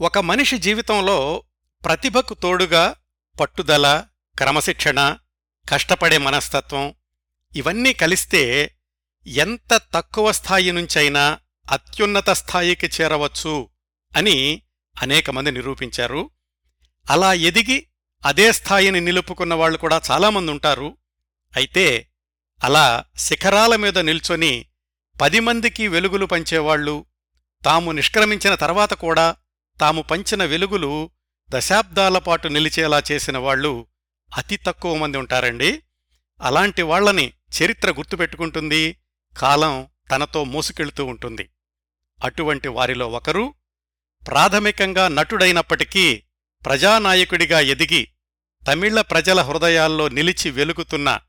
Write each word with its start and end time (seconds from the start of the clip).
ఒక 0.00 0.18
మనిషి 0.18 0.58
జీవితంలో 0.58 1.44
ప్రతిభకు 1.84 2.34
తోడుగా 2.34 2.96
పట్టుదల 3.40 4.06
క్రమశిక్షణ 4.38 5.18
కష్టపడే 5.68 6.18
మనస్తత్వం 6.18 6.94
ఇవన్నీ 7.56 7.92
కలిస్తే 7.92 8.42
ఎంత 9.26 9.80
తక్కువ 9.94 10.32
స్థాయి 10.32 10.72
నుంచైనా 10.72 11.38
అత్యున్నత 11.72 12.30
స్థాయికి 12.30 12.86
చేరవచ్చు 12.86 13.68
అని 14.16 14.62
అనేకమంది 15.02 15.50
నిరూపించారు. 15.50 16.30
అలా 17.10 17.32
ఎదిగి 17.32 17.86
అదే 18.24 18.52
స్థాయిని 18.52 19.00
నిలుపుకున్న 19.00 19.54
వాళ్ళు 19.54 19.78
కూడా 19.78 20.02
చాలామంది 20.10 20.50
ఉంటారు. 20.50 20.98
అయితే 21.56 22.08
అలా 22.64 23.04
శిఖరాల 23.16 23.76
మీద 23.76 23.98
నిల్చొని 23.98 24.66
పది 25.20 25.40
మందికి 25.40 25.88
వెలుగులు 25.88 26.26
పంచేవాళ్ళు 26.26 27.06
తాము 27.64 27.92
నిష్క్రమించిన 27.92 28.54
తర్వాత 28.54 28.94
కూడా 28.94 29.36
తాము 29.80 30.02
పంచిన 30.02 30.44
వెలుగులు 30.44 31.10
దశాబ్దాల 31.50 32.18
పాటు 32.18 32.48
నిలిచేలా 32.48 33.02
చేసిన 33.12 33.38
వాళ్ళు 33.38 33.86
అతి 34.36 34.56
తక్కువ 34.56 34.96
మంది 34.96 35.18
ఉంటారండి. 35.18 35.82
అలాంటి 36.40 36.82
వాళ్ళని 36.82 37.32
చరిత్ర 37.62 37.90
గుర్తుపెట్టుకుంటుంది 37.90 38.98
కాలం 39.38 39.88
తనతో 40.10 40.44
మోసుకెళ్తూ 40.44 41.04
ఉంటుంది. 41.04 41.50
అటువంటి 42.24 42.68
వారిలో 42.68 43.08
ఒకరు 43.08 43.54
ప్రాథమికంగా 44.26 45.08
నటుడైనప్పటికీ 45.08 46.22
ప్రజానాయకుడిగా 46.64 47.60
ఎదిగి 47.60 48.08
తమిళ 48.68 49.00
ప్రజల 49.00 49.40
హృదయాల్లో 49.40 50.08
నిలిచి 50.08 50.50
వెలుగుతున్న 50.50 51.20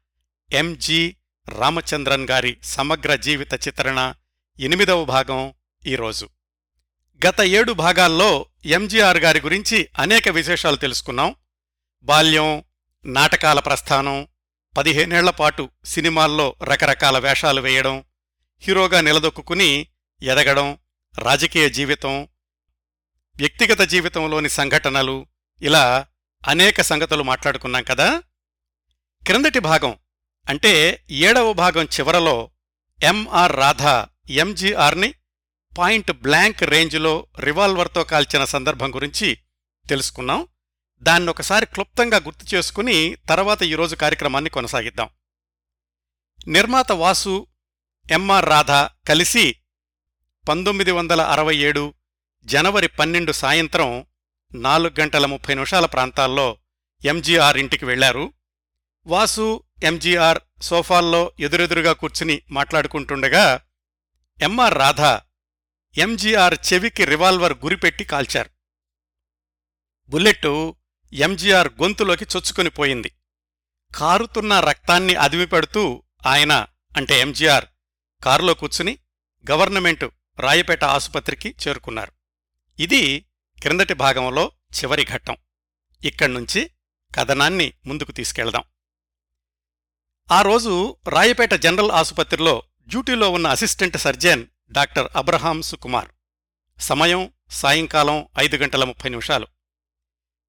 ఎంజి 0.53 1.15
రామచంద్రన్ 1.49 2.27
గారి 2.31 2.57
సమగ్ర 2.63 3.15
జీవిత 3.15 3.67
చిత్రణ 3.67 4.13
ఎనిమిదవ 4.59 5.05
భాగం 5.05 5.53
ఈరోజు. 5.85 6.29
గత 7.25 7.41
ఏడు 7.41 7.73
భాగాల్లో 7.73 8.45
ఎంజీఆర్ 8.65 9.17
గారి 9.17 9.41
గురించి 9.41 9.89
అనేక 9.97 10.29
విశేషాలు 10.29 10.75
తెలుసుకున్నాం. 10.75 11.35
బాల్యం 12.03 12.63
నాటకాల 13.05 13.59
ప్రస్థానం 13.59 14.27
పదిహేనేళ్ళపాటు 14.77 15.69
సినిమాల్లో 15.85 16.55
రకరకాల 16.63 17.17
వేషాలు 17.17 17.61
వేయడం 17.61 18.03
హీరోగా 18.59 19.01
నిలదొక్కుని 19.01 19.87
ఎదగడం 20.21 20.77
రాజకీయ 21.19 21.69
జీవితం 21.69 22.27
వ్యక్తిగత 23.37 23.81
జీవితంలోని 23.81 24.49
సంఘటనలు 24.49 25.27
ఇలా 25.61 26.05
అనేక 26.47 26.81
సంగతులు 26.81 27.23
మాట్లాడుకున్నాం 27.23 27.83
కదా? 27.83 28.23
క్రిందటి 29.25 29.59
భాగం 29.59 29.97
అంటే 30.49 31.03
ఏడవ 31.09 31.53
భాగం 31.53 31.83
చివరలో 31.83 32.49
ఎంఆర్ 33.03 33.55
రాధా 33.55 34.07
ఎంజీఆర్ని 34.29 35.13
పాయింట్ 35.77 36.11
బ్లాంక్ 36.11 36.63
రేంజ్లో 36.63 37.27
రివాల్వర్తో 37.39 38.03
కాల్చిన 38.03 38.45
సందర్భం 38.45 38.95
గురించి 38.95 39.37
తెలుసుకున్నాం. 39.89 40.47
దాన్నొకసారి 41.01 41.65
క్లుప్తంగా 41.65 42.17
గుర్తు 42.17 42.55
చేసుకుని 42.55 43.15
తర్వాత 43.29 43.63
ఈరోజు 43.63 43.95
కార్యక్రమాన్ని 43.95 44.49
కొనసాగిద్దాం. 44.49 45.09
నిర్మాత 46.47 46.91
వాసు 46.91 47.47
ఎంఆర్ 48.11 48.45
రాధ 48.45 48.71
కలిసి 49.09 49.55
పంతొమ్మిది 50.49 50.91
వందల 50.91 51.21
అరవై 51.21 51.57
ఏడు 51.57 51.93
జనవరి 52.45 52.87
పన్నెండు 52.87 53.31
సాయంత్రం 53.31 54.05
నాలుగు 54.55 55.01
గంటల 55.01 55.25
ముప్పై 55.25 55.53
నిమిషాల 55.53 55.85
ప్రాంతాల్లో 55.85 56.57
ఎంజీఆర్ 57.05 57.57
ఇంటికి 57.57 57.85
వెళ్ళారు 57.85 58.33
వాసు 59.07 59.63
ఎంజీఆర్ 59.83 60.39
సోఫాల్లో 60.61 61.31
ఎదురెదురుగా 61.39 61.93
కూర్చుని 61.93 62.41
మాట్లాడుకుంటుండగా 62.51 63.59
ఎంఆర్ 64.41 64.73
రాధా 64.73 65.21
ఎంజీఆర్ 65.97 66.57
చెవికి 66.73 67.05
రివాల్వర్ 67.05 67.53
గురిపెట్టి 67.53 68.03
కాల్చారు. 68.03 68.49
బుల్లెట్టు 70.09 70.75
ఎంజీఆర్ 71.13 71.67
గొంతులోకి 71.67 72.25
చొచ్చుకొని 72.25 72.69
పోయింది. 72.69 73.11
కారుతున్న 73.95 74.59
రక్తాన్ని 74.59 75.15
అదిమిపెడుతూ 75.15 76.03
ఆయన 76.25 76.67
అంటే 76.97 77.19
ఎంజీఆర్ 77.19 77.65
కారులో 78.23 78.53
కూర్చుని 78.53 78.99
గవర్నమెంటు 79.51 80.11
రాయపేట 80.39 80.83
ఆసుపత్రికి 80.83 81.55
చేరుకున్నారు. 81.67 82.11
ఇది 82.79 83.19
క్రిందటి 83.61 83.93
భాగంలో 83.93 84.51
చివరి 84.79 85.05
ఘట్టం. 85.05 85.37
ఇక్కడ్నుంచి 86.03 86.71
కథనాన్ని 87.15 87.73
ముందుకు 87.85 88.11
తీసుకెళ్దాం. 88.11 88.63
ఆ 90.31 90.41
రోజు 90.41 90.97
రాయపేట 91.07 91.53
జనరల్ 91.53 91.91
ఆసుపత్రిలో 91.91 92.63
డ్యూటీలో 92.87 93.29
ఉన్న 93.29 93.47
assistant 93.47 93.97
surgeon 93.97 94.45
doctor 94.71 95.07
Abraham 95.15 95.61
Sukumar. 95.61 96.07
సమయం 96.79 97.33
సాయంకాలం 97.51 98.27
ఐదు 98.39 98.55
గంటల 98.55 98.83
ముప్పై 98.83 99.09
నిమిషాలు. 99.09 99.47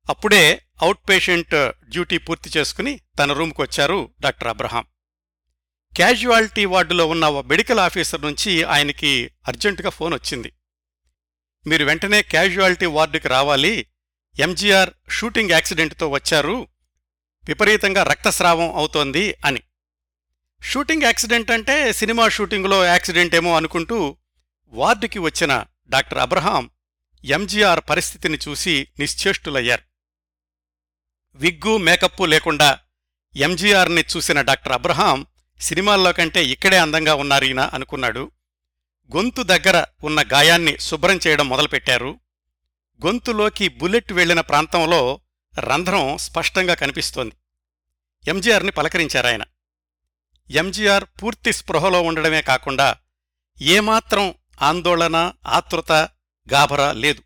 అప్పుడే 0.08 0.64
అవుట్ 0.82 1.08
పేషెంట్ 1.08 1.72
డ్యూటీ 1.88 2.18
పూర్తి 2.18 2.50
చేసుకుని 2.56 3.00
తన 3.18 3.32
రూమ్కొచ్చారు 3.32 4.14
డాక్టర్ 4.20 4.48
అబ్రహాం. 4.48 4.84
క్యాజువాలిటీ 5.96 6.64
వార్డులో 6.64 7.06
ఉన్న 7.06 7.26
ఓ 7.26 7.42
మెడికల్ 7.42 7.78
ఆఫీసర్ 7.78 8.22
నుంచి 8.22 8.62
ఆయనకి 8.62 9.30
అర్జెంటుగా 9.48 9.90
ఫోన్ 9.90 10.14
వచ్చింది. 10.14 10.52
మీరు 11.66 11.84
వెంటనే 11.84 12.22
క్యాజువాలిటీ 12.22 12.86
వార్డుకి 12.86 13.28
రావాలి 13.28 13.86
ఎంజీఆర్ 14.38 14.90
షూటింగ్ 15.10 15.50
యాక్సిడెంట్తో 15.50 16.08
వచ్చారు 16.08 16.68
విపరీతంగా 17.44 18.02
రక్తస్రావం 18.02 18.76
అవుతోంది 18.76 19.34
అని. 19.44 19.62
షూటింగ్ 20.62 21.02
యాక్సిడెంట్ 21.02 21.50
అంటే 21.50 21.92
సినిమా 21.92 22.28
షూటింగులో 22.28 22.84
యాక్సిడెంట్ 22.84 23.34
ఏమో 23.34 23.56
అనుకుంటూ 23.56 24.16
వార్డుకి 24.68 25.18
వచ్చిన 25.18 25.64
డాక్టర్ 25.88 26.18
అబ్రహాం 26.18 26.70
ఎంజీఆర్ 27.24 27.80
పరిస్థితిని 27.90 28.38
చూసి 28.48 28.88
నిశ్చేష్టులయ్యారు. 28.98 29.82
విగ్గు 31.34 31.76
మేకప్పు 31.76 32.24
లేకుండా 32.24 32.78
ఎంజీఆర్ని 33.36 34.04
చూసిన 34.16 34.40
డాక్టర్ 34.40 34.72
అబ్రహాం 34.72 35.26
సినిమాల్లో 35.60 36.12
కంటే 36.12 36.44
ఇక్కడే 36.44 36.78
అందంగా 36.78 37.14
ఉన్నారీనా 37.14 37.70
అనుకున్నాడు. 37.74 38.30
గొంతు 39.16 39.42
దగ్గర 39.42 39.84
ఉన్న 40.04 40.24
గాయాన్ని 40.32 40.78
శుభ్రం 40.78 41.20
చేయడం 41.26 41.48
మొదలుపెట్టారు. 41.48 42.20
గొంతులోకి 43.06 43.68
బుల్లెట్ 43.68 44.12
వెళ్ళిన 44.12 44.40
ప్రాంతంలో 44.40 45.20
రంధ్రం 45.58 46.18
స్పష్టంగా 46.18 46.74
కనిపిస్తోంది. 46.74 47.34
ఎంజీఆర్ని 48.30 48.70
పలకరించారాయన. 48.70 49.42
ఎంజీఆర్ 50.50 51.04
పూర్తి 51.04 51.52
స్పృహలో 51.52 52.02
ఉండడమే 52.02 52.42
కాకుండా 52.42 52.96
ఏమాత్రం 53.60 54.34
ఆందోళన 54.62 55.32
ఆతృత 55.46 55.92
గాభరా 56.52 56.92
లేదు. 56.92 57.22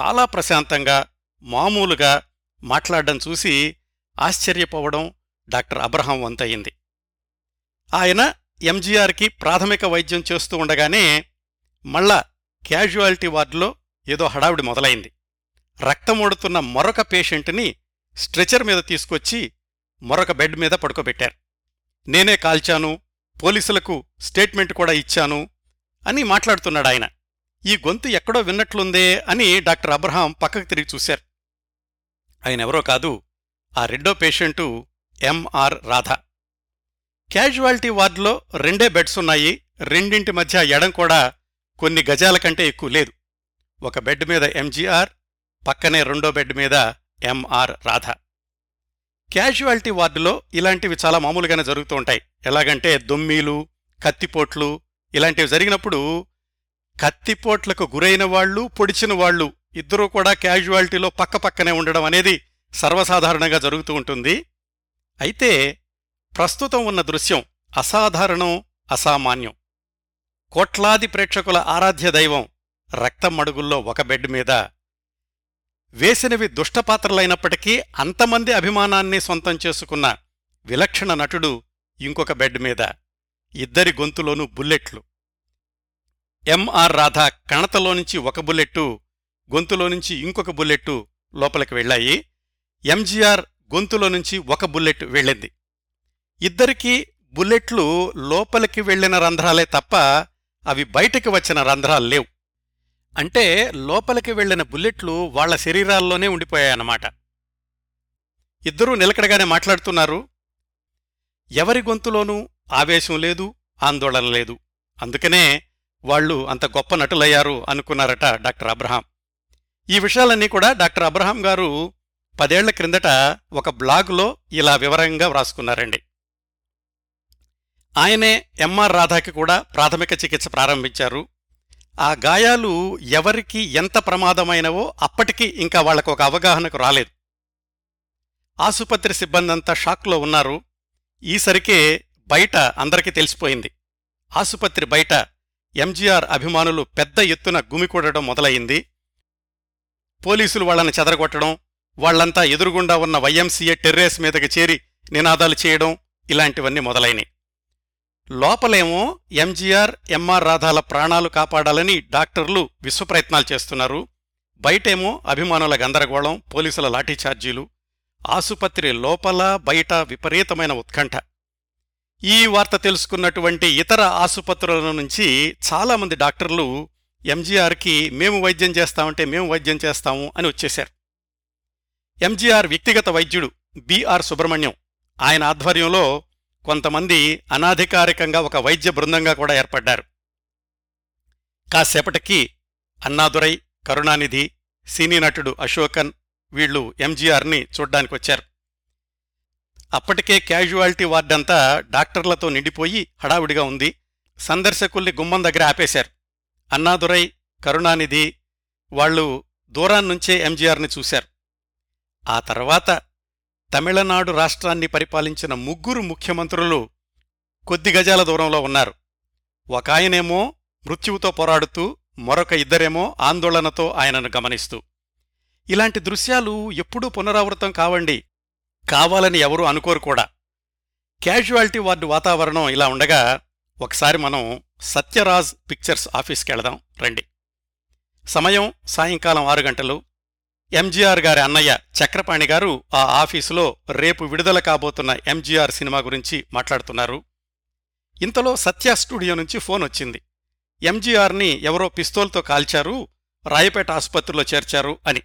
చాలా 0.00 0.24
ప్రశాంతంగా 0.24 1.06
మామూలుగా 1.42 2.22
మాట్లాడడం 2.62 3.18
చూసి 3.28 3.76
ఆశ్చర్యపోవడం 4.20 5.14
డాక్టర్ 5.48 5.78
అబ్రహం 5.78 6.22
వంతయింది. 6.22 6.72
ఆయన 7.94 8.34
ఎంజీఆర్కి 8.62 9.28
ప్రాథమిక 9.28 9.84
వైద్యం 9.84 10.24
చేస్తూ 10.32 10.56
ఉండగానే 10.56 11.24
మళ్ళా 11.86 12.24
క్యాజువాలిటీ 12.66 13.26
వార్డులో 13.26 13.76
ఏదో 14.08 14.26
హడావిడి 14.26 14.62
మొదలైంది. 14.62 15.12
రక్తమోడుతున్న 15.90 16.60
మరొక 16.60 17.00
పేషెంట్ని 17.00 17.76
స్ట్రెచర్ 18.16 18.64
మీద 18.64 18.82
తీసుకొచ్చి 18.84 19.52
మరొక 20.02 20.32
బెడ్ 20.32 20.56
మీద 20.56 20.70
పడుకోబెట్టారు. 20.70 21.43
నేనే 22.08 22.36
కాల్చాను 22.36 23.00
పోలీసులకు 23.42 24.04
స్టేట్మెంట్ 24.20 24.72
కూడా 24.72 24.92
ఇచ్చాను 24.92 25.50
అని 26.08 26.22
మాట్లాడుతున్నాడు 26.22 26.88
ఆయన. 26.88 27.08
ఈ 27.66 27.76
గొంతు 27.76 28.08
ఎక్కడో 28.08 28.40
విన్నట్లుందే 28.40 29.20
అని 29.20 29.60
డాక్టర్ 29.60 29.90
అబ్రహాం 29.90 30.32
పక్కకు 30.32 30.64
తిరిగి 30.64 30.86
చూశారు. 30.94 31.20
ఆయనెవరో 32.48 32.82
కాదు 32.82 33.22
ఆ 33.78 33.86
రెండో 33.86 34.14
పేషెంటు 34.14 34.86
ఎంఆర్ 35.22 35.74
రాధ. 35.84 36.08
క్యాజువాలిటీ 37.32 37.88
వార్డులో 37.88 38.42
రెండే 38.54 38.88
బెడ్స్ 38.88 39.18
ఉన్నాయి 39.18 39.64
రెండింటి 39.80 40.32
మధ్య 40.32 40.64
ఎడం 40.64 40.90
కూడా 40.90 41.32
కొన్ని 41.78 42.04
గజాల 42.10 42.36
కంటే 42.36 42.68
ఎక్కువ 42.68 42.88
లేదు. 42.88 43.12
ఒక 43.82 43.98
బెడ్ 43.98 44.24
మీద 44.24 44.42
ఎంజీఆర్ 44.42 45.08
పక్కనే 45.68 46.02
రెండో 46.02 46.32
బెడ్ 46.32 46.52
మీద 46.52 46.72
ఎంఆర్ 47.22 47.70
రాధ. 47.70 48.23
క్యాజువాలిటీ 49.34 49.90
వార్డులో 49.90 50.42
ఇలాంటివి 50.54 50.96
చాలా 51.04 51.18
మామూలుగానే 51.18 51.64
జరుగుతూ 51.64 51.96
ఉంటాయి. 51.96 52.22
ఎలాగంటే 52.46 52.98
దొమ్మీలు 52.98 53.68
కత్తిపోట్లు 54.04 54.80
ఇలాంటివి 55.14 55.48
జరిగినప్పుడు 55.48 56.26
కత్తిపోట్లకు 57.00 57.90
గురైన 57.94 58.24
వాళ్ళు 58.24 58.70
పొడిచిన 58.80 59.12
వాళ్ళు 59.12 59.52
ఇద్దరూ 59.76 60.08
కూడా 60.08 60.32
క్యాజువాలిటీలో 60.32 61.10
పక్కపక్కనే 61.10 61.70
ఉండడం 61.70 62.04
అనేది 62.04 62.40
సర్వసాధారణంగా 62.74 63.58
జరుగుతూ 63.58 63.94
ఉంటుంది. 63.94 64.44
అయితే 65.20 65.78
ప్రస్తుతం 66.36 66.86
ఉన్న 66.86 67.00
దృశ్యం 67.00 67.44
అసాధారణం 67.78 68.64
అసామాన్యం. 68.92 69.54
కోట్లాది 70.52 71.06
ప్రేక్షకుల 71.06 71.56
ఆరాధ్య 71.56 72.10
దైవం 72.10 72.48
రక్తం 72.94 73.36
మడుగుల్లో 73.36 73.80
ఒక 73.80 74.02
బెడ్ 74.02 74.26
మీద 74.26 74.50
వేసినవి 75.94 76.48
దుష్టపాత్రలైనప్పటికీ 76.48 77.82
అంతమంది 77.98 78.52
అభిమానాన్ని 78.52 79.20
సొంతం 79.20 79.58
చేసుకున్న 79.66 80.16
విలక్షణ 80.66 81.14
నటుడు 81.14 81.62
ఇంకొక 82.00 82.32
బెడ్ 82.32 82.58
మీద 82.58 82.86
ఇద్దరి 83.54 83.92
గొంతులోనూ 83.92 84.46
బుల్లెట్లు. 84.46 85.02
ఎంఆర్ 86.48 86.92
రాధా 86.92 87.28
కణతలోనుంచి 87.28 88.18
ఒక 88.18 88.40
బుల్లెట్టు 88.40 89.00
గొంతులోనుంచి 89.54 90.16
ఇంకొక 90.16 90.50
బుల్లెట్టు 90.50 91.06
లోపలికి 91.34 91.74
వెళ్ళాయి. 91.74 92.26
ఎంజీఆర్ 92.84 93.40
గొంతులో 93.74 94.08
నుంచి 94.08 94.38
ఒక 94.38 94.64
బుల్లెట్ 94.64 95.04
వెళ్ళింది. 95.04 95.50
ఇద్దరికీ 96.42 97.06
బుల్లెట్లు 97.32 98.12
లోపలికి 98.16 98.80
వెళ్ళిన 98.80 99.18
రంధ్రాలే 99.18 99.64
తప్ప 99.64 99.96
అవి 100.68 100.84
బయటికి 100.84 101.28
వచ్చిన 101.28 101.62
రంధ్రాలు 101.62 102.06
లేవు. 102.06 102.33
అంటే 103.18 103.70
లోపలికి 103.70 104.32
వెళ్ళిన 104.32 104.62
బుల్లెట్లు 104.62 105.26
వాళ్ళ 105.26 105.56
శరీరాల్లోనే 105.56 106.28
ఉండిపోయాయన్నమాట. 106.28 107.00
ఇద్దరూ 108.66 108.94
నిలకడగానే 108.94 109.44
మాట్లాడుతున్నారు 109.44 110.28
ఎవరి 111.50 111.82
గొంతులోనూ 111.82 112.48
ఆవేశం 112.72 113.20
లేదు 113.20 113.54
ఆందోళన 113.82 114.24
లేదు. 114.24 114.58
అందుకనే 115.02 115.62
వాళ్ళు 116.04 116.48
అంత 116.48 116.64
గొప్ప 116.64 116.94
నటులయ్యారు 116.94 117.66
అనుకున్నారట 117.68 118.24
డాక్టర్ 118.24 118.68
అబ్రహాం. 118.68 119.04
ఈ 119.90 119.98
విషయాలన్నీ 119.98 120.48
కూడా 120.48 120.72
డాక్టర్ 120.72 121.04
అబ్రహాం 121.04 121.46
గారు 121.46 121.92
పదేళ్ళ 122.40 122.70
క్రిందట 122.70 123.06
ఒక 123.52 123.68
బ్లాగులో 123.68 124.36
ఇలా 124.52 124.76
వివరంగా 124.76 125.28
వ్రాసుకున్నారండి. 125.28 126.02
ఆయనే 127.96 128.46
ఎంఆర్ 128.58 128.92
రాధాకి 128.92 129.30
కూడా 129.30 129.60
ప్రాథమిక 129.60 130.12
చికిత్స 130.12 130.48
ప్రారంభించారు. 130.52 131.28
ఆ 131.98 132.12
గాయాలు 132.12 132.98
ఎవరికి 132.98 133.60
ఎంత 133.60 133.98
ప్రమాదమైనవో 133.98 134.94
అప్పటికి 135.02 135.44
ఇంకా 135.44 135.80
వాళ్ళకు 135.80 136.12
ఒక 136.12 136.22
అవగాహనకు 136.22 136.76
రాలేదు. 136.76 137.10
ఆసుపత్రి 138.60 139.14
సిబ్బందంతా 139.14 139.74
షాక్లో 139.74 140.18
ఉన్నారు. 140.18 140.64
ఈసరికే 141.22 142.04
బయట 142.28 142.56
అందరికీ 142.56 143.10
తెలిసిపోయింది. 143.10 143.70
ఆసుపత్రి 144.36 144.86
బయట 144.86 145.12
ఎంజీఆర్ 145.76 146.24
అభిమానులు 146.24 146.82
పెద్ద 146.82 147.18
ఎత్తున 147.18 147.60
గుమికూడడం 147.60 148.26
మొదలయింది 148.26 148.90
పోలీసులు 150.26 150.64
వాళ్ళను 150.64 150.92
చెదరగొట్టడం 151.00 151.58
వాళ్ళంతా 151.98 152.44
ఎదురుగుండా 152.44 152.96
ఉన్న 152.96 153.18
వైఎంసీఏ 153.18 153.74
టెర్రేస్ 153.74 154.20
మీదకి 154.20 154.60
చేరి 154.60 154.80
నినాదాలు 155.12 155.56
చేయడం 155.66 155.98
ఇలాంటివన్నీ 156.30 156.80
మొదలైనవి 156.80 157.26
లోపలేమో 158.30 159.18
ఎంజీఆర్ 159.32 159.96
ఎంఆర్ 160.10 160.44
రాధాల 160.44 160.80
ప్రాణాలు 160.80 161.28
కాపాడాలని 161.28 162.00
డాక్టర్లు 162.00 162.70
విశ్వప్రయత్నాలు 162.82 163.52
చేస్తున్నారు. 163.52 164.08
బయటేమో 164.56 165.22
అభిమానుల 165.26 165.84
గందరగోళం 165.84 166.42
పోలీసుల 166.54 166.88
లాఠీఛార్జీలు 166.88 167.68
ఆసుపత్రి 168.28 168.92
లోపల 168.92 169.56
బయట 169.56 169.92
విపరీతమైన 169.92 170.72
ఉత్కంఠ. 170.72 171.10
ఈ 172.24 172.46
వార్త 172.46 172.76
తెలుసుకున్నటువంటి 172.76 173.66
ఇతర 173.66 174.00
ఆసుపత్రుల 174.00 174.90
నుంచి 174.90 175.56
చాలామంది 175.72 176.16
డాక్టర్లు 176.16 176.88
ఎంజీఆర్కి 177.26 178.10
మేము 178.10 178.44
వైద్యం 178.44 178.70
చేస్తామంటే 178.70 179.24
మేము 179.24 179.50
వైద్యం 179.50 179.78
చేస్తాము 179.84 180.32
అని 180.36 180.48
వచ్చేశారు. 180.48 180.88
ఎంజీఆర్ 182.24 182.66
వ్యక్తిగత 182.66 183.08
వైద్యుడు 183.08 183.50
బిఆర్ 183.76 184.22
సుబ్రహ్మణ్యం. 184.22 184.72
ఆయన 185.22 185.44
ఆధ్వర్యంలో 185.44 186.22
కొంతమంది 186.64 187.42
అనాధికారికంగా 187.52 188.40
ఒక 188.40 188.56
వైద్య 188.56 188.90
బృందంగా 188.90 189.32
కూడా 189.32 189.54
ఏర్పడ్డారు. 189.54 190.02
కాసేపటికి 191.72 192.54
అన్నాదురై 193.04 193.60
కరుణానిధి 193.86 194.50
సినీ 194.86 195.20
నటుడు 195.20 195.56
అశోకన్ 195.60 196.12
వీళ్ళు 196.52 196.94
ఎంజీఆర్ని 197.00 197.62
చూడ్డానికొచ్చారు. 197.62 198.42
అప్పటికే 199.94 200.40
క్యాజువాలిటీ 200.40 201.04
వార్డంతా 201.04 201.84
డాక్టర్లతో 201.90 202.48
నిండిపోయి 202.48 203.08
హడావుడిగా 203.18 203.62
ఉంది. 203.62 204.00
సందర్శకుల్ని 204.38 205.12
గుమ్మం 205.12 205.44
దగ్గర 205.44 205.62
ఆపేశారు. 205.62 206.08
అన్నాదురై 206.74 207.32
కరుణానిధి 207.64 208.34
వాళ్ళు 208.92 209.44
దూరాన్నుంచే 209.68 210.34
ఎంజీఆర్ని 210.34 210.88
చూశారు. 210.98 211.26
ఆ 212.30 212.40
తర్వాత 212.40 212.90
తమిళనాడు 213.72 214.32
రాష్ట్రాన్ని 214.32 214.86
పరిపాలించిన 214.86 215.54
ముగ్గురు 215.54 216.00
ముఖ్యమంత్రులు 216.00 216.88
కొద్ది 217.66 217.92
గజాల 217.92 218.22
దూరంలో 218.22 218.60
ఉన్నారు. 218.60 218.94
ఒక 219.70 219.90
ఆయనేమో 219.90 220.54
మృత్యువుతో 220.86 221.30
పోరాడుతూ 221.30 221.96
మరొక 222.18 222.52
ఇద్దరేమో 222.52 223.16
ఆందోళనతో 223.20 223.90
ఆయనను 223.90 224.30
గమనిస్తూ. 224.36 224.82
ఇలాంటి 225.70 226.00
దృశ్యాలు 226.00 226.72
ఎప్పుడూ 226.72 227.08
పునరావృతం 227.08 227.72
కావండి. 227.72 228.24
కావాలని 228.90 229.38
ఎవరూ 229.38 229.64
అనుకోరు 229.64 229.98
కూడా. 229.98 230.28
క్యాజువాలిటీ 231.22 231.78
వార్డు 231.78 232.06
వాతావరణం 232.06 232.68
ఇలా 232.68 232.88
ఉండగా 232.88 233.40
ఒకసారి 233.80 234.18
మనం 234.18 234.62
సత్యరాజ్ 234.80 235.54
పిక్చర్స్ 235.70 236.08
ఆఫీస్కి 236.16 236.52
వెళదాం 236.52 236.80
రండి. 237.02 237.24
సమయం 238.28 238.72
సాయంకాలం 238.86 239.46
ఆరు 239.46 239.60
గంటలు. 239.60 240.02
ఎంజీఆర్ 240.74 241.20
గారి 241.20 241.40
అన్నయ్య 241.40 241.78
చక్రపాణి 242.04 242.46
గారు 242.46 242.84
ఆ 242.94 243.02
ఆఫీసులో 243.02 243.76
రేపు 243.90 244.24
విడుదల 244.24 244.58
కాబోతున్న 244.58 245.16
ఎంజీఆర్ 245.26 245.70
సినిమా 245.70 245.98
గురించి 245.98 246.44
మాట్లాడుతున్నారు. 246.52 247.24
ఇంతలో 248.22 248.56
సత్య 248.56 248.94
స్టూడియో 248.94 249.34
నుంచి 249.34 249.58
ఫోన్ 249.58 249.82
వచ్చింది. 249.82 250.22
ఎంజీఆర్ని 250.82 251.62
ఎవరో 251.62 251.88
పిస్తోల్తో 251.88 252.42
కాల్చారు 252.42 253.08
రాయపేట 253.46 253.90
ఆసుపత్రిలో 253.90 254.42
చేర్చారు 254.42 254.98
అని. 255.06 255.22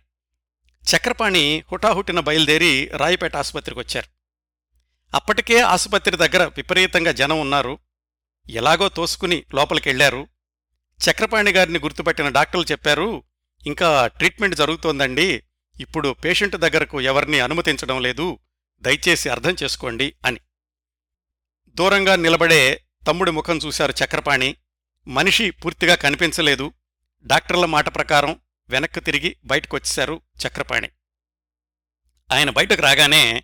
చక్రపాణి 0.95 1.63
హుటాహుటిన 1.71 2.19
బయలుదేరి 2.19 2.89
రాయపేట 2.93 3.35
ఆసుపత్రికి 3.35 3.79
వచ్చారు. 3.79 4.07
అప్పటికే 5.15 5.59
ఆసుపత్రి 5.59 6.17
దగ్గర 6.17 6.43
విపరీతంగా 6.45 7.11
జనం 7.11 7.41
ఉన్నారు. 7.41 7.79
ఎలాగో 8.49 8.89
తోసుకుని 8.89 9.43
లోపలికెళ్ళారు. 9.53 10.27
చక్రపాణి 11.09 11.51
గారిని 11.51 11.79
గుర్తుపట్టిన 11.79 12.29
డాక్టర్లు 12.29 12.65
చెప్పారు 12.71 13.23
ఇంకా 13.65 14.07
ట్రీట్మెంట్ 14.07 14.55
జరుగుతోందండి. 14.55 15.43
ఇప్పుడు 15.79 16.15
పేషెంట్ 16.25 16.55
దగ్గరకు 16.55 17.01
ఎవరిని 17.01 17.39
అనుమతించడం 17.39 18.01
లేదు. 18.01 18.39
దయచేసి 18.81 19.29
అర్థం 19.29 19.55
చేసుకోండి 19.63 20.13
అని. 20.25 20.39
దూరంగా 21.67 22.15
నిలబడే 22.15 22.83
తమ్ముడి 23.07 23.31
ముఖం 23.31 23.57
చూశారు 23.57 23.91
చక్రపాణి. 23.91 24.55
మనిషి 25.07 25.51
పూర్తిగా 25.51 25.95
కనిపించలేదు. 25.95 26.73
డాక్టర్ల 27.25 27.65
మాట 27.65 27.95
ప్రకారం 27.95 28.39
వెనక్కు 28.69 28.99
తిరిగి 28.99 29.35
బయటకొచ్చేశారు 29.45 30.21
చక్రపాణి. 30.47 30.89
ఆయన 32.31 32.49
బయటకు 32.49 32.81
రాగానే 32.81 33.43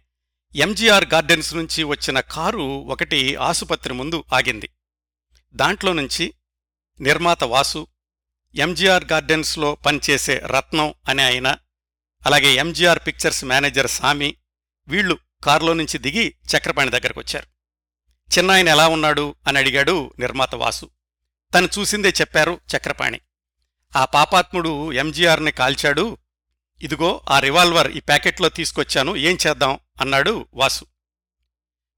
ఎంజీఆర్ 0.56 1.06
గార్డెన్స్ 1.06 1.56
నుంచి 1.56 1.84
వచ్చిన 1.84 2.20
కారు 2.20 2.62
ఒకటి 2.62 3.36
ఆసుపత్రి 3.36 3.94
ముందు 3.94 4.24
ఆగింది. 4.34 4.70
దాంట్లో 5.54 5.94
నుంచి 5.94 6.34
నిర్మాత 7.02 7.44
వాసు 7.44 7.88
ఎంజీఆర్ 8.56 9.04
గార్డెన్స్లో 9.12 9.76
పనిచేసే 9.76 10.42
రత్నం 10.46 10.94
అనే 11.10 11.24
ఆయన 11.24 11.58
అలాగే 12.26 12.54
ఎంజీఆర్ 12.54 13.00
పిక్చర్స్ 13.08 13.44
మేనేజర్ 13.46 13.88
సామి 13.88 14.36
వీళ్ళు 14.88 15.18
కారులో 15.44 15.74
నుంచి 15.74 15.98
దిగి 15.98 16.36
చక్రపాణి 16.58 16.92
దగ్గరకొచ్చారు 16.92 17.48
చిన్నాయన 18.38 18.68
ఎలా 18.68 18.88
ఉన్నాడు 18.88 19.36
అని 19.48 19.58
అడిగాడు 19.58 20.14
నిర్మాత 20.20 20.56
వాసు. 20.56 20.90
తను 21.54 21.70
చూసిందే 21.80 22.10
చెప్పారు 22.10 22.60
చక్రపాణి. 22.78 23.20
ఆ 23.96 24.06
పాపాత్ముడు 24.06 24.94
ఎంజీఆర్ని 24.94 25.52
కాల్చాడు. 25.52 26.18
ఇదిగో 26.82 27.22
ఆ 27.30 27.40
రివాల్వర్ 27.40 27.92
ఈ 27.92 28.00
ప్యాకెట్లో 28.00 28.50
తీసుకొచ్చాను 28.50 29.16
ఏం 29.16 29.38
చేద్దాం? 29.48 29.80
అన్నాడు 30.02 30.48
వాసు. 30.54 30.86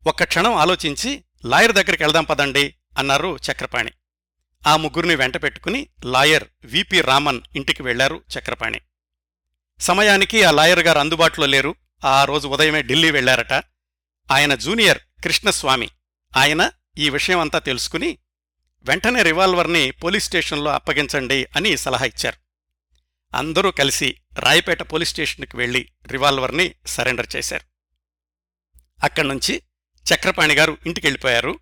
ఒక్క 0.08 0.24
క్షణం 0.24 0.56
ఆలోచించి 0.56 1.24
లాయర్ 1.46 1.72
దగ్గరికి 1.72 2.04
వెళ్దాం 2.04 2.24
పదండి 2.24 2.76
అన్నారు 2.98 3.38
చక్రపాణి. 3.52 3.92
ఆ 4.68 4.78
ముగ్గురిని 4.78 5.16
వెంట 5.16 5.44
పెట్టుకుని 5.44 5.88
లాయర్ 6.06 6.44
విపి 6.64 7.02
రామన్ 7.02 7.42
ఇంటికి 7.56 7.84
వెళ్ళారు 7.84 8.24
చక్రపాణి. 8.40 8.82
సమయానికి 9.80 10.44
ఆ 10.44 10.52
లాయర్ 10.52 10.80
గారు 10.80 11.00
అందుబాటులో 11.00 11.48
లేరు. 11.48 11.76
ఆ 12.06 12.26
రోజు 12.26 12.48
ఉదయమే 12.48 12.82
ఢిల్లీ 12.84 13.12
వెళ్ళారట. 13.12 13.54
ఆయన 14.32 14.56
జూనియర్ 14.56 14.98
కృష్ణస్వామి. 14.98 15.90
ఆయన 16.38 16.72
ఈ 16.98 17.10
విషయం 17.10 17.40
అంతా 17.40 17.60
తెలుసుకుని 17.60 18.18
వెంటనే 18.82 19.24
రివాల్వర్ని 19.24 19.92
పోలీస్ 19.92 20.26
స్టేషన్లో 20.26 20.72
అప్పగించండి 20.72 21.48
అని 21.56 21.78
సలహా 21.78 22.06
ఇచ్చారు. 22.06 22.38
అందరూ 23.38 23.72
కలిసి 23.72 24.16
రాయపేట 24.40 24.82
పోలీస్ 24.82 25.12
స్టేషన్కి 25.12 25.58
వెళ్ళి 25.58 25.92
రివాల్వర్ని 26.08 26.74
సరెండర్ 26.88 27.28
చేశారు. 27.36 27.64
అక్కడ్నుంచి 29.04 29.62
చక్రపాణి 30.14 30.54
గారు 30.54 30.78
ఇంటికెళ్ళిపోయారు 30.86 31.60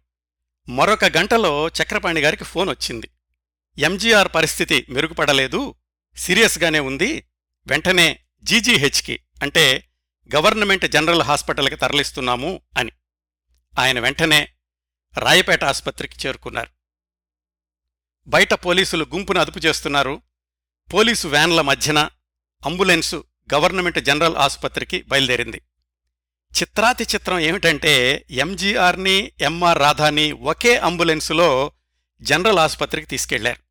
మరొక 0.70 1.06
గంటలో 1.06 1.68
చక్రపాణి 1.68 2.22
గారికి 2.22 2.44
ఫోన్ 2.44 2.70
వచ్చింది. 2.70 3.10
ఎంజీఆర్ 3.78 4.30
పరిస్థితి 4.36 4.86
మెరుగుపడలేదు 4.90 5.76
సీరియస్గానే 6.18 6.80
ఉంది 6.80 7.28
వెంటనే 7.68 8.20
జీజీహెచ్కి 8.44 9.20
అంటే 9.42 9.90
గవర్నమెంట్ 10.36 10.88
జనరల్ 10.88 11.22
హాస్పిటల్కి 11.22 11.76
తరలిస్తున్నాము 11.76 12.62
అని. 12.78 12.92
ఆయన 13.80 14.00
వెంటనే 14.00 14.54
రాయపేట 15.18 15.64
ఆసుపత్రికి 15.64 16.28
చేరుకున్నారు. 16.28 16.70
బయట 18.28 18.54
పోలీసులు 18.54 19.06
గుంపును 19.14 19.40
అదుపు 19.40 19.60
చేస్తున్నారు. 19.60 20.22
పోలీసు 20.94 21.28
వ్యాన్ల 21.28 21.62
మధ్యన 21.62 22.10
అంబులెన్సు 22.66 23.24
గవర్నమెంట్ 23.54 24.00
జనరల్ 24.00 24.36
ఆసుపత్రికి 24.36 25.02
బయలుదేరింది. 25.02 25.62
చిత్రాతి 26.62 27.04
చిత్రం 27.04 27.40
ఏమిటంటే 27.40 28.26
ఎంజీఆర్ని 28.32 29.32
ఎంఆర్ 29.42 29.80
రాధాని 29.80 30.32
ఒకే 30.32 30.78
అంబులెన్సులో 30.78 31.72
జనరల్ 32.22 32.60
ఆసుపత్రికి 32.60 33.08
తీసుకెళ్ళారు. 33.08 33.62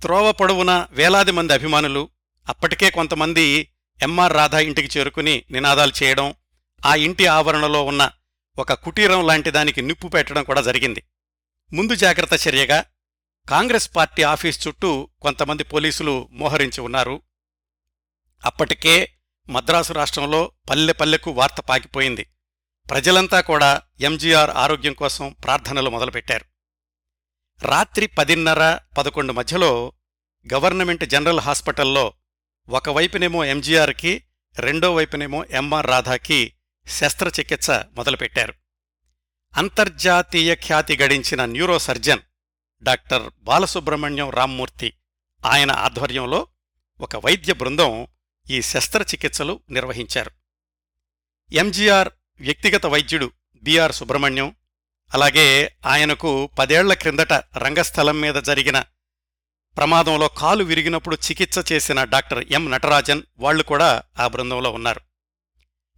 త్రోవ 0.00 0.32
పొడవున 0.32 0.86
వేలాది 0.90 1.30
మంది 1.30 1.52
అభిమానులు 1.52 2.08
అప్పటికే 2.48 2.90
కొంతమంది 2.90 3.72
ఎంఆర్ 4.02 4.32
రాధా 4.32 4.58
ఇంటికి 4.58 4.98
చేరుకుని 4.98 5.44
నినాదాలు 5.50 5.92
చేయడం 6.02 6.34
ఆ 6.86 6.94
ఇంటి 6.94 7.26
ఆవరణలో 7.26 7.84
ఉన్న 7.84 8.10
ఒక 8.58 8.72
కుటీరం 8.72 9.26
లాంటి 9.26 9.50
దానికి 9.50 9.82
నిప్పు 9.82 10.08
పెట్టడం 10.08 10.44
కూడా 10.44 10.60
జరిగింది. 10.60 11.02
ముందు 11.72 11.94
జాగ్రత్త 11.94 12.48
చర్యగా 12.48 12.84
కాంగ్రెస్ 13.48 13.96
పార్టీ 13.96 14.22
ఆఫీస్ 14.22 14.68
చుట్టూ 14.68 15.08
కొంతమంది 15.22 15.64
పోలీసులు 15.64 16.28
మోహరించి 16.32 16.80
ఉన్నారు. 16.80 17.22
అప్పటికే 18.44 19.12
మద్రాసు 19.48 19.92
రాష్ట్రంలో 19.92 20.52
పల్లె 20.70 20.92
పల్లెకు 20.92 21.30
వార్త 21.30 21.60
పాకిపోయింది. 21.60 22.26
ప్రజలంతా 22.90 23.40
కూడా 23.40 23.82
ఎంజీఆర్ 24.00 24.50
ఆరోగ్యం 24.50 24.92
కోసం 24.92 25.36
ప్రార్థనలు 25.44 25.90
మొదలుపెట్టారు. 25.90 26.44
రాత్రి 27.66 28.06
పదిన్నర 28.06 28.78
పదకొండు 28.98 29.32
మధ్యలో 29.32 29.92
గవర్నమెంట్ 30.54 31.04
జనరల్ 31.04 31.40
హాస్పిటల్లో 31.40 32.12
ఒకవైపునేమో 32.68 33.44
ఎంజీఆర్కి 33.44 34.24
రెండో 34.58 34.94
వైపునేమో 34.94 35.44
ఎంఆర్ 35.44 35.86
రాధాకి 35.86 36.52
శస్త్రచికిత్స 36.86 37.70
మొదలుపెట్టారు. 37.70 38.54
అంతర్జాతీయ 39.56 40.54
ఖ్యాతి 40.54 40.96
గడించిన 40.96 41.44
neuro 41.44 41.78
surgeon 41.78 42.18
doctor 42.82 43.30
Balasubramaniam 43.38 44.30
Rammurthy 44.30 44.92
ఆయన 45.46 45.70
ఆధ్వర్యంలో 45.70 46.46
ఒక 47.00 47.16
వైద్య 47.16 47.52
బృందం 47.52 48.06
ఈ 48.50 48.62
శస్త్రచికిత్సలు 48.62 49.60
నిర్వహించారు. 49.70 50.30
ఎంజీఆర్ 51.52 52.08
వ్యక్తిగత 52.40 52.86
వైద్యుడు 52.86 53.30
బిఆర్ 53.62 53.92
సుబ్రహ్మణ్యం. 53.92 54.54
అలాగే 55.14 55.76
ఆయనకు 55.86 56.50
పదేళ్ళ 56.58 56.94
క్రిందట 56.94 57.32
రంగస్థలం 57.32 58.20
మీద 58.20 58.34
జరిగిన 58.34 58.84
ప్రమాదంలో 59.76 60.28
కాలు 60.28 60.64
విరిగినప్పుడు 60.64 61.16
చికిత్స 61.16 61.72
చేసిన 61.72 62.04
డాక్టర్ 62.04 62.44
ఎం 62.50 62.70
నటరాజన్ 62.70 63.22
వాళ్ళు 63.38 63.62
కూడా 63.62 64.02
ఆ 64.18 64.28
బృందంలో 64.28 64.70
ఉన్నారు. 64.70 65.00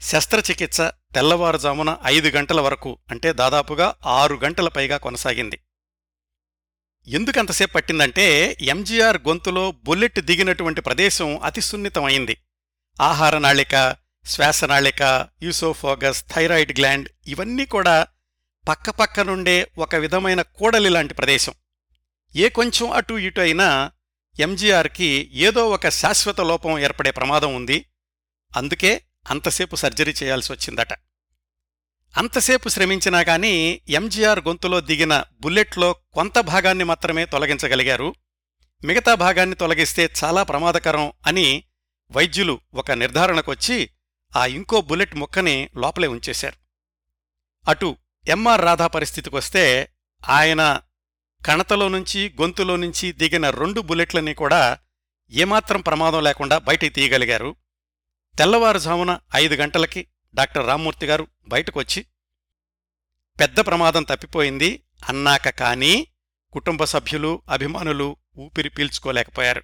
శస్త్రచికిత్స 0.01 0.81
తెల్లవారుజామున 0.81 1.99
ఐదు 2.05 2.29
గంటల 2.29 2.61
వరకు 2.61 2.99
అంటే 3.11 3.33
దాదాపుగా 3.33 3.95
ఆరు 4.07 4.35
గంటల 4.35 4.69
పైగా 4.69 4.97
కొనసాగింది. 4.97 5.61
ఎందుకంతసేపు 7.11 7.73
పట్టిందంటే 7.73 8.57
ఎంజీఆర్ 8.61 9.17
గొంతులో 9.29 9.71
బుల్లెట్ 9.85 10.21
దిగినటువంటి 10.21 10.81
ప్రదేశం 10.81 11.39
అతి 11.39 11.61
సున్నితమైంది. 11.61 12.37
ఆహార 13.01 13.39
నాళిక 13.39 13.97
శ్వాసనాళిక 14.27 15.29
యూసోఫోగస్ 15.43 16.25
థైరాయిడ్ 16.35 16.79
గ్లాండ్ 16.79 17.09
ఇవన్నీ 17.27 17.65
కూడా 17.65 18.07
పక్కపక్క 18.69 19.21
నుండే 19.21 19.71
ఒక 19.79 19.95
విధమైన 19.95 20.43
కూడలి 20.43 20.89
లాంటి 20.89 21.15
ప్రదేశం. 21.15 21.53
ఏ 22.37 22.49
కొంచెం 22.49 22.91
అటు 22.91 23.15
ఇటు 23.15 23.41
అయినా 23.41 23.91
ఎంజీఆర్కి 24.41 25.31
ఏదో 25.33 25.69
ఒక 25.71 25.89
శాశ్వత 25.89 26.41
లోపం 26.41 26.79
ఏర్పడే 26.79 27.11
ప్రమాదం 27.11 27.55
ఉంది. 27.55 27.85
అందుకే 28.57 29.03
అంతసేపు 29.31 29.77
సర్జరీ 29.77 30.15
చేయాల్సి 30.23 30.53
వచ్చిందట. 30.53 30.93
అంతసేపు 32.17 32.69
శ్రమించినా 32.69 33.23
కానీ 33.23 33.83
ఎంజీఆర్ 33.89 34.41
గొంతులో 34.41 34.81
దిగిన 34.81 35.25
బుల్లెట్లో 35.41 35.93
కొంత 35.93 36.39
భాగాన్ని 36.39 36.85
మాత్రమే 36.85 37.25
తొలగించగలిగారు. 37.25 38.15
మిగతా 38.85 39.15
భాగాన్ని 39.15 39.57
తొలగిస్తే 39.57 40.11
చాలా 40.25 40.43
ప్రమాదకరం 40.43 41.13
అని 41.27 41.65
వైద్యులు 42.11 42.61
ఒక 42.75 42.91
నిర్ధారణకొచ్చి 42.91 43.91
ఆ 44.37 44.47
ఇంకో 44.47 44.81
బుల్లెట్ 44.81 45.15
ముక్కని 45.15 45.69
లోపలే 45.77 46.09
ఉంచేశారు. 46.09 46.57
అటు 47.71 47.97
ఎంఆర్ 48.29 48.61
రాధా 48.61 48.87
పరిస్థితికొస్తే 48.87 49.89
ఆయన 50.29 50.81
కణతలో 51.47 51.89
నుంచి 51.89 52.35
గొంతులో 52.41 52.77
నుంచి 52.77 53.13
దిగిన 53.13 53.51
రెండు 53.51 53.81
బుల్లెట్లని 53.81 54.35
కూడా 54.35 54.79
ఏమాత్రం 55.31 55.81
ప్రమాదం 55.81 56.25
లేకుండా 56.25 56.59
బయటికి 56.59 56.95
తీయగలిగారు. 56.95 57.57
తెల్లవారుజామున 58.39 59.19
ఐదు 59.35 59.55
గంటలకి 59.55 60.07
డాక్టర్ 60.35 60.67
రామ్మూర్తి 60.67 61.07
గారు 61.07 61.27
బయటకొచ్చి 61.49 62.07
పెద్ద 63.41 63.61
ప్రమాదం 63.61 64.03
తప్పిపోయింది 64.03 64.83
అన్నాక 65.09 65.49
కానీ 65.49 66.07
కుటుంబ 66.53 66.85
సభ్యులు 66.85 67.43
అభిమానులు 67.51 68.17
ఊపిరి 68.39 68.69
పీల్చుకోలేకపోయారు. 68.69 69.63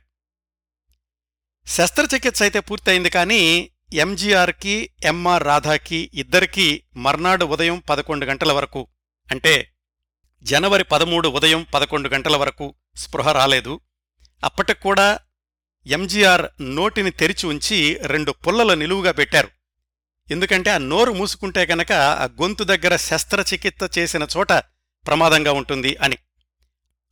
శస్త్రచికిత్స 1.66 2.42
అయితే 2.42 2.60
పూర్తయింది 2.60 3.10
కానీ 3.10 3.70
ఎంజీఆర్కి 3.92 4.90
ఎంఆర్ 5.04 5.44
రాధాకి 5.44 6.10
ఇద్దరికీ 6.14 6.82
మర్నాడు 6.96 7.44
ఉదయం 7.44 7.82
పదకొండు 7.90 8.26
గంటల 8.26 8.52
వరకు 8.52 8.88
అంటే 9.30 9.72
జనవరి 10.42 10.84
పదమూడు 10.84 11.28
ఉదయం 11.28 11.66
పదకొండు 11.74 12.08
గంటల 12.08 12.36
వరకు 12.36 12.74
స్పృహ 12.96 13.32
రాలేదు. 13.32 13.80
అప్పటికూడా 14.44 15.18
ఎంజీఆర్ 15.86 16.46
నోటిని 16.60 17.10
తెరిచి 17.10 17.46
ఉంచి 17.46 17.98
రెండు 18.02 18.32
పుల్లల 18.32 18.74
నిలువుగా 18.74 19.12
పెట్టారు. 19.12 19.55
ఎందుకంటే 20.30 20.70
ఆ 20.70 20.78
నోరు 20.78 21.12
మూసుకుంటే 21.12 21.66
గనక 21.66 21.92
ఆ 21.92 22.24
గొంతు 22.24 22.64
దగ్గర 22.64 22.96
శస్త్రచికిత్స 22.96 23.98
చేసిన 23.98 24.26
చోట 24.36 24.52
ప్రమాదంగా 25.06 25.52
ఉంటుంది 25.52 25.96
అని. 25.96 26.18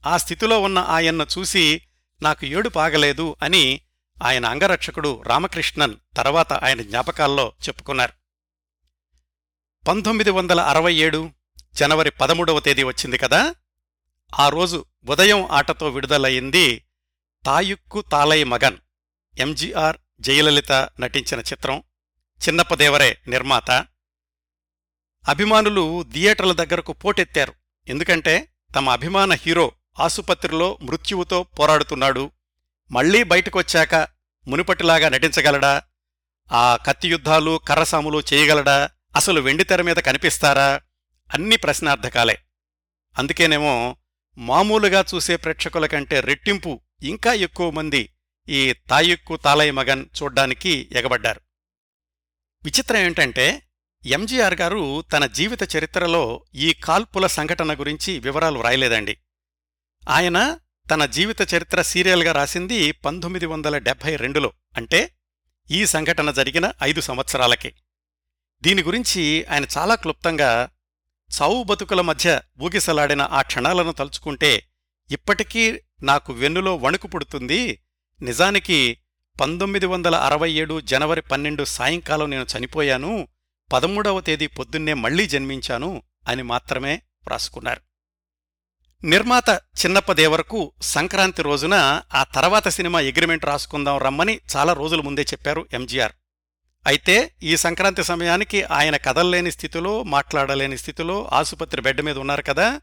ఆ 0.06 0.16
స్థితిలో 0.16 0.60
ఉన్న 0.60 0.78
ఆయన్ను 0.78 1.26
చూసి 1.38 1.82
నాకు 2.22 2.46
ఏడు 2.46 2.68
పాగలేదు 2.68 3.36
అని 3.42 3.80
ఆయన 4.22 4.46
అంగరక్షకుడు 4.46 5.22
రామకృష్ణన్ 5.26 5.94
తర్వాత 6.16 6.52
ఆయన 6.52 6.82
జ్ఞాపకాల్లో 6.82 7.52
చెప్పుకున్నారు. 7.68 8.12
పంతొమ్మిది 9.88 10.30
వందల 10.30 10.60
అరవై 10.60 10.94
ఏడు 10.94 11.30
జనవరి 11.74 12.10
పదమూడవ 12.10 12.60
తేదీ 12.60 12.82
వచ్చింది 12.82 13.18
కదా? 13.18 13.54
ఆ 14.38 14.48
రోజు 14.48 14.84
ఉదయం 15.10 15.48
ఆటతో 15.50 15.88
విడుదలయ్యింది 15.88 16.84
తాయుక్కు 17.46 18.00
తాలై 18.00 18.44
మగన్ 18.44 18.76
ఎంజీఆర్ 19.38 19.96
జయలలిత 20.20 20.72
నటించిన 20.72 21.40
చిత్రం. 21.40 21.82
చిన్నప్పదేవరే 22.48 23.18
నిర్మాత. 23.28 23.70
అభిమానులు 25.28 26.04
థియేటర్ల 26.12 26.52
దగ్గరకు 26.52 26.92
పోటెత్తారు. 26.92 27.54
ఎందుకంటే 27.88 28.48
తమ 28.76 28.90
అభిమాన 28.90 29.32
హీరో 29.32 29.72
ఆసుపత్రిలో 30.00 30.78
మృత్యువుతో 30.82 31.42
పోరాడుతున్నాడు. 31.42 32.30
మళ్ళీ 32.90 33.22
బయటకొచ్చాక 33.22 33.94
మునుపటిలాగా 34.48 35.08
నటించగలడా? 35.08 35.82
ఆ 36.52 36.76
కత్తియుద్ధాలు 36.76 37.60
కర్రసాములు 37.68 38.22
చేయగలడా? 38.34 38.90
అసలు 39.16 39.40
వెండితెర 39.40 39.82
మీద 39.82 39.96
కనిపిస్తారా? 39.96 40.80
అన్ని 41.34 41.56
ప్రశ్నార్థకాలే. 41.56 42.38
అందుకేనేమో 43.18 43.96
మామూలుగా 44.38 45.04
చూసే 45.14 45.36
ప్రేక్షకుల 45.36 45.86
కంటే 45.86 46.20
రెట్టింపు 46.20 46.80
ఇంకా 47.02 47.32
ఎక్కువ 47.32 47.70
మంది 47.70 48.10
ఈ 48.48 48.72
తాయిక్కు 48.72 49.36
తాలై 49.36 49.70
మగన్ 49.70 50.06
చూడ్డానికి 50.22 50.88
ఎగబడ్డారు. 50.92 51.40
విచిత్రం 52.64 52.98
ఏంటంటే 52.98 53.62
ఎంజీఆర్ 54.06 54.54
గారు 54.54 55.02
తన 55.02 55.26
జీవిత 55.26 55.76
చరిత్రలో 55.76 56.44
ఈ 56.54 56.72
కాల్పుల 56.72 57.26
సంఘటన 57.26 57.74
గురించి 57.74 58.18
వివరాలు 58.18 58.58
వ్రాయలేదండి. 58.58 59.18
ఆయన 60.08 60.58
తన 60.90 61.06
జీవిత 61.06 61.54
చరిత్ర 61.54 61.82
సీరియల్గా 61.82 62.32
రాసింది 62.32 62.92
పంతొమ్మిది 62.92 63.46
వందల 63.46 63.78
డెబ్భై 63.78 64.16
రెండులో. 64.16 64.52
అంటే 64.76 65.10
ఈ 65.70 65.86
సంఘటన 65.86 66.30
జరిగిన 66.30 66.72
ఐదు 66.82 67.00
సంవత్సరాలకి. 67.00 67.72
దీని 68.62 68.82
గురించి 68.82 69.44
ఆయన 69.44 69.66
చాలా 69.78 69.94
క్లుప్తంగా 69.94 70.68
చావు 71.42 71.62
బతుకుల 71.62 72.00
మధ్య 72.00 72.40
ఊగిసలాడిన 72.60 73.22
ఆ 73.22 73.42
క్షణాలను 73.42 73.92
తలుచుకుంటే 73.92 74.66
ఇప్పటికీ 75.10 75.80
నాకు 76.02 76.32
వెన్నులో 76.32 76.76
వణుకు 76.76 77.06
పుడుతుంది 77.06 77.84
నిజానికి 78.22 78.98
పంతొమ్మిది 79.40 79.86
వందల 79.86 80.14
అరవై 80.14 80.52
ఏడు 80.52 80.80
జనవరి 80.80 81.22
పన్నెండు 81.22 81.64
సాయంకాలం 81.64 82.30
నేను 82.30 82.46
చనిపోయాను. 82.58 83.28
పదమూడవ 83.72 84.20
తేదీ 84.20 84.46
పొద్దున్నే 84.46 84.94
మళ్ళీ 84.94 85.26
జన్మించాను 85.26 86.02
అని 86.28 86.42
మాత్రమే 86.42 86.94
వ్రాసుకున్నారు. 86.94 87.80
నిర్మాత 89.06 89.48
చిన్నప్పదేవరకు 89.50 90.72
సంక్రాంతి 90.82 91.42
రోజున 91.42 92.02
ఆ 92.14 92.22
తర్వాత 92.22 92.68
సినిమా 92.68 93.00
ఎగ్రిమెంట్ 93.00 93.44
రాసుకుందాం 93.44 93.98
రమ్మని 93.98 94.40
చాలా 94.56 94.72
రోజుల 94.72 95.00
ముందే 95.00 95.22
చెప్పారు 95.22 95.66
ఎంజీఆర్. 95.72 96.12
అయితే 96.86 97.34
ఈ 97.42 97.56
సంక్రాంతి 97.56 98.04
సమయానికి 98.04 98.62
ఆయన 98.62 98.96
కదల్లేని 98.96 99.52
స్థితిలో 99.52 100.02
మాట్లాడలేని 100.02 100.78
స్థితిలో 100.78 101.30
ఆసుపత్రి 101.32 101.82
బెడ్ 101.82 102.02
మీద 102.02 102.18
ఉన్నారు 102.18 102.42
కదా. 102.42 102.80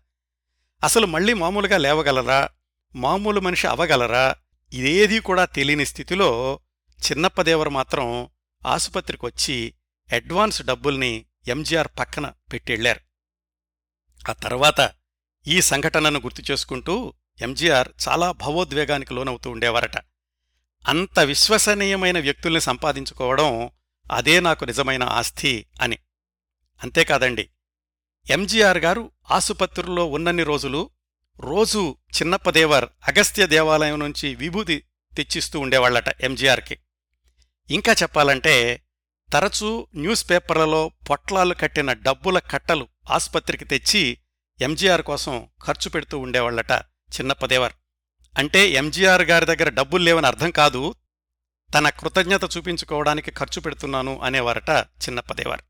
అసలు 0.84 1.06
మళ్ళీ 1.06 1.34
మామూలుగా 1.34 1.78
లేవగలరా? 1.78 2.50
మామూలు 2.96 3.40
మనిషి 3.40 3.68
అవగలరా 3.68 4.36
ఇదేదీ 4.74 5.20
కూడా 5.20 5.46
తెలియని 5.46 5.86
స్థితిలో 5.86 6.60
చిన్నప్పదేవరు 7.00 7.70
మాత్రం 7.70 8.30
ఆసుపత్రికొచ్చి 8.66 9.74
అడ్వాన్స్ 10.14 10.62
డబ్బుల్ని 10.62 11.26
ఎంజీఆర్ 11.48 11.88
పక్కన 12.00 12.34
పెట్టెళ్ళారు 12.54 13.00
ఆ 14.30 14.34
తర్వాత 14.34 14.92
ఈ 15.48 15.62
సంఘటనను 15.62 16.20
గుర్తు 16.20 16.52
చేసుకుంటూ 16.52 17.14
ఎంజీఆర్ 17.42 17.90
చాలా 18.08 18.32
భావోద్వేగానికి 18.32 19.14
లోనవుతూ 19.14 19.50
ఉండేవారట. 19.50 19.98
అంత 20.88 21.20
విశ్వసనీయమైన 21.20 22.20
వ్యక్తుల్ని 22.20 22.62
సంపాదించుకోవడం 22.62 23.70
అదే 24.12 24.40
నాకు 24.40 24.66
నిజమైన 24.66 25.04
ఆస్తి 25.04 25.66
అని. 25.82 25.98
అంతేకాదండి 26.84 27.50
ఎంజీఆర్ 28.30 28.78
గారు 28.78 29.12
ఆసుపత్రుల్లో 29.32 30.06
ఉన్నన్ని 30.06 30.44
రోజులు 30.44 30.90
రోజూ 31.42 31.98
చిన్నప్పదేవర్ 32.18 32.86
అగస్త్య 33.08 33.48
దేవాలయం 33.48 34.00
నుంచి 34.00 34.36
విభూతి 34.36 34.84
తెచ్చిస్తూ 35.18 35.60
ఉండేవాళ్ళట 35.60 36.24
ఎంజీఆర్కి. 36.24 36.78
ఇంకా 37.72 37.94
చెప్పాలంటే 37.94 38.82
తరచూ 39.34 39.88
న్యూస్ 39.96 40.30
పేపర్లలో 40.30 40.92
పొట్లాలు 41.10 41.54
కట్టిన 41.54 41.94
డబ్బుల 41.94 42.40
కట్టలు 42.40 42.88
ఆస్పత్రికి 43.12 43.66
తెచ్చి 43.66 44.18
ఎంజీఆర్ 44.62 45.02
కోసం 45.02 45.48
ఖర్చు 45.68 45.90
పెడుతూ 45.90 46.20
ఉండేవాళ్ళట 46.20 46.72
చిన్నప్పదేవర్. 47.12 47.74
అంటే 48.38 48.70
ఎంజీఆర్ 48.70 49.22
గారి 49.22 49.46
దగ్గర 49.46 49.70
డబ్బులు 49.70 50.04
లేవని 50.04 50.28
అర్థం 50.28 50.52
కాదు 50.52 50.96
తన 51.78 51.90
కృతజ్ఞత 51.90 52.58
చూపించుకోవడానికి 52.58 53.32
ఖర్చు 53.32 53.62
పెడుతున్నాను 53.62 54.20
అనేవారట 54.20 54.70
చిన్నప్పదేవర్. 54.70 55.62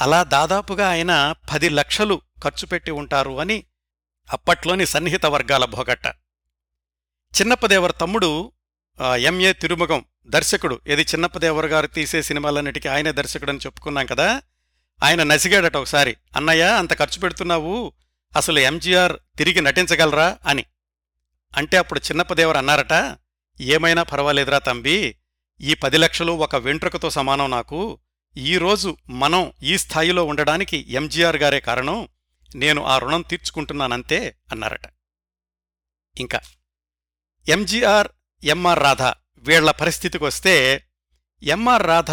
అలా 0.00 0.22
దాదాపుగా 0.22 0.88
ఆయన 0.88 1.34
పది 1.52 1.68
లక్షలు 1.68 2.20
ఖర్చు 2.44 2.66
పెట్టి 2.66 2.90
ఉంటారు 2.90 3.40
అని 3.40 3.64
అప్పట్లోని 4.32 4.86
సన్నిహిత 4.86 5.26
వర్గాల 5.26 5.64
భోగట్ట 5.64 6.06
చిన్నప్పదేవర్ 7.40 7.92
తమ్ముడు 8.00 8.52
ఎంఏ 9.16 9.52
తిరుముగం 9.52 10.04
దర్శకుడు. 10.26 10.80
ఏది 10.88 11.02
చిన్నప్పదేవర్ 11.02 11.66
గారు 11.66 11.86
తీసే 11.86 12.22
సినిమాలన్నిటికీ 12.22 12.88
ఆయనే 12.88 13.12
దర్శకుడని 13.12 13.58
చెప్పుకున్నాం 13.58 14.06
కదా. 14.06 14.42
ఆయన 15.02 15.22
నసిగాడట 15.22 15.76
ఒకసారి 15.76 16.16
అన్నయ్య 16.36 16.62
అంత 16.62 16.98
ఖర్చు 16.98 17.20
పెడుతున్నావు 17.20 17.92
అసలు 18.36 18.58
ఎంజీఆర్ 18.58 19.12
తిరిగి 19.38 19.60
నటించగలరా? 19.60 20.38
అని. 20.46 20.64
అంటే 21.56 21.76
అప్పుడు 21.76 22.00
చిన్నప్పదేవర్ 22.00 22.56
అన్నారట 22.56 23.18
ఏమైనా 23.60 24.02
పర్వాలేదురా 24.02 24.58
తంబి 24.58 25.16
ఈ 25.60 25.74
పది 25.74 25.98
లక్షలు 25.98 26.32
ఒక 26.32 26.56
వెంట్రుకతో 26.56 27.10
సమానం 27.10 27.50
నాకు. 27.50 27.98
ఈరోజు 28.36 28.96
మనం 29.10 29.52
ఈ 29.62 29.78
స్థాయిలో 29.78 30.24
ఉండడానికి 30.24 30.92
ఎంజీఆర్ 30.92 31.36
గారే 31.36 31.60
కారణం. 31.60 32.08
నేను 32.54 32.84
ఆ 32.84 32.98
రుణం 32.98 33.22
తీర్చుకుంటున్నానంతే 33.22 34.36
అన్నారట. 34.52 34.84
ఇంకా 36.20 36.40
ఎంజీఆర్ 37.48 38.08
ఎంఆర్ 38.44 38.78
రాధ 38.78 39.02
వీళ్ళ 39.38 39.70
పరిస్థితికొస్తే 39.70 40.84
ఎంఆర్ 41.42 41.82
రాధ 41.82 42.10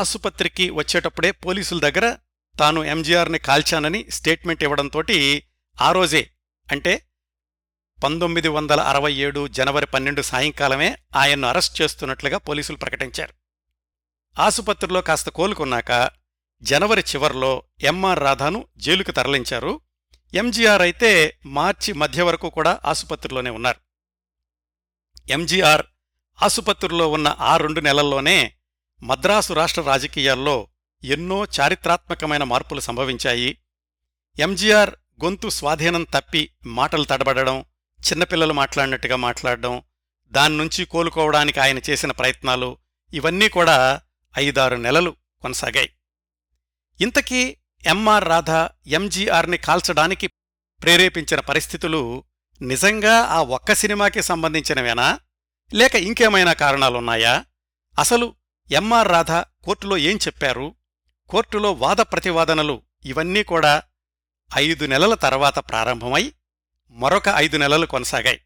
ఆసుపత్రికి 0.00 0.70
వచ్చేటప్పుడే 0.70 1.30
పోలీసుల 1.30 1.80
దగ్గర 1.80 2.16
తాను 2.58 2.84
ఎంజీఆర్ని 2.84 3.38
కాల్చానని 3.38 4.10
స్టేట్మెంట్ 4.10 4.62
ఇవ్వడంతో 4.62 5.02
ఆ 5.80 5.92
రోజే 5.92 6.30
అంటే 6.72 7.02
పంతొమ్మిది 8.04 8.48
వందల 8.48 8.80
అరవై 8.80 9.12
ఏడు 9.12 9.48
జనవరి 9.48 9.86
పన్నెండు 9.86 10.22
సాయంకాలమే 10.22 10.98
ఆయన్ను 11.16 11.48
అరెస్ట్ 11.48 11.82
చేస్తున్నట్లుగా 11.82 12.38
పోలీసులు 12.38 12.76
ప్రకటించారు. 12.76 13.34
ఆసుపత్రిలో 14.40 15.00
కాస్త 15.00 15.28
కోలుకున్నాక 15.28 16.10
జనవరి 16.62 17.00
చివర్లో 17.00 17.62
ఎంఆర్ 17.82 18.18
రాధాను 18.18 18.66
జైలుకు 18.76 19.10
తరలించారు. 19.10 19.80
ఎంజీఆర్ 20.34 20.82
అయితే 20.82 21.38
మార్చి 21.46 21.92
మధ్య 21.92 22.22
వరకు 22.22 22.50
కూడా 22.50 22.80
ఆసుపత్రిలోనే 22.84 23.50
ఉన్నారు. 23.50 23.78
ఎంజీఆర్ 25.30 25.82
ఆసుపత్రిలో 26.42 27.10
ఉన్న 27.10 27.36
ఆ 27.40 27.56
రెండు 27.56 27.80
నెలల్లోనే 27.80 28.52
మద్రాసు 29.02 29.52
రాష్ట్ర 29.52 29.82
రాజకీయాల్లో 29.82 30.68
ఎన్నో 31.04 31.44
చారిత్రాత్మకమైన 31.44 32.44
మార్పులు 32.44 32.80
సంభవించాయి. 32.80 33.58
ఎంజీఆర్ 34.38 34.90
గొంతు 35.24 35.48
స్వాధీనం 35.48 36.04
తప్పి 36.04 36.50
మాటలు 36.66 37.04
తడబడడం 37.04 37.60
చిన్నపిల్లలు 38.00 38.52
మాట్లాడినట్టుగా 38.52 39.16
మాట్లాడడం 39.16 39.82
దాన్నుంచి 40.30 40.84
కోలుకోవడానికి 40.84 41.60
ఆయన 41.60 41.78
చేసిన 41.90 42.12
ప్రయత్నాలు 42.12 42.78
ఇవన్నీ 43.12 43.48
కూడా 43.48 44.00
ఐదారు 44.38 44.76
నెలలు 44.76 45.16
కొనసాగాయి. 45.42 45.90
ఇంతకీ 47.00 47.56
ఎంఆర్ 47.86 48.24
రాధ 48.24 48.50
ఎంజీఆర్ని 48.86 49.58
కాల్చడానికి 49.58 50.26
ప్రేరేపించిన 50.82 51.40
పరిస్థితులు 51.40 52.24
నిజంగా 52.62 53.20
ఆ 53.20 53.42
ఒక్క 53.42 53.74
సినిమాకి 53.74 54.22
సంబంధించినవేనా? 54.22 55.20
లేక 55.74 55.94
ఇంకేమైనా 55.94 56.52
కారణాలున్నాయా? 56.52 57.44
అసలు 57.98 58.34
ఎంఆర్ 58.72 59.08
రాధ 59.08 59.30
కోర్టులో 59.30 59.96
ఏం 59.96 60.16
చెప్పారు? 60.16 60.74
కోర్టులో 61.28 61.72
వాద 61.72 61.96
ప్రతివాదనలు 61.96 62.82
ఇవన్నీ 63.04 63.42
కూడా 63.42 63.82
ఐదు 64.56 64.84
నెలల 64.84 65.14
తర్వాత 65.14 65.58
ప్రారంభమై 65.58 66.32
మరొక 66.90 67.28
ఐదు 67.34 67.56
నెలలు 67.56 67.86
కొనసాగాయి. 67.86 68.40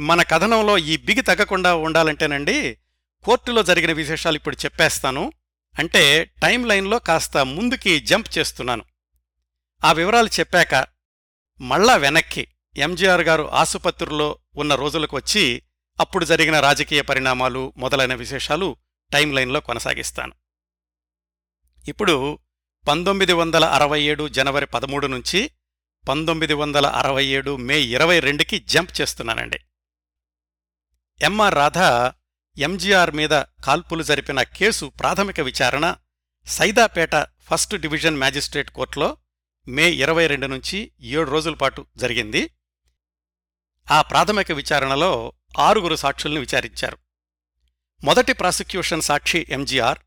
మన 0.00 0.22
కథనంలో 0.22 0.78
ఈ 0.78 0.96
బిగి 0.96 1.20
తగ్గకుండా 1.20 1.74
ఉండాలంటేనండి 1.74 2.78
కోర్టులో 3.24 3.62
జరిగిన 3.62 3.92
విశేషాలు 3.92 4.36
ఇప్పుడు 4.36 4.56
చెప్పేస్తాను. 4.56 5.32
అంటే 5.78 6.24
టైం 6.24 6.66
లైన్లో 6.66 6.98
కాస్త 6.98 7.36
ముందుకి 7.36 8.00
జంప్ 8.00 8.38
చేస్తున్నాను. 8.38 8.84
ఆ 9.84 9.92
వివరాలు 9.92 10.26
చెప్పాక 10.26 10.86
మళ్ళా 11.60 11.96
వెనక్కి 11.96 12.48
ఎంజీఆర్ 12.76 13.20
గారు 13.20 13.50
ఆసుపత్రిలో 13.50 14.38
ఉన్న 14.56 14.74
రోజులకు 14.74 15.16
వచ్చి 15.16 15.62
అప్పుడు 16.00 16.24
జరిగిన 16.24 16.60
రాజకీయ 16.60 17.02
పరిణామాలు 17.02 17.72
మొదలైన 17.76 18.14
విశేషాలు 18.14 18.76
టైం 19.12 19.32
లైన్లో 19.32 19.60
కొనసాగిస్తాను. 19.60 20.32
ఇప్పుడు 21.88 22.38
పంతొమ్మిది 22.88 23.32
వందల 23.32 23.64
అరవై 23.64 24.02
ఏడు 24.02 24.28
జనవరి 24.28 24.66
పదమూడు 24.66 25.06
నుంచి 25.06 25.50
పంతొమ్మిది 26.08 26.54
వందల 26.54 26.86
అరవై 26.86 27.26
ఏడు 27.26 27.56
మే 27.56 27.80
ఇరవై 27.80 28.20
రెండుకి 28.20 28.58
జంప్ 28.58 29.00
చేస్తున్నానండి. 29.00 29.58
ఎంఆర్ 31.22 31.54
రాధ 31.54 31.78
ఎంజీఆర్ 32.58 33.10
మీద 33.10 33.30
కాల్పులు 33.64 34.02
జరిపిన 34.02 34.42
కేసు 34.42 34.86
ప్రాథమిక 34.86 35.40
విచారణ 35.40 35.94
సైదాపేట 36.46 37.14
ఫస్ట్ 37.50 37.74
డివిజన్ 37.74 38.16
మ్యాజిస్ట్రేట్ 38.16 38.70
కోర్టులో 38.70 39.16
మే 39.68 39.90
ఇరవై 39.90 40.26
రెండు 40.26 40.46
నుంచి 40.46 40.92
ఏడు 41.00 41.30
రోజుల 41.30 41.54
పాటు 41.54 41.86
జరిగింది. 41.96 42.50
ఆ 43.90 44.02
ప్రాథమిక 44.02 44.52
విచారణలో 44.52 45.32
ఆరుగురు 45.58 45.96
సాక్షుల్ని 45.96 46.40
విచారించారు. 46.40 46.98
మొదటి 48.04 48.32
ప్రాసిక్యూషన్ 48.32 49.02
సాక్షి 49.02 49.46
ఎంజీఆర్ 49.50 49.98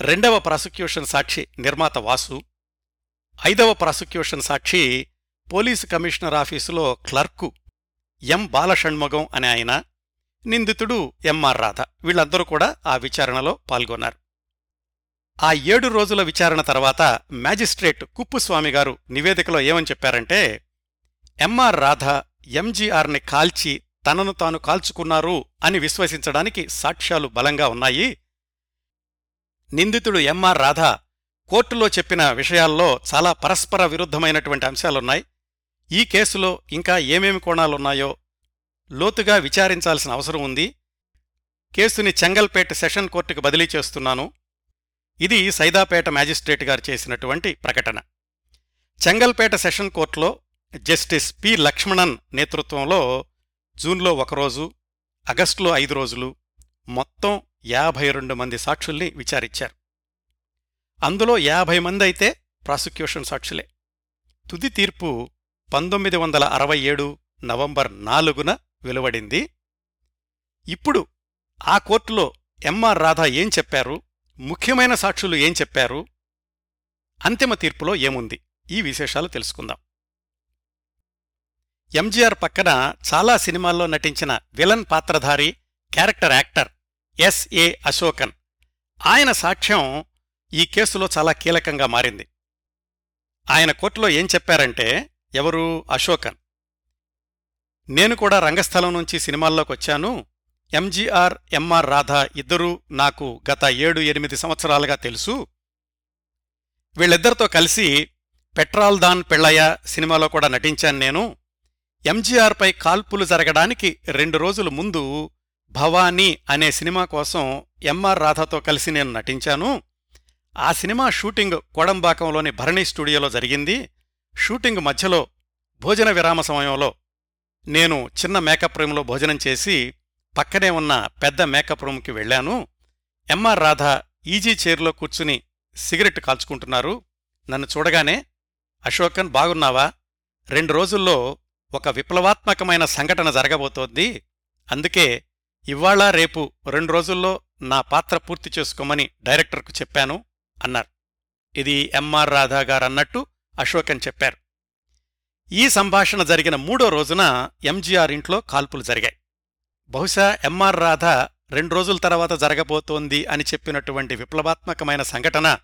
రెండవ 0.00 0.38
ప్రాసిక్యూషన్ 0.38 1.06
సాక్షి 1.06 1.48
నిర్మాత 1.58 1.98
వాసు 1.98 2.42
ఐదవ 3.46 3.74
ప్రాసిక్యూషన్ 3.74 4.42
సాక్షి 4.42 5.06
పోలీసు 5.52 5.86
కమిషనర్ 5.86 6.34
ఆఫీసులో 6.34 6.94
క్లర్కు 6.94 7.52
ఎం 8.22 8.46
బాలషణ్ముగం 8.46 9.28
అనే 9.34 9.48
ఆయన 9.48 9.82
నిందితుడు 10.46 11.12
ఎంఆర్ 11.24 11.58
రాధ. 11.58 11.80
వీళ్ళందరూ 11.80 12.44
కూడా 12.44 12.76
ఆ 12.86 12.96
విచారణలో 12.96 13.58
పాల్గొన్నారు. 13.70 14.16
ఆ 15.42 15.52
ఏడు 15.52 15.88
రోజుల 15.88 16.22
విచారణ 16.22 16.60
తర్వాత 16.60 17.20
మ్యాజిస్ట్రేట్ 17.32 18.04
కుప్పుస్వామి 18.04 18.70
గారు 18.70 18.98
నివేదికలో 19.10 19.60
ఏమని 19.60 19.86
చెప్పారంటే 19.90 20.64
ఎంఆర్ 21.40 21.76
రాధ 21.76 22.04
ఎంజీఆర్ని 22.46 23.20
కాల్చి 23.20 23.82
తనను 24.06 24.32
తాను 24.32 24.58
కాల్చుకున్నారు 24.58 25.44
అని 25.64 25.78
విశ్వసించడానికి 25.78 26.68
సాక్ష్యాలు 26.68 27.28
బలంగా 27.28 27.68
ఉన్నాయి. 27.68 28.18
నిందితుడు 29.72 30.18
ఎంఆర్ 30.18 30.58
రాధ 30.58 30.80
కోర్టులో 31.50 31.88
చెప్పిన 31.88 32.30
విషయాల్లో 32.30 33.00
చాలా 33.14 33.32
పరస్పర 33.32 33.86
విరుద్ధమైనటువంటి 33.86 34.66
అంశాలున్నాయి. 34.66 35.24
ఈ 35.92 36.04
కేసులో 36.04 36.62
ఇంకా 36.72 36.98
ఏమేమి 36.98 37.40
కోణాలున్నాయో 37.40 38.16
లోతుగా 38.92 39.36
విచారించాల్సిన 39.36 40.12
అవసరం 40.12 40.42
ఉంది. 40.42 40.74
కేసుని 41.74 42.10
చెంగల్పేట 42.10 42.72
సెషన్ 42.72 43.08
కోర్టుకు 43.08 43.40
బదిలీ 43.40 43.68
చేస్తున్నాను. 43.76 44.32
ఇది 45.20 45.52
సైదాపేట 45.52 46.08
మ్యాజిస్ట్రేట్ 46.08 46.62
గారు 46.62 46.90
చేసినటువంటి 46.90 47.54
ప్రకటన. 47.54 47.98
చెంగల్పేట 49.08 49.54
సెషన్ 49.54 49.90
కోర్టులో 49.90 50.38
జస్టిస్ 50.76 51.34
పి 51.44 51.56
లక్ష్మణన్ 51.56 52.18
నేతృత్వంలో 52.32 53.24
జూన్లో 53.76 54.14
ఒకరోజు 54.14 54.74
ఆగస్టులో 55.30 55.76
ఐదు 55.76 55.94
రోజులు 55.94 56.36
మొత్తం 56.88 57.42
యాభై 57.64 58.10
రెండు 58.10 58.34
మంది 58.34 58.58
సాక్షుల్ని 58.58 59.10
విచారించారు. 59.10 59.74
అందులో 61.04 61.38
యాభై 61.38 61.78
మంది 61.78 62.04
అయితే 62.04 62.36
ప్రాసిక్యూషన్ 62.66 63.24
సాక్షులే. 63.24 63.68
తుది 64.50 64.68
తీర్పు 64.68 65.30
పంతొమ్మిది 65.74 66.16
వందల 66.16 66.44
అరవై 66.44 66.78
ఏడు 66.78 67.18
నవంబర్ 67.44 68.04
నాలుగున 68.04 68.58
వెలువడింది. 68.84 69.50
ఇప్పుడు 70.68 71.06
ఆ 71.64 71.78
కోర్టులో 71.78 72.32
ఎంఆర్ 72.64 72.98
రాధా 72.98 73.26
ఏం 73.26 73.48
చెప్పారు? 73.48 74.02
ముఖ్యమైన 74.38 74.94
సాక్షులు 74.94 75.36
ఏం 75.36 75.52
చెప్పారు? 75.52 76.06
అంతిమ 77.24 77.54
తీర్పులో 77.54 77.96
ఏముంది? 77.96 78.40
ఈ 78.70 78.82
విశేషాలు 78.82 79.28
తెలుసుకుందాం. 79.28 79.76
ఎంజీఆర్ 81.94 82.34
పక్కన 82.42 82.94
చాలా 83.14 83.36
సినిమాల్లో 83.36 83.86
నటించిన 83.86 84.38
విలన్ 84.54 84.84
పాత్రధారి 84.90 85.56
క్యారెక్టర్ 85.92 86.32
యాక్టర్ 86.32 86.68
ఎస్ఏ 87.20 87.74
అశోకన్. 87.86 88.32
ఆయన 89.06 89.32
సాక్ష్యం 89.32 90.04
ఈ 90.52 90.66
కేసులో 90.66 91.08
చాలా 91.18 91.32
కీలకంగా 91.32 91.86
మారింది. 91.86 92.28
ఆయన 93.50 93.72
కోర్టులో 93.72 94.08
ఏం 94.08 94.26
చెప్పారంటే 94.26 95.10
ఎవరు? 95.34 95.84
అశోకన్. 95.90 96.36
నేను 97.88 98.16
కూడా 98.16 98.38
రంగస్థలం 98.38 98.92
నుంచి 98.92 99.20
సినిమాల్లోకొచ్చాను. 99.20 100.26
ఎంజీఆర్ 100.74 101.34
ఎంఆర్ 101.52 101.86
రాధా 101.86 102.28
ఇద్దరూ 102.36 102.80
నాకు 102.90 103.42
గత 103.50 103.64
ఏడు 103.64 104.00
ఎనిమిది 104.00 104.36
సంవత్సరాలుగా 104.36 104.94
తెలుసు. 104.94 105.46
వీళ్ళిద్దరితో 106.98 107.46
కలిసి 107.46 108.08
పెట్రాల్ 108.58 109.00
దాన్ 109.00 109.22
పెళ్ళయ్య 109.30 109.76
సినిమాలో 109.86 110.28
కూడా 110.28 110.48
నటించాను 110.48 110.98
నేను. 110.98 111.36
ఎంజీఆర్పై 112.06 112.72
కాల్పులు 112.72 113.24
జరగడానికి 113.24 113.98
రెండు 114.08 114.38
రోజుల 114.38 114.68
ముందు 114.68 115.30
భవానీ 115.70 116.38
అనే 116.50 116.70
సినిమా 116.70 117.04
కోసం 117.04 117.62
ఎంఆర్ 117.82 118.18
రాధాతో 118.18 118.60
కలిసి 118.60 118.90
నేను 118.90 119.12
నటించాను. 119.12 119.82
ఆ 120.58 120.72
సినిమా 120.72 121.10
షూటింగ్ 121.10 121.60
కోడంబాకంలోని 121.74 122.50
భరణి 122.50 122.84
స్టూడియోలో 122.84 123.30
జరిగింది. 123.30 123.88
షూటింగ్ 124.36 124.78
మధ్యలో 124.78 125.26
భోజన 125.80 126.10
విరామ 126.10 126.40
సమయంలో 126.40 126.94
నేను 127.68 128.06
చిన్న 128.06 128.38
మేకప్ 128.38 128.78
రూమ్లో 128.78 129.02
భోజనం 129.02 129.38
చేసి 129.46 129.94
పక్కనే 130.38 130.70
ఉన్న 130.70 131.08
పెద్ద 131.22 131.42
మేకప్ 131.42 131.84
రూమ్కి 131.84 132.12
వెళ్ళాను. 132.12 132.68
ఎంఆర్ 133.30 133.60
రాధ 133.60 134.00
ఈజీ 134.26 134.56
చైర్లో 134.68 134.92
కూర్చుని 134.92 135.42
సిగరెట్ 135.76 136.20
కాల్చుకుంటున్నారు. 136.20 137.04
నన్ను 137.50 137.68
చూడగానే 137.76 138.26
అశోకన్ 138.86 139.28
బాగున్నావా? 139.28 139.92
రెండు 140.48 140.72
రోజుల్లో 140.72 141.38
ఒక 141.74 141.88
విప్లవాత్మకమైన 141.88 142.84
సంఘటన 142.84 143.30
జరగబోతోంది. 143.30 144.26
అందుకే 144.72 145.24
ఇవాళ 145.68 146.10
రేపు 146.10 146.52
రెండు 146.66 146.92
రోజుల్లో 146.92 147.40
నా 147.62 147.80
పాత్ర 147.80 148.16
పూర్తి 148.16 148.50
చేసుకోమని 148.58 149.10
డైరెక్టర్కు 149.22 149.72
చెప్పాను 149.72 150.24
అన్నారు. 150.62 150.86
ఇది 151.58 151.90
ఎంఆర్ 151.94 152.30
రాధా 152.30 152.60
గారన్నట్టు 152.60 153.26
అశోకన్ 153.60 154.00
చెప్పారు. 154.06 154.41
ఈ 155.52 155.68
సంభాషణ 155.68 156.22
జరిగిన 156.22 156.56
మూడో 156.56 156.88
రోజున 156.88 157.50
ఎంజీఆర్ 157.64 158.12
ఇంట్లో 158.12 158.40
కాల్పులు 158.40 158.82
జరిగాయి. 158.82 159.16
బహుశా 159.88 160.38
ఎంఆర్ 160.44 160.76
రాధ 160.76 161.04
రెండు 161.54 161.74
రోజుల 161.74 161.96
తర్వాత 161.96 162.32
జరగబోతోంది 162.32 163.26
అని 163.26 163.44
చెప్పినటువంటి 163.44 164.16
విప్లవాత్మకమైన 164.16 165.02
సంఘటన 165.02 165.58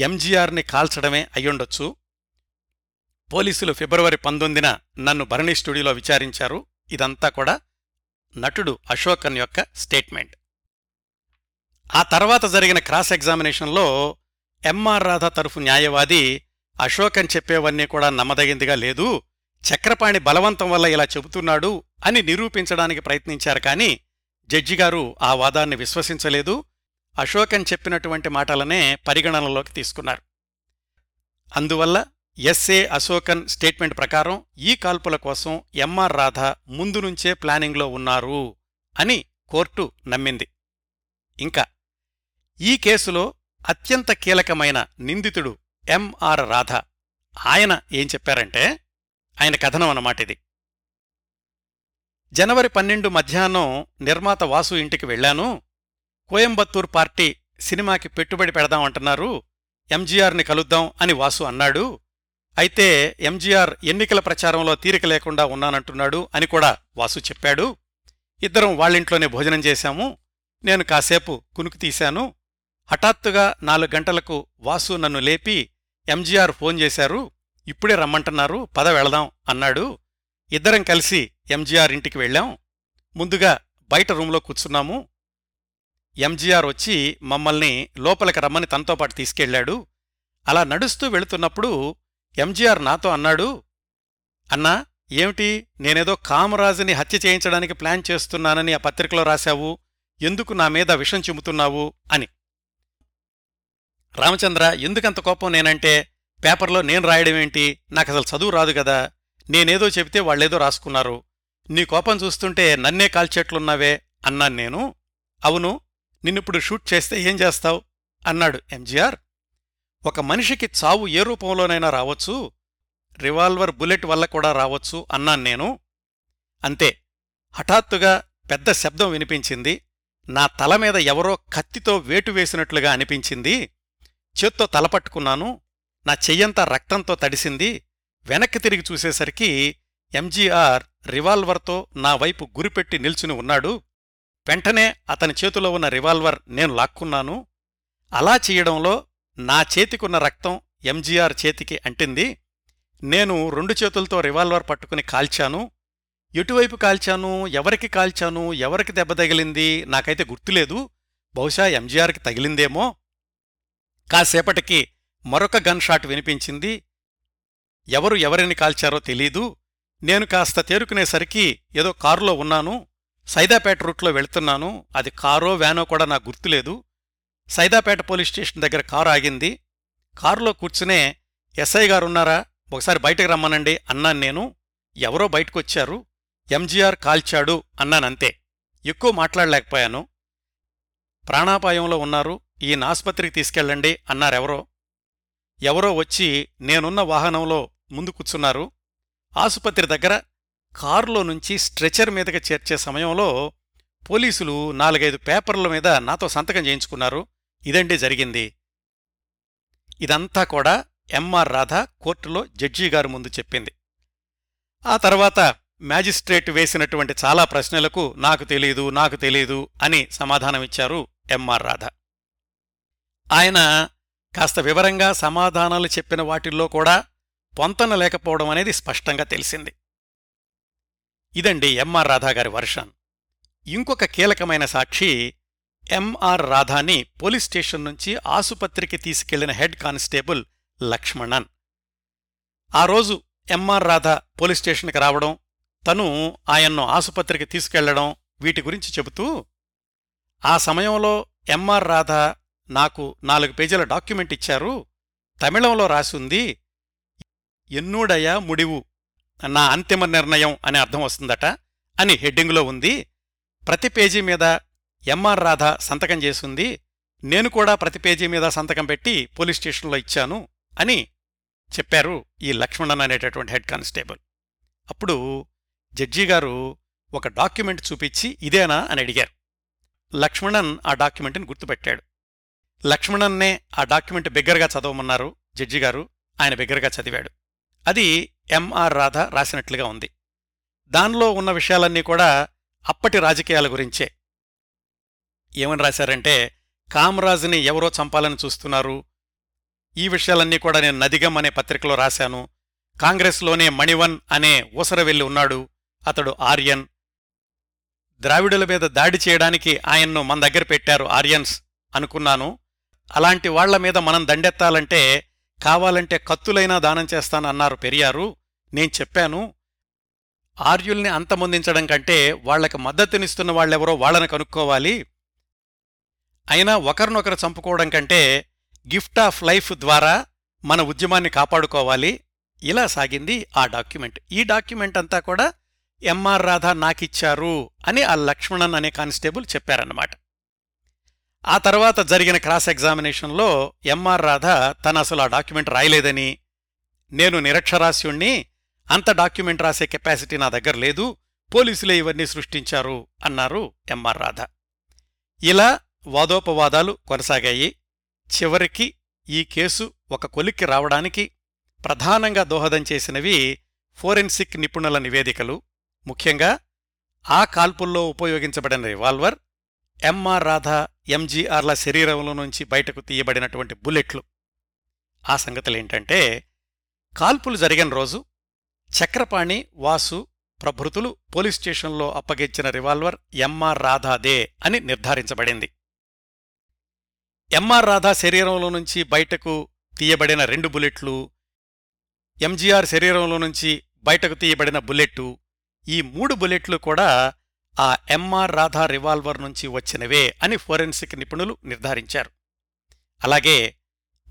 ఎంజీఆర్ని 0.00 0.62
కాల్చడమే 0.62 1.28
అయ్యుండొచ్చు. 1.36 1.96
పోలీసులు 3.32 3.72
ఫిబ్రవరి 3.72 4.16
పంతొమ్మిదిన 4.16 4.78
నన్ను 4.98 5.24
భరణి 5.24 5.54
స్టూడియోలో 5.54 5.92
విచారించారు. 5.92 6.66
ఇదంతా 6.90 7.28
కూడా 7.28 7.60
నటుడు 8.38 8.78
అశోకన్ 8.90 9.38
యొక్క 9.38 9.66
స్టేట్మెంట్. 9.76 10.36
ఆ 11.94 12.02
తర్వాత 12.02 12.44
జరిగిన 12.44 12.78
క్రాస్ 12.78 13.12
ఎగ్జామినేషన్లో 13.12 14.16
ఎంఆర్ 14.64 15.04
రాధ 15.04 15.24
తరఫు 15.24 15.60
న్యాయవాది 15.60 16.44
అశోకన్ 16.80 17.28
చెప్పేవన్నీ 17.36 17.86
కూడా 17.86 18.10
నమ్మదగిందిగా 18.10 18.74
లేదు. 18.74 19.22
చక్రపాణి 19.74 20.18
బలవంతం 20.18 20.70
వల్ల 20.70 20.86
ఇలా 20.86 21.04
చెబుతున్నాడు 21.04 21.84
అని 22.04 22.22
నిరూపించడానికి 22.22 23.00
ప్రయత్నించారు 23.00 23.60
కాని 23.60 24.00
జడ్జిగారు 24.46 25.16
ఆ 25.22 25.34
వాదాన్ని 25.34 25.76
విశ్వసించలేదు. 25.76 26.64
అశోకన్ 27.18 27.64
చెప్పినటువంటి 27.72 28.28
మాటలనే 28.28 28.94
పరిగణనలోకి 28.94 29.72
తీసుకున్నారు. 29.72 30.22
అందువల్ల 31.56 32.04
ఎస్ఏ 32.38 32.86
అశోకన్ 32.86 33.48
స్టేట్మెంట్ 33.48 33.98
ప్రకారం 33.98 34.44
ఈ 34.58 34.76
కాల్పుల 34.76 35.16
కోసం 35.16 35.62
ఎంఆర్ 35.74 36.12
రాధ 36.12 36.38
ముందు 36.68 37.00
నుంచే 37.00 37.34
ప్లానింగ్లో 37.34 37.86
ఉన్నారు 37.86 38.56
అని 38.98 39.24
కోర్టు 39.48 39.92
నమ్మింది. 40.08 40.48
ఇంకా 41.40 41.66
ఈ 42.60 42.76
కేసులో 42.76 43.34
అత్యంత 43.68 44.12
కీలకమైన 44.12 44.86
నిందితుడు 45.00 45.58
ఎంఆర్ 45.88 46.40
రాధ. 46.40 46.72
ఆయన 47.46 47.80
ఏం 47.92 48.06
చెప్పారంటే 48.06 48.80
ఆయన 49.40 49.56
కథనం 49.56 49.88
అన్నమాట 49.88 50.20
ఇది. 50.20 50.38
జనవరి 52.32 52.68
పన్నెండు 52.68 53.08
మధ్యాహ్నం 53.08 53.86
నిర్మాత 54.00 54.44
వాసు 54.44 54.74
ఇంటికి 54.74 55.06
వెళ్ళాను. 55.06 55.62
కోయంబత్తూర్ 56.28 56.86
పార్టీ 56.94 57.36
సినిమాకి 57.60 58.08
పెట్టుబడి 58.08 58.52
పెడదామంటున్నారు 58.52 59.42
ఎంజీఆర్ని 59.90 60.44
కలుద్దాం 60.44 60.92
అని 61.00 61.12
వాసు 61.12 61.44
అన్నాడు. 61.44 62.00
అయితే 62.58 63.16
ఎంజీఆర్ 63.20 63.74
ఎన్నికల 63.84 64.20
ప్రచారంలో 64.20 64.74
తీరిక 64.74 65.06
లేకుండా 65.06 65.44
ఉన్నానంటున్నాడు 65.44 66.28
అని 66.34 66.46
కూడా 66.46 66.78
వాసు 66.96 67.18
చెప్పాడు. 67.18 67.76
ఇద్దరం 68.42 68.76
వాళ్ళింట్లోనే 68.76 69.26
భోజనం 69.26 69.60
చేశాము. 69.60 70.18
నేను 70.64 70.84
కాసేపు 70.84 71.42
కునుకు 71.56 71.76
తీశాను. 71.76 72.34
హఠాత్తుగా 72.86 73.54
నాలుగు 73.62 73.96
గంటలకు 73.96 74.46
వాసు 74.60 74.92
నన్ను 74.92 75.18
లేపి 75.18 75.71
ఎంజీఆర్ 76.08 76.52
ఫోన్ 76.52 76.80
చేశారు 76.80 77.30
ఇప్పుడే 77.68 77.94
రమ్మంటున్నారు 77.94 78.68
పద 78.76 78.88
వెళదాం 78.88 79.30
అన్నాడు. 79.48 79.98
ఇద్దరం 80.52 80.82
కలిసి 80.82 81.30
ఎంజీఆర్ 81.50 81.92
ఇంటికి 81.92 82.18
వెళ్ళాం. 82.18 82.58
ముందుగా 83.16 83.58
బయట 83.88 84.12
రూంలో 84.12 84.40
కూర్చున్నాము. 84.40 85.08
ఎంజీఆర్ 86.18 86.66
వచ్చి 86.66 87.18
మమ్మల్ని 87.22 87.88
లోపలికి 87.98 88.40
రమ్మని 88.40 88.66
తనతో 88.66 88.94
పాటు 88.94 89.14
తీసుకెళ్ళాడు 89.14 89.86
అలా 90.48 90.64
నడుస్తూ 90.64 91.08
వెళుతున్నప్పుడు 91.08 91.96
ఎంజీఆర్ 92.38 92.84
నాతో 92.84 93.08
అన్నాడు 93.08 93.62
అన్నా 94.52 94.86
ఏమిటి? 95.12 95.66
నేనేదో 95.80 96.16
కామరాజుని 96.16 96.92
హత్య 96.92 97.18
చేయించడానికి 97.26 97.74
ప్లాన్ 97.74 98.02
చేస్తున్నానని 98.10 98.72
ఆ 98.72 98.76
పత్రికలో 98.76 99.22
రాశావు. 99.22 99.78
ఎందుకు 100.22 100.52
నా 100.52 100.68
మీద 100.68 100.92
విషం 100.92 101.20
చిమ్ముతున్నావు? 101.20 101.94
అని. 102.12 102.28
రామచంద్ర 104.16 104.62
ఎందుకంత 104.62 105.20
కోపం 105.20 105.52
నేనంటే 105.52 106.08
పేపర్లో 106.44 106.82
నేను 106.82 107.08
రాయడమేంటి 107.08 107.78
నాకసలు 107.92 108.36
చదువు 108.36 108.50
రాదు 108.50 108.72
కదా. 108.72 109.10
నేనేదో 109.50 109.88
చెబితే 109.88 110.20
వాళ్ళేదో 110.20 110.58
రాసుకున్నారు. 110.58 111.22
నీ 111.70 111.84
కోపం 111.84 112.16
చూస్తుంటే 112.16 112.76
నన్నే 112.76 113.08
కాల్చేట్లున్నావే 113.08 114.02
అన్నాను 114.26 114.56
నేను. 114.56 114.94
అవును 115.44 115.80
నిన్నిప్పుడు 116.24 116.60
షూట్ 116.60 116.92
చేస్తే 116.92 117.22
ఏం 117.22 117.36
చేస్తావు? 117.36 117.82
అన్నాడు 118.26 118.60
ఎంజీఆర్ 118.72 119.16
ఒక 120.06 120.20
మనిషికి 120.20 120.70
చావు 120.84 121.06
ఏ 121.06 121.22
రూపంలోనైనా 121.22 121.90
రావచ్చు. 121.90 122.52
రివాల్వర్ 123.18 123.70
బుల్లెట్ 123.70 124.06
వల్ల 124.06 124.24
కూడా 124.24 124.52
రావచ్చు 124.52 125.06
అన్నాను 125.12 125.42
నేను. 125.42 125.78
అంతే. 126.64 126.98
హఠాత్తుగా 127.52 128.22
పెద్ద 128.50 128.72
శబ్దం 128.72 129.10
వినిపించింది. 129.10 129.84
నా 130.28 130.46
తల 130.46 130.76
మీద 130.76 130.96
ఎవరో 130.96 131.36
కత్తితో 131.36 131.96
వేటు 131.96 132.30
వేసినట్లుగా 132.30 132.92
అనిపించింది. 132.92 133.74
చేత్తో 134.44 134.66
తలపట్టుకున్నాను. 134.66 135.60
నా 136.06 136.12
చెయ్యంతా 136.14 136.64
రక్తంతో 136.64 137.14
తడిసింది. 137.14 137.84
వెనక్కి 138.26 138.58
తిరిగి 138.58 138.84
చూసేసరికి 138.92 139.76
ఎంజీఆర్ 140.14 140.82
రివాల్వర్తో 141.06 141.86
నా 141.96 142.16
వైపు 142.16 142.44
గురిపెట్టి 142.44 142.98
నిల్చుని 142.98 143.32
ఉన్నాడు. 143.32 143.82
వెంటనే 144.48 144.96
అతని 145.10 145.34
చేతిలో 145.44 145.72
ఉన్న 145.72 145.88
రివాల్వర్ 145.88 146.38
నేను 146.48 146.74
లాక్కున్నాను. 146.74 147.46
అలా 148.12 148.36
చెయ్యడంలో 148.36 149.06
నా 149.38 149.62
చేతికున్న 149.62 150.18
రక్తం 150.18 150.60
ఎంజీఆర్ 150.84 151.32
చేతికి 151.46 151.78
అంటింది. 151.86 152.42
నేను 153.02 153.48
రెండు 153.48 153.74
చేతులతో 153.84 154.20
రివాల్వర్ 154.20 154.62
పట్టుకుని 154.70 155.02
కాల్చాను. 155.02 155.70
ఎటువైపు 156.34 156.76
కాల్చాను? 156.76 157.46
ఎవరికి 157.46 157.88
కాల్చాను? 157.88 158.52
ఎవరికి 158.52 158.92
దెబ్బ 158.92 159.12
తగిలింది? 159.12 159.84
నాకైతే 159.84 160.24
గుర్తులేదు. 160.24 160.90
బహుశా 161.34 161.66
ఎంజీఆర్కి 161.66 162.20
తగిలిందేమో. 162.20 162.96
కాసేపటికి 164.12 164.88
మరొక 165.26 165.56
గన్ 165.56 165.80
షాట్ 165.80 166.06
వినిపించింది. 166.06 166.84
ఎవరు 167.88 168.16
ఎవరిని 168.16 168.54
కాల్చారో 168.54 168.98
తెలీదు. 168.98 169.56
నేను 170.02 170.26
కాస్త 170.26 170.60
తేరుకునేసరికి 170.60 171.60
ఏదో 171.76 171.92
కారులో 171.92 172.34
ఉన్నాను. 172.34 172.86
సైదాపేట 173.26 173.82
రూట్లో 173.82 174.10
వెళ్తున్నాను. 174.10 174.86
అది 174.96 175.10
కారో 175.10 175.54
వ్యానో 175.54 175.84
కూడా 175.84 176.04
నాకు 176.04 176.28
గుర్తులేదు. 176.28 176.84
సైదాపేట 177.48 178.10
పోలీస్ 178.10 178.30
స్టేషన్ 178.30 178.62
దగ్గర 178.62 178.80
కారు 178.80 179.08
ఆగింది. 179.08 179.58
కారులో 180.18 180.52
కూర్చునే 180.52 181.16
ఎస్ఐ 181.58 181.88
గారున్నారా 181.88 182.44
ఒకసారి 182.72 182.98
బయటకు 182.98 183.28
రమ్మనండి 183.28 183.78
అన్నాను 183.90 184.20
నేను. 184.20 184.54
ఎవరో 184.96 185.28
బయటకొచ్చారు. 185.28 186.06
ఎంజీఆర్ 186.52 186.96
కాల్చాడు 186.96 187.62
అన్నానంతే. 187.80 188.38
ఎక్కువ 188.86 189.10
మాట్లాడలేకపోయాను. 189.10 190.08
ప్రాణాపాయంలో 191.28 191.98
ఉన్నారు. 191.98 192.40
ఈయన 192.62 192.84
ఆస్పత్రికి 192.84 193.34
తీసుకెళ్ళండి 193.34 193.98
అన్నారెవరో. 194.10 194.66
ఎవరో 195.62 195.94
వచ్చి 195.94 196.48
నేనున్న 196.60 197.00
వాహనంలో 197.00 197.70
ముందు 197.92 198.10
కూర్చున్నారు. 198.10 198.72
ఆసుపత్రి 199.38 199.86
దగ్గర 199.86 200.20
కారులో 200.76 201.22
నుంచి 201.22 201.58
స్ట్రెచర్ 201.58 202.10
మీదకి 202.10 202.52
చేర్చే 202.52 202.76
సమయంలో 202.76 203.52
పోలీసులు 204.10 204.72
నాలుగైదు 204.72 205.16
పేపర్ల 205.16 205.68
మీద 205.68 205.88
నాతో 205.88 206.28
సంతకం 206.28 206.66
చేయించుకున్నారు. 206.66 207.26
ఇదండి 207.66 207.98
జరిగింది. 207.98 208.56
ఇదంతా 210.00 210.44
కూడా 210.44 210.84
ఎంఆర్ 211.10 211.48
రాధ 211.48 211.74
కోర్టులో 211.74 212.46
జడ్జి 212.46 212.90
గారు 212.90 213.08
ముందు 213.08 213.28
చెప్పింది. 213.28 213.72
ఆ 214.86 214.96
తర్వాత 214.96 215.54
మ్యాజిస్ట్రేట్ 215.82 216.50
వేసినటువంటి 216.50 217.14
చాలా 217.24 217.44
ప్రశ్నలకు 217.44 218.14
నాకు 218.16 218.44
తెలీదు 218.44 218.90
నాకు 218.90 219.16
తెలీదు 219.16 219.68
అని 219.82 220.08
సమాధానమిచ్చారు 220.10 221.06
ఎంఆర్ 221.30 221.62
రాధ. 221.62 221.84
ఆయన 223.32 223.88
కాస్త 224.36 224.58
వివరంగా 224.58 225.12
సమాధానాలు 225.12 225.86
చెప్పిన 225.86 226.22
వాటిల్లో 226.22 226.68
కూడా 226.68 227.04
పొంతన 227.58 227.94
లేకపోవడం 227.94 228.48
అనేది 228.48 228.72
స్పష్టంగా 228.72 229.24
తెలిసింది. 229.24 229.72
ఇదండి 231.36 231.66
ఎంఆర్ 231.66 232.08
రాధాగారి 232.08 232.48
వర్షన్. 232.48 232.90
ఇంకొక 233.66 234.04
కీలకమైన 234.04 234.64
సాక్షి 234.64 235.34
ఎంఆర్ 235.90 236.42
రాధాని 236.42 237.02
పోలీస్ 237.02 237.44
స్టేషన్ 237.44 237.84
నుంచి 237.84 238.16
ఆసుపత్రికి 238.26 238.96
తీసుకెళ్ళిన 238.96 239.50
హెడ్ 239.50 239.76
కానిస్టేబుల్ 239.76 240.44
లక్ష్మణన్. 240.82 241.44
ఆ 242.74 242.84
రోజు 242.84 243.22
ఎంఆర్ 243.50 243.84
రాధా 243.84 244.22
పోలీస్ 244.40 244.60
స్టేషన్కి 244.60 244.98
రావడం 244.98 245.38
తను 245.86 246.38
ఆయన్ను 246.48 246.82
ఆసుపత్రికి 246.82 247.44
తీసుకెళ్ళడం 247.44 248.14
వీటి 248.40 248.62
గురించి 248.62 248.92
చెబుతూ 248.92 249.46
ఆ 250.44 250.58
సమయంలో 250.58 251.26
ఎంఆర్ 251.48 251.84
రాధ 251.84 252.12
నాకు 252.72 253.16
నాలుగు 253.24 253.52
పేజీల 253.52 253.84
డాక్యుమెంట్ 253.84 254.32
ఇచ్చారు. 254.32 254.86
తమిళంలో 255.42 255.86
రాసుంది 255.86 256.62
ఎన్నూడయ 257.70 258.38
ముడివు 258.38 258.84
నా 259.48 259.66
అంతిమ 259.66 260.04
నిర్ణయం 260.04 260.56
అనే 260.66 260.78
అర్థం 260.78 261.02
వస్తుందట 261.02 261.44
అని 262.00 262.14
హెడ్డింగ్లో 262.14 262.62
ఉంది. 262.62 263.06
ప్రతి 263.66 263.88
పేజీ 263.88 264.20
మీద 264.20 264.42
ఎంఆర్ 265.08 265.40
రాధ 265.40 265.64
సంతకం 265.64 266.22
చేసుంది 266.22 266.80
నేను 267.24 267.48
కూడా 267.48 267.74
ప్రతి 267.74 267.98
పేజీ 267.98 268.26
మీద 268.26 268.48
సంతకం 268.48 268.86
పెట్టి 268.86 269.26
పోలీస్ 269.26 269.58
స్టేషన్లో 269.58 269.96
ఇచ్చాను 269.96 270.48
అని 270.80 271.08
చెప్పారు 271.78 272.24
ఈ 272.42 272.52
లక్ష్మణన్ 272.52 273.00
అనేటటువంటి 273.00 273.52
హెడ్ 273.52 273.66
కానిస్టేబుల్. 273.66 274.18
అప్పుడు 274.90 275.46
జడ్జి 275.94 276.26
గారు 276.26 276.76
ఒక 277.14 277.28
డాక్యుమెంట్ 277.28 277.92
చూపించి 277.92 278.38
ఇదేనా 278.42 278.88
అని 278.90 279.00
అడిగారు. 279.00 279.32
లక్ష్మణన్ 280.16 280.78
ఆ 280.86 280.94
డాక్యుమెంట్ని 280.94 281.46
గుర్తుపెట్టాడు. 281.46 282.02
లక్ష్మణన్నే 282.86 283.60
ఆ 283.78 283.84
డాక్యుమెంట్ 283.84 284.28
బిగ్గరగా 284.28 284.68
చదవమన్నారు 284.78 285.36
జడ్జి 285.54 285.78
గారు. 285.78 286.08
ఆయన 286.40 286.54
బిగ్గరగా 286.54 286.90
చదివాడు. 287.00 287.30
అది 287.88 288.32
ఎంఆర్ 288.50 288.94
రాధ 288.94 289.18
రాసినట్లుగా 289.18 289.84
ఉంది. 289.84 290.10
దానిలో 290.88 291.32
ఉన్న 291.32 291.50
విషయాలన్నీ 291.50 292.02
కూడా 292.02 292.48
అప్పటి 292.88 293.18
రాజకీయాల 293.18 293.72
గురించే. 293.72 294.14
ఏమని 295.56 295.82
రాశారంటే 295.82 296.58
కామరాజుని 296.92 297.56
ఎవరో 297.56 297.90
చంపాలని 298.02 298.36
చూస్తున్నారు. 298.44 299.04
ఈ 299.96 300.08
విషయాలన్నీ 300.08 300.58
కూడా 300.58 300.80
నేను 300.80 300.98
నదిగం 300.98 301.36
అనే 301.36 301.50
పత్రికలో 301.50 301.94
రాశాను. 301.94 302.48
కాంగ్రెస్లోనే 303.00 303.68
మణివన్ 303.68 304.18
అనే 304.32 304.70
ఊసరవెల్లి 304.74 305.24
ఉన్నాడు. 305.24 305.68
అతడు 306.08 306.36
ఆర్యన్. 306.40 306.86
ద్రావిడుల 308.20 308.64
మీద 308.64 308.80
దాడి 308.80 309.18
చేయడానికి 309.28 309.80
ఆయన్ను 309.86 310.22
మన 310.22 310.48
దగ్గర 310.48 310.62
పెట్టారు 310.62 311.04
ఆర్యన్స్ 311.04 311.62
అనుకున్నాను. 311.94 312.58
అలాంటి 313.16 313.48
వాళ్ళ 313.48 313.76
మీద 313.76 313.98
మనం 313.98 314.28
దండెత్తాలంటే 314.28 315.28
కావాలంటే 315.62 316.18
కత్తులైనా 316.18 316.78
దానం 316.78 317.06
చేస్తానన్నారు 317.14 317.76
పెరియారు. 317.76 318.36
నేను 318.74 318.90
చెప్పాను 319.00 319.54
ఆర్యుల్ని 320.60 321.08
అంతమొందించడం 321.08 321.86
కంటే 321.86 322.32
వాళ్ళకు 322.32 322.78
మద్దతునిస్తున్న 322.78 323.52
వాళ్ళెవరో 323.52 323.94
వాళ్ళను 323.94 324.26
కనుక్కోవాలి. 324.26 325.06
అయినా 326.50 326.76
ఒకరినొకరు 326.76 327.36
చంపుకోవడం 327.46 327.90
కంటే 327.90 328.46
గిఫ్ట్ 328.94 329.18
ఆఫ్ 329.18 329.42
లైఫ్ 329.42 329.72
ద్వారా 329.72 330.26
మన 330.64 330.82
ఉద్యమాన్ని 330.82 331.30
కాపాడుకోవాలి. 331.30 332.20
ఇలా 332.62 332.86
సాగింది 332.86 333.46
ఆ 333.56 333.66
డాక్యుమెంట్. 333.66 334.20
ఈ 334.32 334.44
డాక్యుమెంట్ 334.44 334.98
అంతా 334.98 335.18
కూడా 335.18 335.54
ఎంఆర్ 336.02 336.42
రాధ 336.42 336.66
నాకిచ్చారు 336.66 337.70
అని 337.86 338.02
ఆ 338.02 338.14
లక్ష్మణన్ 338.14 338.74
అనే 338.74 338.90
కానిస్టేబుల్ 338.90 339.44
చెప్పారన్నమాట. 339.54 340.10
ఆ 341.46 341.58
తర్వాత 341.58 342.00
జరిగిన 342.00 342.36
క్రాస్ 342.36 342.68
ఎగ్జామినేషన్లో 342.68 343.72
ఎంఆర్ 343.86 344.22
రాధ 344.22 344.46
తను 344.84 344.98
అసలు 344.98 345.22
ఆ 345.22 345.26
డాక్యుమెంట్ 345.26 345.70
రాయలేదని 345.70 346.38
నేను 347.12 347.38
నిరక్షరాస్యుణ్ణి 347.38 348.46
అంత 348.90 349.10
డాక్యుమెంట్ 349.10 349.62
రాసే 349.62 349.86
కెపాసిటీ 349.86 350.36
నా 350.36 350.48
దగ్గర 350.48 350.74
లేదు 350.74 351.16
పోలీసులే 351.54 351.98
ఇవన్నీ 351.98 352.26
సృష్టించారు 352.26 353.06
అన్నారు 353.24 353.72
ఎంఆర్ 353.90 354.18
రాధ. 354.18 354.40
ఇలా 355.44 355.80
వాదోపవాదాలు 356.06 356.98
కొనసాగాయి. 357.08 357.76
చివరికి 358.36 358.94
ఈ 359.28 359.44
కేసు 359.44 359.92
ఒక 360.10 360.26
కొలిక్కి 360.26 360.64
రావడానికి 360.64 361.30
ప్రధానంగా 361.84 362.42
దోహదం 362.42 362.84
చేసినవి 362.92 363.58
ఫోరెన్సిక్ 363.94 364.56
నిపుణుల 364.56 364.98
నివేదికలు. 364.98 365.62
ముఖ్యంగా 366.06 366.58
ఆ 367.30 367.44
కాల్పుల్లో 367.44 368.08
ఉపయోగించబడిన 368.08 368.86
రివాల్వర్ 368.86 369.34
ఎంఆర్ 370.04 370.44
రాధ 370.44 370.68
ఎంజీఆర్ల 371.08 371.74
శరీరంలో 371.74 372.32
నుంచి 372.32 372.64
బయటకు 372.64 373.00
తీయబడినటువంటి 373.00 373.74
బుల్లెట్లు. 373.74 374.22
ఆ 375.28 375.36
సంగతులేంటంటే 375.36 376.48
కాల్పులు 377.16 377.56
జరిగిన 377.56 377.88
రోజు 377.88 378.24
చక్రపాణి 378.90 379.66
వాసు 379.74 380.28
ప్రభృతులు 380.62 381.16
పోలీస్ 381.36 381.56
స్టేషన్లో 381.56 382.10
అప్పగించిన 382.10 382.70
రివాల్వర్ 382.70 383.16
ఎంఆర్ 383.34 383.82
రాధాదే 383.82 384.52
అని 384.64 384.80
నిర్ధారించబడింది. 384.80 385.68
ఎంఆర్ 387.52 387.86
రాధా 387.86 388.12
శరీరంలో 388.12 388.68
నుంచి 388.68 389.02
బయటకు 389.04 389.68
తీయబడిన 389.98 390.44
రెండు 390.44 390.68
బుల్లెట్లు 390.68 391.30
ఎంజీఆర్ 392.42 392.86
శరీరంలో 392.86 393.38
నుంచి 393.38 393.82
బయటకు 394.04 394.34
తీయబడిన 394.34 394.78
బుల్లెట్టు 394.78 395.38
ఈ 395.88 396.00
మూడు 396.02 396.34
బుల్లెట్లు 396.34 396.76
కూడా 396.76 397.32
ఆ 397.80 397.96
ఎంఆర్ 398.10 398.52
రాధా 398.52 398.86
రివాల్వర్ 398.86 399.42
నుంచి 399.42 399.66
వచ్చినవే 399.66 400.34
అని 400.42 400.56
ఫోరెన్సిక్ 400.56 401.18
నిపుణులు 401.18 401.58
నిర్ధారించారు. 401.64 402.30
అలాగే 403.24 403.76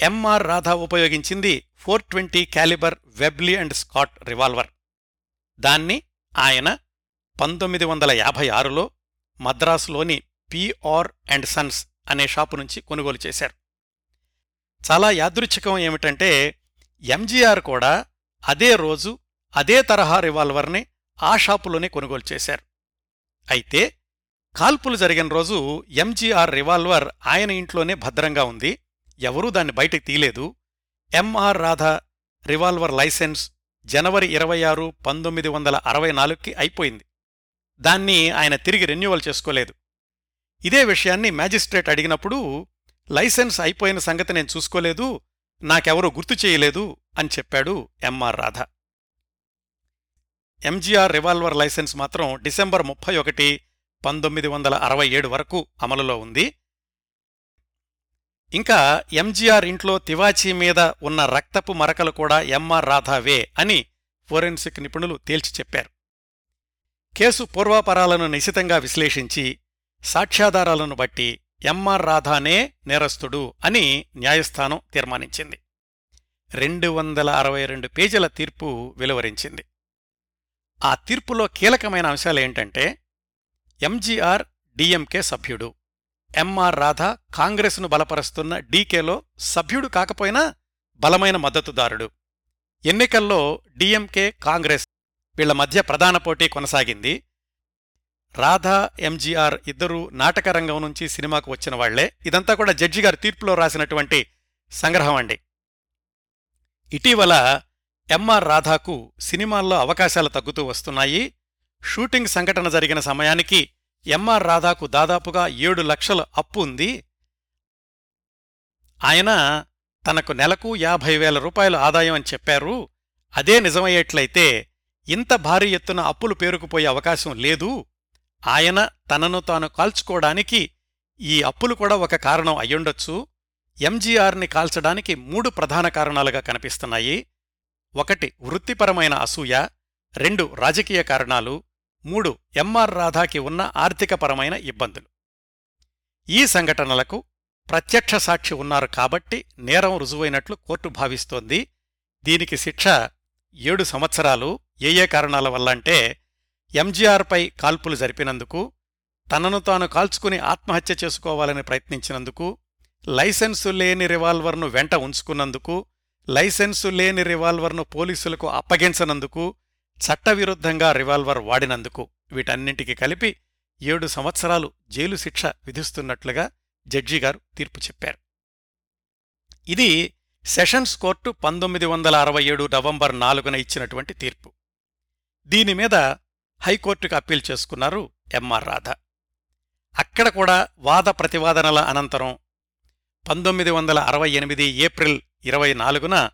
MR 0.01 0.43
Radha 0.43 0.73
ఉపయోగించింది 0.73 1.67
four 1.77 2.03
twenty 2.03 2.45
calibre 2.45 2.95
Webley 3.07 3.55
and 3.55 3.73
Scott 3.73 4.29
revolver. 4.29 4.67
దాన్ని 5.59 6.03
ఆయన 6.37 6.77
పంతొమ్మిది 7.41 7.85
వందల 7.85 8.11
యాభై 8.11 8.49
ఆరులో 8.49 8.91
మద్రాసులోని 9.41 10.23
పిఆర్ 10.53 11.11
అండ్ 11.31 11.45
సన్స్ 11.45 11.87
అనే 12.09 12.27
షాపు 12.27 12.55
నుంచి 12.55 12.81
కొనుగోలు 12.81 13.19
చేశారు. 13.27 13.53
చాలా 14.91 15.11
యాదృచ్ఛికం 15.11 15.77
ఏమిటంటే 15.77 16.59
ఎంజీఆర్ 17.01 17.59
కూడా 17.59 18.05
అదే 18.47 18.75
రోజు 18.75 19.19
అదే 19.55 19.81
తరహా 19.81 20.19
రివాల్వర్ని 20.19 20.85
ఆ 21.23 21.37
షాపులోనే 21.37 21.87
కొనుగోలు 21.87 22.33
చేశారు. 22.33 22.70
అయితే 23.49 23.97
కాల్పులు 24.55 24.95
జరిగిన 24.95 25.27
రోజు 25.27 25.83
ఎంజీఆర్ 25.89 26.51
రివాల్వర్ 26.51 27.09
ఆయన 27.27 27.51
ఇంట్లోనే 27.51 27.93
భద్రంగా 27.93 28.43
ఉంది. 28.43 28.79
ఎవరూ 29.19 29.49
దాన్ని 29.49 29.73
బయటకు 29.73 30.05
తీయలేదు. 30.05 30.55
M R 31.13 31.57
Radha 31.57 31.83
revolver 32.47 32.93
licence 32.93 33.51
జనవరి 33.85 34.27
ఇరవై 34.27 34.63
ఆరు 34.63 34.93
పంతొమ్మిది 35.07 35.47
వందల 35.47 35.75
అరవై 35.75 36.11
నాలుగుకి 36.11 36.53
అయిపోయింది. 36.53 37.05
దాన్ని 37.79 38.29
ఆయన 38.29 38.55
తిరిగి 38.55 38.85
రెన్యువల్ 38.85 39.21
చేసుకోలేదు. 39.27 39.73
ఇదే 40.65 40.83
విషయాన్ని 40.83 41.31
మ్యాజిస్ట్రేట్ 41.31 41.89
అడిగినప్పుడు 41.89 42.67
లైసెన్స్ 43.11 43.61
అయిపోయిన 43.61 43.99
సంగతి 43.99 44.33
నేను 44.33 44.47
చూసుకోలేదు 44.57 45.21
నాకెవరూ 45.63 46.11
గుర్తు 46.11 46.45
చేయలేదు 46.45 46.97
అని 47.17 47.29
చెప్పాడు 47.37 47.89
M R 48.03 48.35
Radha. 48.35 48.59
MGR 50.63 51.11
revolver 51.11 51.55
licence 51.55 51.95
మాత్రం 51.95 52.37
డిసెంబర్ 52.41 52.83
ముప్పై 52.83 53.17
ఒకటి 53.17 53.61
పంతొమ్మిది 54.05 54.47
వందల 54.47 54.75
అరవై 54.75 55.09
ఏడు 55.09 55.27
వరకు 55.27 55.67
అమలులో 55.83 56.17
ఉంది. 56.17 56.55
ఇంకా 58.53 59.03
ఎంజీఆర్ 59.13 59.65
ఇంట్లో 59.65 59.99
తివాచీ 59.99 60.53
మీద 60.53 60.79
ఉన్న 60.79 61.25
రక్తపు 61.25 61.73
మరకలు 61.73 62.11
కూడా 62.11 62.41
ఎంఆర్ 62.41 62.85
రాధావే 62.85 63.51
అని 63.59 63.85
ఫోరెన్సిక్ 64.29 64.79
నిపుణులు 64.79 65.19
తేల్చి 65.27 65.51
చెప్పారు. 65.59 65.89
కేసు 67.17 67.43
పూర్వాపరాలను 67.43 68.27
నిశితంగా 68.27 68.77
విశ్లేషించి 68.77 69.59
సాక్ష్యాధారాలను 70.03 70.95
బట్టి 70.95 71.39
ఎంఆర్ 71.65 72.05
రాధానే 72.05 72.73
నేరస్తుడు 72.87 73.53
అని 73.65 74.05
న్యాయస్థానం 74.15 74.79
తీర్మానించింది. 74.93 75.59
రెండు 76.51 76.87
వందల 76.87 77.29
అరవై 77.29 77.65
రెండు 77.65 77.87
పేజీల 77.87 78.27
తీర్పు 78.27 78.95
వెలువరించింది. 78.97 79.63
ఆ 80.83 80.95
తీర్పులో 80.95 81.47
కీలకమైన 81.47 82.07
అంశాలేంటంటే 82.07 82.97
ఎంజీఆర్ 83.83 84.43
డిఎంకే 84.75 85.21
సభ్యుడు 85.21 85.73
ఎంఆర్ 86.37 86.75
రాధ 86.75 87.01
కాంగ్రెస్ను 87.35 87.87
బలపరుస్తున్న 87.87 88.57
డీకేలో 88.57 89.23
సభ్యుడు 89.39 89.87
కాకపోయినా 89.87 90.55
బలమైన 90.99 91.37
మద్దతుదారుడు. 91.37 92.11
ఎన్నికల్లో 92.85 93.61
డిఎంకే 93.77 94.31
కాంగ్రెస్ 94.31 94.87
వీళ్ళ 95.37 95.51
మధ్య 95.51 95.81
ప్రధాన 95.81 96.17
పోటీ 96.17 96.47
కొనసాగింది. 96.47 97.23
రాధా 98.35 98.89
ఎంజీఆర్ 98.99 99.59
ఇద్దరూ 99.67 100.09
నాటకరంగం 100.09 100.81
నుంచి 100.81 101.09
సినిమాకు 101.09 101.51
వచ్చిన 101.51 101.75
వాళ్ళే. 101.75 102.13
ఇదంతా 102.25 102.53
కూడా 102.53 102.71
జడ్జి 102.71 103.01
గారు 103.01 103.15
తీర్పులో 103.15 103.53
రాసినటువంటి 103.53 104.27
సంగ్రహం 104.71 105.15
అండి. 105.15 105.39
ఇటీవల 106.93 107.61
ఎంఆర్ 108.09 108.43
రాధాకు 108.43 109.11
సినిమాల్లో 109.19 109.79
అవకాశాలు 109.79 110.29
తగ్గుతూ 110.29 110.65
వస్తున్నాయి. 110.65 111.33
షూటింగ్ 111.83 112.27
సంఘటన 112.27 112.69
జరిగిన 112.69 112.99
సమయానికి 112.99 113.69
ఎంఆర్ 114.07 114.43
రాధాకు 114.43 114.87
దాదాపుగా 114.87 115.47
ఏడు 115.47 115.81
లక్షల 115.81 116.25
అప్పు 116.37 116.59
ఉంది. 116.59 117.03
ఆయన 119.03 119.63
తనకు 120.07 120.31
నెలకు 120.31 120.75
యాభై 120.75 121.17
వేల 121.17 121.39
రూపాయల 121.39 121.75
ఆదాయం 121.75 122.13
అని 122.13 122.23
చెప్పారు. 122.33 122.89
అదే 123.37 123.59
నిజమయ్యేట్లయితే 123.59 124.67
ఇంత 125.07 125.33
భారీ 125.33 125.75
ఎత్తున 125.75 125.99
అప్పులు 125.99 126.33
పేరుకుపోయే 126.33 126.85
అవకాశం 126.85 127.35
లేదు. 127.35 127.85
ఆయన 128.47 128.89
తనను 129.11 129.39
తాను 129.39 129.67
కాల్చుకోవడానికి 129.67 130.71
ఈ 131.19 131.41
అప్పులు 131.41 131.73
కూడా 131.73 131.95
ఒక 131.95 132.15
కారణం 132.15 132.57
అయ్యుండొచ్చు. 132.57 133.27
ఎంజీఆర్ని 133.81 134.47
కాల్చడానికి 134.47 135.15
మూడు 135.15 135.49
ప్రధాన 135.49 135.87
కారణాలుగా 135.87 136.39
కనిపిస్తున్నాయి. 136.39 137.25
ఒకటి 137.95 138.33
వృత్తిపరమైన 138.41 139.13
అసూయ 139.13 139.67
రెండు 140.17 140.55
రాజకీయ 140.55 141.03
కారణాలు 141.03 141.63
మూడు 142.05 142.37
ఎంఆర్ 142.55 142.93
రాధాకి 142.93 143.39
ఉన్న 143.39 143.71
ఆర్థికపరమైన 143.75 144.53
ఇబ్బందులు. 144.53 145.07
ఈ 146.29 146.45
సంఘటనలకు 146.45 147.23
ప్రత్యక్ష 147.69 148.15
సాక్షి 148.15 148.53
ఉన్నారు 148.53 148.87
కాబట్టి 148.87 149.45
నేరం 149.59 149.97
రుజువైనట్లు 149.97 150.55
కోర్టు 150.55 150.89
భావిస్తోంది. 150.89 151.67
దీనికి 152.25 152.57
శిక్ష 152.57 152.87
ఏడు 153.55 153.83
సంవత్సరాలు. 153.83 154.59
ఏయే 154.81 155.07
కారణాల 155.07 155.47
వల్ల 155.47 155.69
అంటే 155.69 156.21
ఎంజీఆర్పై 156.75 157.49
కాల్పులు 157.59 157.95
జరిపినందుకు 157.95 158.73
తనను 159.31 159.59
తాను 159.59 159.87
కాల్చుకుని 159.87 160.37
ఆత్మహత్య 160.37 160.95
చేసుకోవాలని 161.03 161.63
ప్రయత్నించినందుకు 161.63 162.57
లైసెన్సు 163.07 163.69
లేని 163.69 164.07
రివాల్వర్ను 164.07 164.67
వెంట 164.67 164.95
ఉంచుకున్నందుకు 164.95 165.85
లైసెన్సు 166.31 166.87
లేని 166.87 167.23
రివాల్వర్ను 167.23 167.83
పోలీసులకు 167.83 168.49
అప్పగించనందుకు 168.49 169.55
చట్టవిరుద్ధంగా 169.97 170.91
రివాల్వర్ 170.91 171.37
వాడినందుకు 171.37 172.09
వీటన్నింటికి 172.31 172.95
కలిపి 172.95 173.35
ఏడు 173.81 174.07
సంవత్సరాలు 174.07 174.71
జైలు 174.89 175.15
శిక్ష 175.15 175.45
విధిస్తున్నట్లుగా 175.45 176.51
జడ్జిగారు 176.87 177.39
తీర్పు 177.57 177.79
చెప్పారు. 177.79 178.17
ఇది 179.67 180.13
సెషన్స్ 180.45 180.97
కోర్టు 180.97 181.29
పంతొమ్మిది 181.29 181.85
వందల 181.85 182.15
అరవై 182.15 182.43
ఏడు 182.43 182.69
నవంబర్ 182.73 183.19
నాలుగున 183.19 183.55
ఇచ్చినటువంటి 183.55 184.13
తీర్పు. 184.13 184.51
దీనిమీద 185.45 185.95
హైకోర్టుకు 186.61 187.15
అప్పీల్ 187.15 187.41
చేసుకున్నారు 187.51 188.09
ఎంఆర్ 188.33 188.65
రాధ. 188.65 188.89
అక్కడ 189.99 190.27
కూడా 190.27 190.67
వాద 190.77 191.03
ప్రతివాదనల 191.03 191.79
అనంతరం 191.79 192.37
పంతొమ్మిది 193.29 193.71
వందల 193.71 193.99
అరవై 193.99 194.31
ఎనిమిది 194.31 194.63
ఏప్రిల్ 194.63 195.21
ఇరవై 195.45 195.73
నాలుగున 195.73 196.29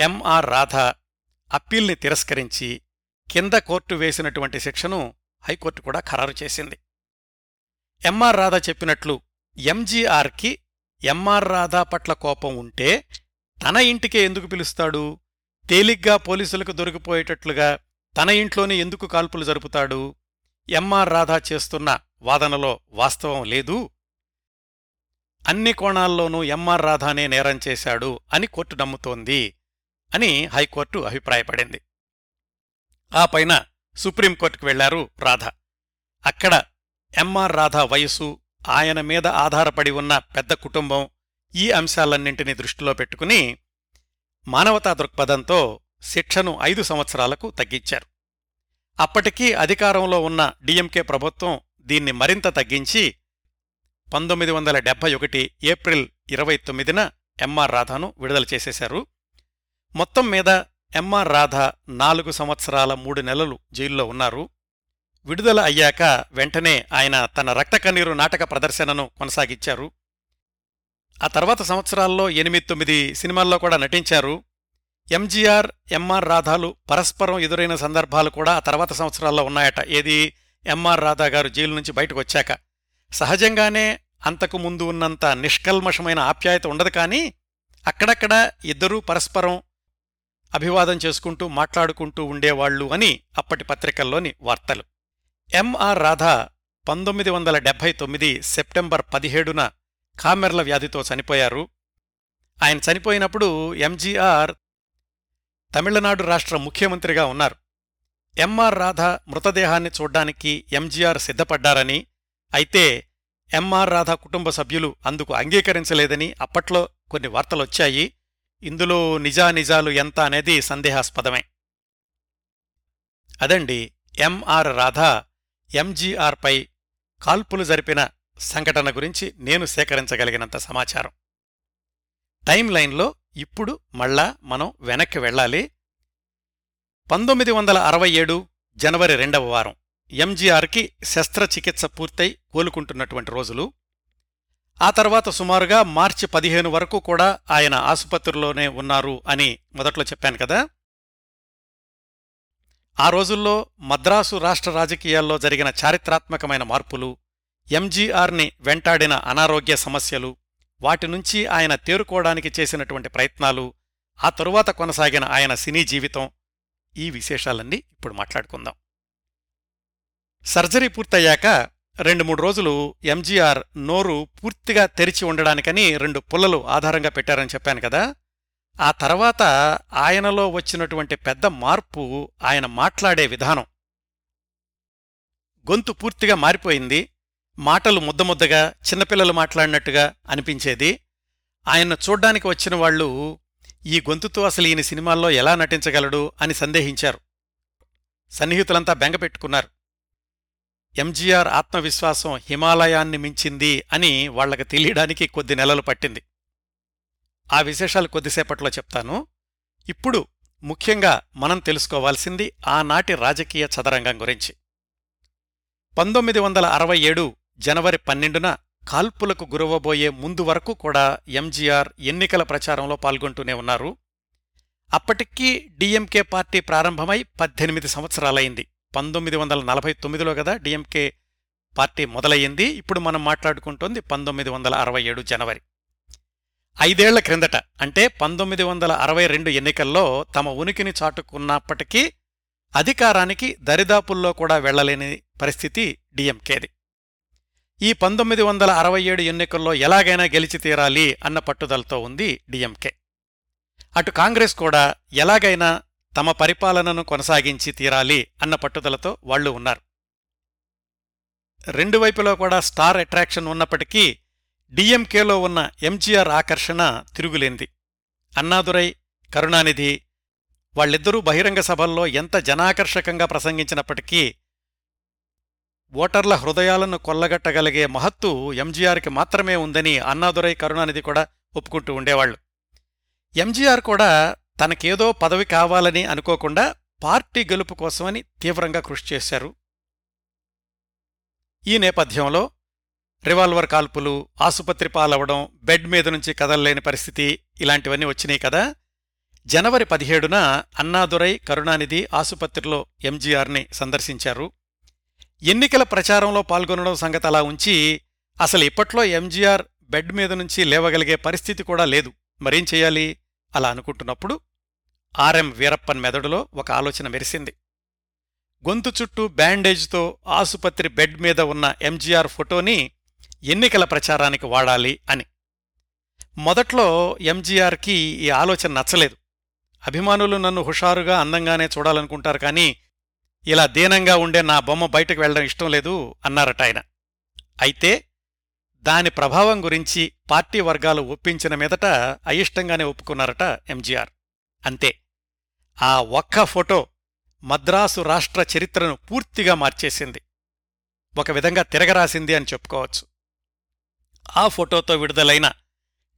ఎంఆర్ 0.00 0.46
రాధ 0.46 0.76
అప్పీల్ని 1.52 1.94
తిరస్కరించి 1.94 2.80
కింద 3.30 3.52
కోర్టు 3.52 3.94
వేసినటువంటి 3.94 4.60
శిక్షను 4.60 5.14
హైకోర్టు 5.44 5.82
కూడా 5.82 6.00
ఖరారు 6.00 6.34
చేసింది. 6.42 6.78
ఎంఆర్ 8.04 8.36
రాధా 8.36 8.58
చెప్పినట్లు 8.58 9.20
ఎంజీఆర్కి 9.58 10.58
ఎంఆర్ 11.04 11.48
రాధా 11.48 11.82
పట్ల 11.82 12.12
కోపం 12.12 12.56
ఉంటే 12.56 13.06
తన 13.62 13.76
ఇంటికే 13.76 14.24
ఎందుకు 14.24 14.46
పిలుస్తాడు? 14.46 15.18
తేలిగ్గా 15.68 16.16
పోలీసులకు 16.16 16.72
దొరికిపోయేటట్లుగా 16.72 17.78
తన 18.16 18.30
ఇంట్లోనే 18.30 18.76
ఎందుకు 18.76 19.06
కాల్పులు 19.06 19.44
జరుపుతాడు? 19.44 20.14
ఎంఆర్ 20.68 21.08
రాధా 21.08 21.40
చేస్తున్న 21.52 21.98
వాదనలో 22.22 22.80
వాస్తవం 22.90 23.44
లేదు. 23.44 23.90
అన్ని 25.48 25.72
కోణాల్లోనూ 25.72 26.42
ఎంఆర్ 26.42 26.82
రాధానే 26.82 27.26
నేరం 27.26 27.60
చేశాడు 27.68 28.20
అని 28.32 28.46
కోర్టు 28.46 28.74
నమ్ముతోంది 28.74 29.54
అని 30.14 30.46
హైకోర్టు 30.46 30.98
అభిప్రాయపడింది. 30.98 31.80
ఆ 33.14 33.24
పైన 33.24 33.64
సుప్రీంకోర్టుకు 33.96 34.66
వెళ్ళారు 34.66 35.10
రాధ. 35.18 35.44
అక్కడ 36.26 36.62
ఎంఆర్ 37.18 37.52
రాధా 37.52 37.84
వయసు 37.84 38.40
ఆయన 38.68 39.00
మీద 39.00 39.26
ఆధారపడి 39.26 39.90
ఉన్న 39.90 40.18
పెద్ద 40.18 40.52
కుటుంబం 40.52 41.08
ఈ 41.54 41.70
అంశాలన్నింటినీ 41.70 42.54
దృష్టిలో 42.54 42.94
పెట్టుకుని 42.94 43.58
మానవతా 44.48 44.92
దృక్పథంతో 44.92 45.80
శిక్షను 46.02 46.58
ఐదు 46.62 46.82
సంవత్సరాలకు 46.82 47.50
తగ్గించారు. 47.50 48.06
అప్పటికీ 49.02 49.52
అధికారంలో 49.52 50.22
ఉన్న 50.22 50.52
డిఎంకే 50.64 51.02
ప్రభుత్వం 51.02 51.60
దీన్ని 51.80 52.12
మరింత 52.12 52.46
తగ్గించి 52.46 53.14
పంతొమ్మిది 54.14 54.52
వందల 54.52 54.78
డెబ్బై 54.78 55.14
ఒకటి 55.14 55.50
ఏప్రిల్ 55.64 56.08
ఇరవై 56.30 56.56
తొమ్మిదిన 56.56 57.10
ఎంఆర్ 57.42 57.72
రాధాను 57.72 58.14
విడుదల 58.18 58.44
చేసేశారు. 58.54 59.06
మొత్తం 59.96 60.30
మీద 60.30 60.48
ఎంఆర్ 60.96 61.28
రాధ 61.28 61.54
నాలుగు 61.88 62.30
సంవత్సరాల 62.30 62.94
మూడు 62.94 63.20
నెలలు 63.20 63.58
జైల్లో 63.72 64.04
ఉన్నారు. 64.04 64.48
విడుదల 65.24 65.60
అయ్యాక 65.60 66.02
వెంటనే 66.32 66.86
ఆయన 66.92 67.26
తన 67.26 67.52
రక్త 67.52 67.76
కన్నీరు 67.76 68.12
నాటక 68.12 68.50
ప్రదర్శనను 68.50 69.10
కొనసాగించారు. 69.18 69.90
ఆ 71.22 71.26
తర్వాత 71.26 71.62
సంవత్సరాల్లో 71.62 72.30
ఎనిమిది 72.30 72.64
తొమ్మిది 72.64 73.14
సినిమాల్లో 73.14 73.58
కూడా 73.58 73.76
నటించారు. 73.76 74.44
ఎంజీఆర్ 75.12 75.70
ఎంఆర్ 75.92 76.24
రాధాలు 76.24 76.76
పరస్పరం 76.90 77.38
ఎదురైన 77.38 77.74
సందర్భాలు 77.74 78.30
కూడా 78.30 78.56
ఆ 78.56 78.58
తర్వాత 78.58 78.92
సంవత్సరాల్లో 78.92 79.44
ఉన్నాయట. 79.44 79.80
ఏది? 79.86 80.36
ఎంఆర్ 80.66 81.00
రాధా 81.00 81.26
గారు 81.26 81.48
జైలు 81.48 81.74
నుంచి 81.74 81.92
బయటకు 81.92 82.18
వచ్చాక. 82.18 82.58
సహజంగానే 83.12 84.00
అంతకు 84.26 84.58
ముందు 84.58 84.82
ఉన్నంత 84.82 85.24
నిష్కల్మషమైన 85.24 86.18
ఆప్యాయత 86.18 86.66
ఉండదు 86.66 86.88
కానీ 86.88 87.34
అక్కడక్కడ 87.86 88.50
ఇద్దరూ 88.64 89.00
పరస్పరం 89.00 89.62
అభివాదం 90.54 90.96
చేసుకుంటూ 90.96 91.48
మాట్లాడుకుంటూ 91.48 92.24
ఉండేవాళ్ళు 92.24 92.92
అని 92.92 93.20
అప్పటి 93.38 93.64
పత్రికల్లోని 93.64 94.34
వార్తలు. 94.40 94.84
ఎంఆర్ 95.54 95.98
రాధా 95.98 96.48
పంతొమ్మిది 96.88 97.30
వందల 97.30 97.58
డెబ్భై 97.58 97.92
తొమ్మిది 97.92 98.42
సెప్టెంబర్ 98.42 99.02
పదిహేడున 99.14 99.70
కామెర్ల 100.20 100.62
వ్యాధితో 100.62 101.04
చనిపోయారు. 101.14 101.68
ఆయన 102.62 102.80
చనిపోయినప్పుడు 102.92 103.74
ఎంజీఆర్ 103.74 104.54
తమిళనాడు 105.74 106.22
రాష్ట్ర 106.22 106.56
ముఖ్యమంత్రిగా 106.56 107.26
ఉన్నారు. 107.26 107.54
ఎంఆర్ 108.38 108.74
రాధ 108.74 109.00
మృతదేహాన్ని 109.00 109.90
చూడ్డానికి 110.00 110.64
ఎంజీఆర్ 110.72 111.18
సిద్ధపడ్డారని 111.18 112.06
అయితే 112.54 113.06
ఎంఆర్ 113.52 113.90
రాధ 113.90 114.10
కుటుంబ 114.10 114.50
సభ్యులు 114.50 114.96
అందుకు 115.06 115.34
అంగీకరించలేదని 115.34 116.34
అప్పట్లో 116.40 116.88
కొన్ని 117.10 117.28
వార్తలొచ్చాయి. 117.28 118.14
ఇందులో 118.62 119.18
నిజానిజాలు 119.18 119.90
ఎంత 119.90 120.20
అనేది 120.20 120.62
సందేహాస్పదమే. 120.62 121.44
అదండి 123.42 123.92
ఎంఆర్ 124.18 124.66
రాధ 124.66 124.98
ఎంజీఆర్పై 125.76 126.68
కాల్పులు 127.22 127.64
జరిపిన 127.64 128.08
సంఘటన 128.38 128.96
గురించి 128.96 129.34
నేను 129.36 129.66
సేకరించగలిగినంత 129.66 130.56
సమాచారం. 130.56 131.10
టైం 132.46 132.68
లైన్లో 132.68 133.14
ఇప్పుడు 133.36 133.80
మళ్ళా 133.94 134.36
మనం 134.42 134.72
వెనక్కి 134.80 135.18
వెళ్ళాలి. 135.18 135.70
పంతొమ్మిది 137.10 137.50
వందల 137.50 137.78
అరవై 137.78 138.10
ఏడు 138.10 138.48
జనవరి 138.76 139.16
రెండవ 139.16 139.44
వారం. 139.44 139.74
ఎంజీఆర్కి 140.10 140.92
శస్త్రచికిత్స 141.04 141.84
పూర్తయి 141.84 142.38
కోలుకుంటున్నటువంటి 142.52 143.30
రోజులు. 143.30 143.72
ఆ 144.82 144.90
తర్వాత 144.90 145.28
సుమారుగా 145.28 145.82
మార్చి 145.82 146.26
పదిహేను 146.26 146.70
వరకు 146.70 146.98
కూడా 146.98 147.38
ఆయన 147.50 147.74
ఆసుపత్రిలోనే 147.74 148.68
ఉన్నారు 148.68 149.22
అని 149.28 149.58
మొదట్లో 149.74 150.04
చెప్పాను 150.04 150.38
కదా. 150.38 150.68
ఆ 153.00 153.10
రోజుల్లో 153.10 153.66
మద్రాసు 153.80 154.36
రాష్ట్ర 154.36 154.70
రాజకీయాల్లో 154.70 155.38
జరిగిన 155.38 155.72
చారిత్రాత్మకమైన 155.84 156.62
మార్పులు 156.62 157.16
ఎంజీఆర్ని 157.72 158.52
వెంటాడిన 158.60 159.12
అనారోగ్య 159.12 159.76
సమస్యలు 159.76 160.36
వాటి 160.80 161.06
నుంచి 161.06 161.46
ఆయన 161.46 161.74
తేరుకోవడానికి 161.74 162.52
చేసినటువంటి 162.60 163.08
ప్రయత్నాలు 163.08 163.74
ఆ 164.24 164.28
తరువాత 164.28 164.70
కొనసాగిన 164.70 165.24
ఆయన 165.24 165.54
సినీ 165.54 165.84
జీవితం 165.84 166.30
ఈ 166.96 167.10
విశేషాలన్నీ 167.10 167.76
ఇప్పుడు 167.76 168.14
మాట్లాడుకుందాం. 168.14 168.74
సర్జరీ 170.46 170.88
పూర్తయ్యాక 170.88 171.46
రెండు 172.00 172.24
మూడు 172.24 172.42
రోజులు 172.42 172.94
ఎంజీఆర్ 173.04 173.58
నోరు 173.76 174.28
పూర్తిగా 174.44 174.86
తెరిచి 174.86 175.24
ఉండడానికని 175.24 175.96
రెండు 175.96 176.18
పుల్లలు 176.18 176.66
ఆధారంగా 176.66 177.08
పెట్టారని 177.08 177.48
చెప్పాను 177.48 177.80
కదా. 177.80 178.14
ఆ 178.80 178.90
తర్వాత 178.90 179.42
ఆయనలో 179.92 180.48
వచ్చినటువంటి 180.48 181.16
పెద్ద 181.16 181.46
మార్పు 181.46 182.30
ఆయన 182.42 182.66
మాట్లాడే 182.66 183.26
విధానం. 183.26 183.66
గొంతు 185.70 185.92
పూర్తిగా 185.92 186.34
మారిపోయింది. 186.34 187.08
మాటలు 187.58 188.00
ముద్దముద్దగా 188.00 188.68
చిన్నపిల్లలు 188.68 189.32
మాట్లాడినట్టుగా 189.32 190.14
అనిపించేది. 190.28 191.00
ఆయన్ను 191.68 191.96
చూడ్డానికి 192.10 192.48
వచ్చిన 192.48 192.74
వాళ్ళు 192.74 193.38
ఈ 193.86 194.00
గొంతుతో 194.00 194.42
అసలు 194.42 194.66
ఈయన 194.66 194.80
సినిమాల్లో 194.80 195.30
ఎలా 195.30 195.54
నటించగలడు? 195.54 196.32
అని 196.40 196.54
సందేహించారు. 196.54 197.20
సన్నిహితులంతా 198.30 198.92
బెంగపెట్టుకున్నారు 198.92 199.73
ఎంజీఆర్ 200.96 201.48
ఆత్మవిశ్వాసం 201.48 202.34
హిమాలయాన్ని 202.36 203.18
మించింది 203.18 203.84
అని 203.92 204.28
వాళ్ళకు 204.28 204.62
తెలియడానికి 204.62 205.26
కొద్ది 205.26 205.56
నెలలు 205.56 205.82
పట్టింది. 205.82 206.22
ఆ 207.52 207.60
విశేషాలు 207.60 208.08
కొద్దిసేపట్లో 208.08 208.68
చెప్తాను. 208.68 209.26
ఇప్పుడు 209.88 210.26
ముఖ్యంగా 210.62 211.20
మనం 211.36 211.58
తెలుసుకోవాల్సింది 211.58 212.52
ఆనాటి 212.66 213.14
రాజకీయ 213.14 213.66
చదరంగం 213.66 214.20
గురించి. 214.20 214.54
పంతొమ్మిది 215.98 216.38
వందల 216.38 216.66
అరవై 216.66 216.98
ఏడు 216.98 217.36
జనవరి 217.58 217.98
పన్నెండున 217.98 218.56
కాల్పులకు 218.88 219.44
గురవబోయే 219.44 220.08
ముందు 220.08 220.40
వరకు 220.40 220.74
కూడా 220.74 221.18
ఎంజీఆర్ 221.28 221.88
ఎన్నికల 221.98 222.42
ప్రచారంలో 222.42 222.96
పాల్గొంటూనే 222.96 223.52
ఉన్నారు. 223.52 223.96
అప్పటికీ 224.92 225.58
డిఎంకే 225.78 226.22
పార్టీ 226.22 226.60
ప్రారంభమై 226.60 227.22
పద్దెనిమిది 227.22 227.88
సంవత్సరాలైంది. 227.88 228.66
పంతొమ్మిది 228.96 229.36
వందల 229.36 229.64
నలభై 229.64 229.92
తొమ్మిదిలో 229.92 230.34
కదా 230.34 230.56
డిఎంకే 230.56 231.14
పార్టీ 231.78 232.04
మొదలయ్యింది. 232.04 232.64
ఇప్పుడు 232.64 233.00
మనం 233.00 233.24
మాట్లాడుకుంటోంది 233.24 234.00
పంతొమ్మిది 234.00 234.50
వందల 234.50 234.74
అరవై 234.74 235.02
ఏడు 235.02 235.22
జనవరి. 235.22 235.60
ఐదేళ్ళ 236.82 237.18
క్రిందట 237.18 237.56
అంటే 237.56 238.08
పంతొమ్మిది 238.08 238.62
వందల 238.62 238.92
అరవై 238.92 239.26
రెండు 239.26 239.50
ఎన్నికల్లో 239.50 240.26
తమ 240.36 240.48
ఉనికిని 240.48 240.92
చాటుకున్నప్పటికీ 241.02 242.12
అధికారానికి 242.76 243.56
దరిదాపుల్లో 243.60 244.32
కూడా 244.32 244.58
వెళ్ళలేని 244.58 245.22
పరిస్థితి 245.42 245.98
డిఎంకేది. 246.14 246.70
ఈ 247.82 247.92
పంతొమ్మిది 247.92 248.42
వందల 248.42 248.70
అరవై 248.70 249.02
ఏడు 249.02 249.22
ఎన్నికల్లో 249.22 249.74
ఎలాగైనా 249.74 250.24
గెలిచి 250.24 250.58
తీరాలి 250.58 251.16
అన్న 251.24 251.38
పట్టుదలతో 251.38 251.98
ఉంది 251.98 252.40
డిఎంకే. 252.50 252.92
అటు 253.96 254.10
కాంగ్రెస్ 254.10 254.54
కూడా 254.54 254.94
ఎలాగైనా 255.12 255.82
తమ 256.16 256.30
పరిపాలనను 256.32 257.02
కొనసాగించి 257.02 257.72
తీరాలి 257.72 258.26
అన్న 258.42 258.54
పట్టుదలతో 258.54 259.18
వాళ్ళు 259.24 259.50
ఉన్నారు. 259.50 259.80
రెండు 261.70 261.98
వైపులో 261.98 262.36
కూడా 262.36 262.60
స్టార్ 262.60 262.96
అట్రాక్షన్ 262.96 263.46
ఉన్నప్పటికీ 263.46 264.18
డిఎంకేలో 264.72 265.40
ఉన్న 265.40 265.70
ఎంజీఆర్ 265.82 266.28
ఆకర్షణ 266.28 267.04
తిరుగులేంది. 267.16 267.68
అన్నాదురై 268.38 268.94
కరుణానిధి 269.34 270.02
వాళ్ళిద్దరూ 270.76 271.20
బహిరంగ 271.20 271.60
సభల్లో 271.60 272.06
ఎంత 272.06 272.36
జనాకర్షకంగా 272.36 273.26
ప్రసంగించినప్పటికీ 273.26 274.34
ఓటర్ల 275.92 276.34
హృదయాలను 276.34 276.98
కొల్లగట్టగలిగే 276.98 277.86
మహత్తు 277.86 278.52
ఎంజీఆర్కి 278.52 279.10
మాత్రమే 279.10 279.56
ఉందని 279.56 279.98
అన్నాదురై 279.98 280.54
కరుణానిధి 280.54 281.02
కూడా 281.02 281.26
ఒప్పుకుంటూ 281.56 281.94
ఉండేవాళ్ళు 281.94 282.38
ఎంజీఆర్ 283.36 283.80
కూడా 283.80 284.36
తనకేదో 284.60 285.12
పదవి 285.12 285.44
కావాలని 285.44 286.04
అనుకోకుండా 286.04 286.74
పార్టీ 287.02 287.44
గెలుపు 287.44 287.74
కోసమని 287.74 288.22
తీవ్రంగా 288.22 288.80
కృషి 288.80 289.14
చేశారు. 289.14 289.54
ఈ 291.66 291.78
నేపథ్యంలో 291.78 292.50
రివాల్వర్ 293.26 293.66
కాల్పులు 293.66 294.28
ఆసుపత్రి 294.40 294.88
పాలవడం 294.88 295.48
బెడ్ 295.62 295.86
మీద 295.86 296.08
నుంచి 296.08 296.34
కదలలేని 296.34 296.80
పరిస్థితి 296.80 297.38
ఇలాంటివన్నీ 297.60 298.06
వచ్చినాయి 298.06 298.38
కదా. 298.38 298.74
జనవరి 299.46 299.84
పదిహేడున 299.84 300.62
అన్నాదురై 300.78 301.38
కరుణానిధి 301.38 302.06
ఆసుపత్రిలో 302.14 302.86
ఎంజీఆర్ని 303.04 303.66
సందర్శించారు. 303.72 304.52
ఎన్నికల 305.42 305.82
ప్రచారంలో 305.82 306.42
పాల్గొనడం 306.42 306.94
సంగతి 306.94 307.26
అలా 307.26 307.42
ఉంచి 307.42 308.00
అసలు 308.40 308.64
ఇప్పట్లో 308.64 309.04
ఎంజీఆర్ 309.04 309.62
బెడ్ 309.82 310.12
మీద 310.12 310.32
నుంచి 310.32 310.64
లేవగలిగే 310.64 311.14
పరిస్థితి 311.14 311.62
కూడా 311.62 311.84
లేదు. 311.84 312.12
మరేం 312.42 312.66
చేయాలి? 312.74 313.18
అలా 313.54 313.70
అనుకుంటున్నప్పుడు 313.70 314.40
ఆర్ఎం 315.18 315.50
వీరప్పన్ 315.50 316.00
మెదడులో 316.00 316.48
ఒక 316.54 316.72
ఆలోచన 316.72 317.08
మెరిసింది. 317.08 317.54
గొంతు 318.68 318.92
చుట్టూ 319.02 319.28
బ్యాండేజ్తో 319.28 320.18
ఆసుపత్రి 320.26 320.88
బెడ్ 320.88 321.20
మీద 321.20 321.40
ఉన్న 321.40 321.74
ఎంజీఆర్ 321.82 322.28
ఫోటోని 322.28 322.90
ఎన్నికల 323.42 323.84
ప్రచారానికి 323.84 324.46
వాడాలి 324.46 325.00
అని. 325.10 325.24
మొదట్లో 326.38 327.16
ఎంజీఆర్కి 327.20 327.92
ఈ 327.92 328.30
ఆలోచన 328.30 328.80
నచ్చలేదు. 328.80 329.16
అభిమానులు 329.86 330.36
నన్ను 330.36 330.62
హుషారుగా 330.62 331.20
అందంగానే 331.20 331.66
చూడాలనుకుంటారు 331.66 332.38
కానీ 332.38 332.76
ఇలా 333.46 333.66
దీనంగా 333.66 334.16
ఉండే 334.16 334.42
నా 334.42 334.60
బొమ్మ 334.60 334.86
బయటకు 334.86 335.20
వెళ్ళడం 335.20 335.42
ఇష్టం 335.42 335.70
లేదు 335.70 336.14
అన్నారట 336.24 336.62
ఆయన. 336.62 336.82
అయితే 337.60 338.08
దాని 338.84 339.10
ప్రభావం 339.10 339.64
గురించి 339.64 340.12
పార్టీ 340.30 340.60
వర్గాలు 340.60 341.02
ఒప్పించిన 341.02 341.54
మీదట 341.54 341.84
అయిష్టంగానే 342.26 342.84
ఒప్పుకున్నారట 342.84 343.42
ఎంజీఆర్. 343.42 344.08
అంతే. 344.66 344.98
ఆ 345.82 346.00
ఒక్క 346.00 346.44
ఫోటో 346.44 346.86
మద్రాసు 347.42 348.00
రాష్ట్ర 348.00 348.46
చరిత్రను 348.58 348.96
పూర్తిగా 348.96 349.54
మార్చేసింది. 349.54 350.20
ఒక 351.18 351.30
విధంగా 351.30 351.62
తిరగరాసింది 351.62 352.34
అని 352.34 352.44
చెప్పుకోవచ్చు. 352.44 353.06
ఆ 354.36 354.48
ఫోటోతో 354.48 354.96
విడుదలైన 354.96 355.52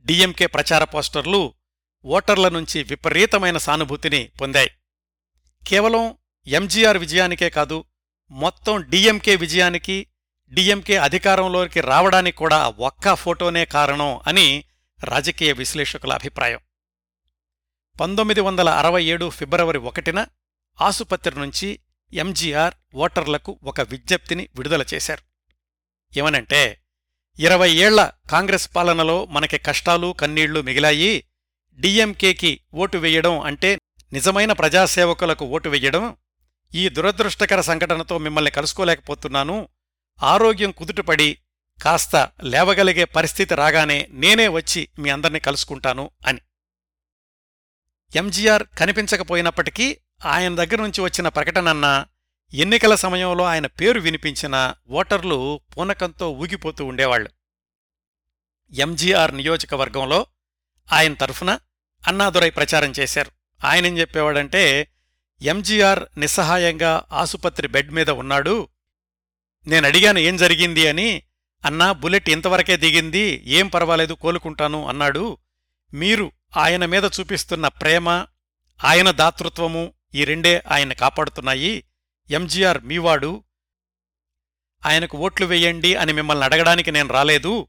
డిఎంకే 0.05 0.47
ప్రచార 0.47 0.85
పోస్టర్లు 0.85 1.55
ఓటర్ల 2.05 2.49
నుంచి 2.49 2.83
విపరీతమైన 2.83 3.57
సానుభూతిని 3.57 4.25
పొందాయి. 4.41 4.71
కేవలం 5.69 6.17
ఎంజీఆర్ 6.47 6.97
విజయానికే 6.97 7.51
కాదు 7.51 7.85
మొత్తం 8.31 8.91
డిఎంకే 8.91 9.37
విజయానికి 9.37 10.07
డిఎంకే 10.53 10.97
అధికారంలోకి 10.97 11.81
రావడానికి 11.81 12.37
కూడా 12.37 12.69
ఒక్క 12.69 13.15
ఫోటోనే 13.15 13.65
కారణం 13.65 14.21
అని 14.27 14.65
రాజకీయ 15.05 15.53
విశ్లేషకుల 15.53 16.13
అభిప్రాయం. 16.13 16.61
పంతొమ్మిది 18.01 18.41
వందల 18.41 18.69
అరవై 18.69 19.05
ఏడు 19.05 19.31
ఫిబ్రవరి 19.31 19.79
ఒకటిన 19.79 20.27
ఆసుపత్రి 20.81 21.39
నుంచి 21.39 21.79
ఎంజీఆర్ 22.13 22.75
ఓటర్లకు 22.95 23.59
ఒక 23.65 23.81
విజ్ఞప్తిని 23.81 24.49
విడుదల 24.57 24.85
చేశారు. 24.95 25.23
ఏమనంటే 26.17 26.83
ఇరవై 27.39 27.71
ఏళ్ళ 27.71 28.11
కాంగ్రెస్ 28.31 28.77
పాలనలో 28.77 29.27
మనకి 29.27 29.59
కష్టాలు 29.59 30.13
కన్నీళ్ళు 30.13 30.61
మిగిలాయి 30.61 31.25
డిఎంకేకి 31.79 32.61
ఓటు 32.75 32.99
వెయ్యడం 32.99 33.41
అంటే 33.41 33.79
నిజమైన 34.13 34.53
ప్రజాసేవకులకు 34.53 35.45
ఓటు 35.45 35.69
వెయ్యడం 35.69 36.17
ఈ 36.75 36.89
దురదృష్టకర 36.89 37.61
సంఘటనతో 37.61 38.19
మిమ్మల్ని 38.19 38.51
కలుసుకోలేకపోతున్నాను 38.51 39.69
ఆరోగ్యం 40.23 40.71
కుదుటపడి 40.71 41.39
కాస్త 41.83 42.31
లేవగలిగే 42.43 43.05
పరిస్థితి 43.05 43.55
రాగానే 43.55 44.09
నేనే 44.11 44.49
వచ్చి 44.49 44.89
మీ 44.99 45.11
అందర్నీ 45.11 45.39
కలుసుకుంటాను 45.39 46.11
అని. 46.27 46.41
ఎంజీఆర్ 48.17 48.63
కనిపించకపోయినప్పటికీ 48.79 49.99
ఆయన 50.25 50.55
దగ్గర 50.55 50.83
నుంచి 50.83 51.01
వచ్చిన 51.01 51.29
ప్రకటనన్నా 51.29 52.07
ఎన్నికల 52.55 52.95
సమయంలో 52.95 53.45
ఆయన 53.45 53.67
పేరు 53.67 54.01
వినిపించిన 54.01 54.75
ఓటర్లు 54.89 55.61
పూనకంతో 55.77 56.31
ఊగిపోతూ 56.31 56.85
ఉండేవాళ్ళు 56.85 57.31
ఎంజీఆర్ 58.73 59.37
నియోజకవర్గంలో 59.37 60.27
ఆయన 60.93 61.15
తరఫున 61.15 61.59
అన్నాదురై 62.07 62.51
ప్రచారం 62.51 62.93
చేశారు. 62.99 63.31
ఆయనేం 63.65 63.99
చెప్పేవాడంటే 63.99 64.93
ఎంజీఆర్ 65.43 66.05
నిస్సహాయంగా 66.19 67.03
ఆసుపత్రి 67.13 67.69
బెడ్ 67.69 67.91
మీద 67.91 68.11
ఉన్నాడు 68.11 68.69
నేను 69.67 69.87
అడిగాను 69.87 70.19
ఏం 70.19 70.37
జరిగింది? 70.37 70.89
అని. 70.89 71.23
అన్నా 71.65 71.93
బుల్లెట్ 71.93 72.31
ఇంతవరకే 72.31 72.77
దిగింది. 72.77 73.43
ఏం 73.47 73.69
పర్వాలేదు 73.69 74.13
కోలుకుంటాను 74.13 74.89
అన్నాడు. 74.89 75.39
మీరు 75.95 76.33
ఆయన 76.57 76.87
మీద 76.87 77.05
చూపిస్తున్న 77.05 77.69
ప్రేమ 77.69 78.27
ఆయన 78.85 79.11
దాతృత్వము 79.11 79.93
ఈ 80.15 80.25
రెండే 80.25 80.63
ఆయన 80.71 80.93
కాపాడుతున్నాయి. 80.93 81.85
ఎంజీఆర్ 82.31 82.85
మీవాడు. 82.85 83.45
ఆయనకు 84.87 85.19
ఓట్లు 85.19 85.47
వెయ్యండి 85.47 85.95
అని 85.95 86.13
మిమ్మల్ని 86.13 86.45
అడగడానికి 86.45 86.93
నేను 86.93 87.09
రాలేదు. 87.09 87.67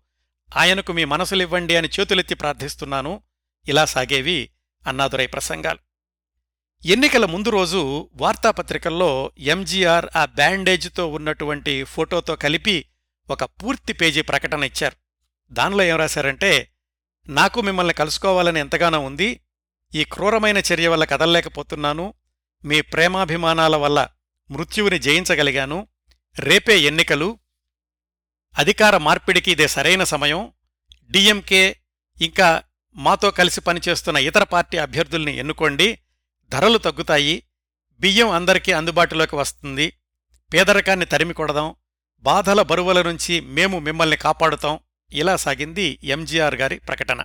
ఆయనకు 0.55 0.93
మీ 0.93 1.05
మనసులివ్వండి 1.05 1.75
అని 1.75 1.89
చేతులెత్తి 1.99 2.35
ప్రార్థిస్తున్నాను. 2.35 3.21
ఇలా 3.67 3.85
సాగేవి 3.85 4.49
అన్నాదురై 4.87 5.27
ప్రసంగాలు. 5.27 5.86
ఎన్నికల 6.86 7.25
ముందు 7.25 7.49
రోజు 7.49 8.09
వార్తాపత్రికల్లో 8.13 9.32
ఎంజీఆర్ 9.38 10.05
ఆ 10.15 10.25
బ్యాండేజ్తో 10.25 11.07
ఉన్నటువంటి 11.07 11.84
ఫోటోతో 11.84 12.36
కలిపి 12.36 12.86
ఒక 13.30 13.43
పూర్తి 13.43 13.93
పేజీ 13.93 14.21
ప్రకటన 14.21 14.63
ఇచ్చారు. 14.63 14.95
దానిలో 15.51 15.84
ఏం 15.84 15.95
రాశారంటే 15.95 16.71
నాకు 17.28 17.61
మిమ్మల్ని 17.61 17.93
కలుసుకోవాలని 17.93 18.59
ఎంతగానో 18.59 18.99
ఉంది. 18.99 19.39
ఈ 19.95 20.03
క్రూరమైన 20.03 20.57
చర్య 20.57 20.88
వల్ల 20.88 21.03
కదల్లేకపోతున్నాను. 21.03 22.13
మీ 22.65 22.82
ప్రేమాభిమానాల 22.82 23.75
వల్ల 23.75 24.07
మృత్యువుని 24.51 24.99
జయించగలిగాను. 24.99 25.88
రేపే 26.39 26.80
ఎన్నికలు. 26.80 27.39
అధికార 28.57 28.97
మార్పిడికి 28.97 29.51
ఇదే 29.51 29.67
సరైన 29.67 30.03
సమయం. 30.03 30.51
డిఎంకే 31.11 31.75
ఇంకా 32.21 32.63
మాతో 32.95 33.32
కలిసి 33.32 33.61
పనిచేస్తున్న 33.61 34.17
ఇతర 34.17 34.43
పార్టీ 34.43 34.78
అభ్యర్థుల్ని 34.78 35.38
ఎన్నుకోండి. 35.38 35.99
ధరలు 36.49 36.77
తగ్గుతాయి 36.77 37.43
బియ్యం 37.99 38.29
అందరికీ 38.29 38.71
అందుబాటులోకి 38.71 39.35
వస్తుంది 39.35 39.93
పేదరికాన్ని 40.53 41.05
తరిమికొడదాం 41.05 41.75
బాధల 42.19 42.61
బరువుల 42.61 43.01
నుంచి 43.01 43.39
మేము 43.39 43.79
మిమ్మల్ని 43.79 44.17
కాపాడుతాం 44.17 44.79
ఇలా 45.13 45.35
సాగింది 45.35 45.99
ఎంజీఆర్ 46.03 46.55
గారి 46.55 46.79
ప్రకటన. 46.79 47.23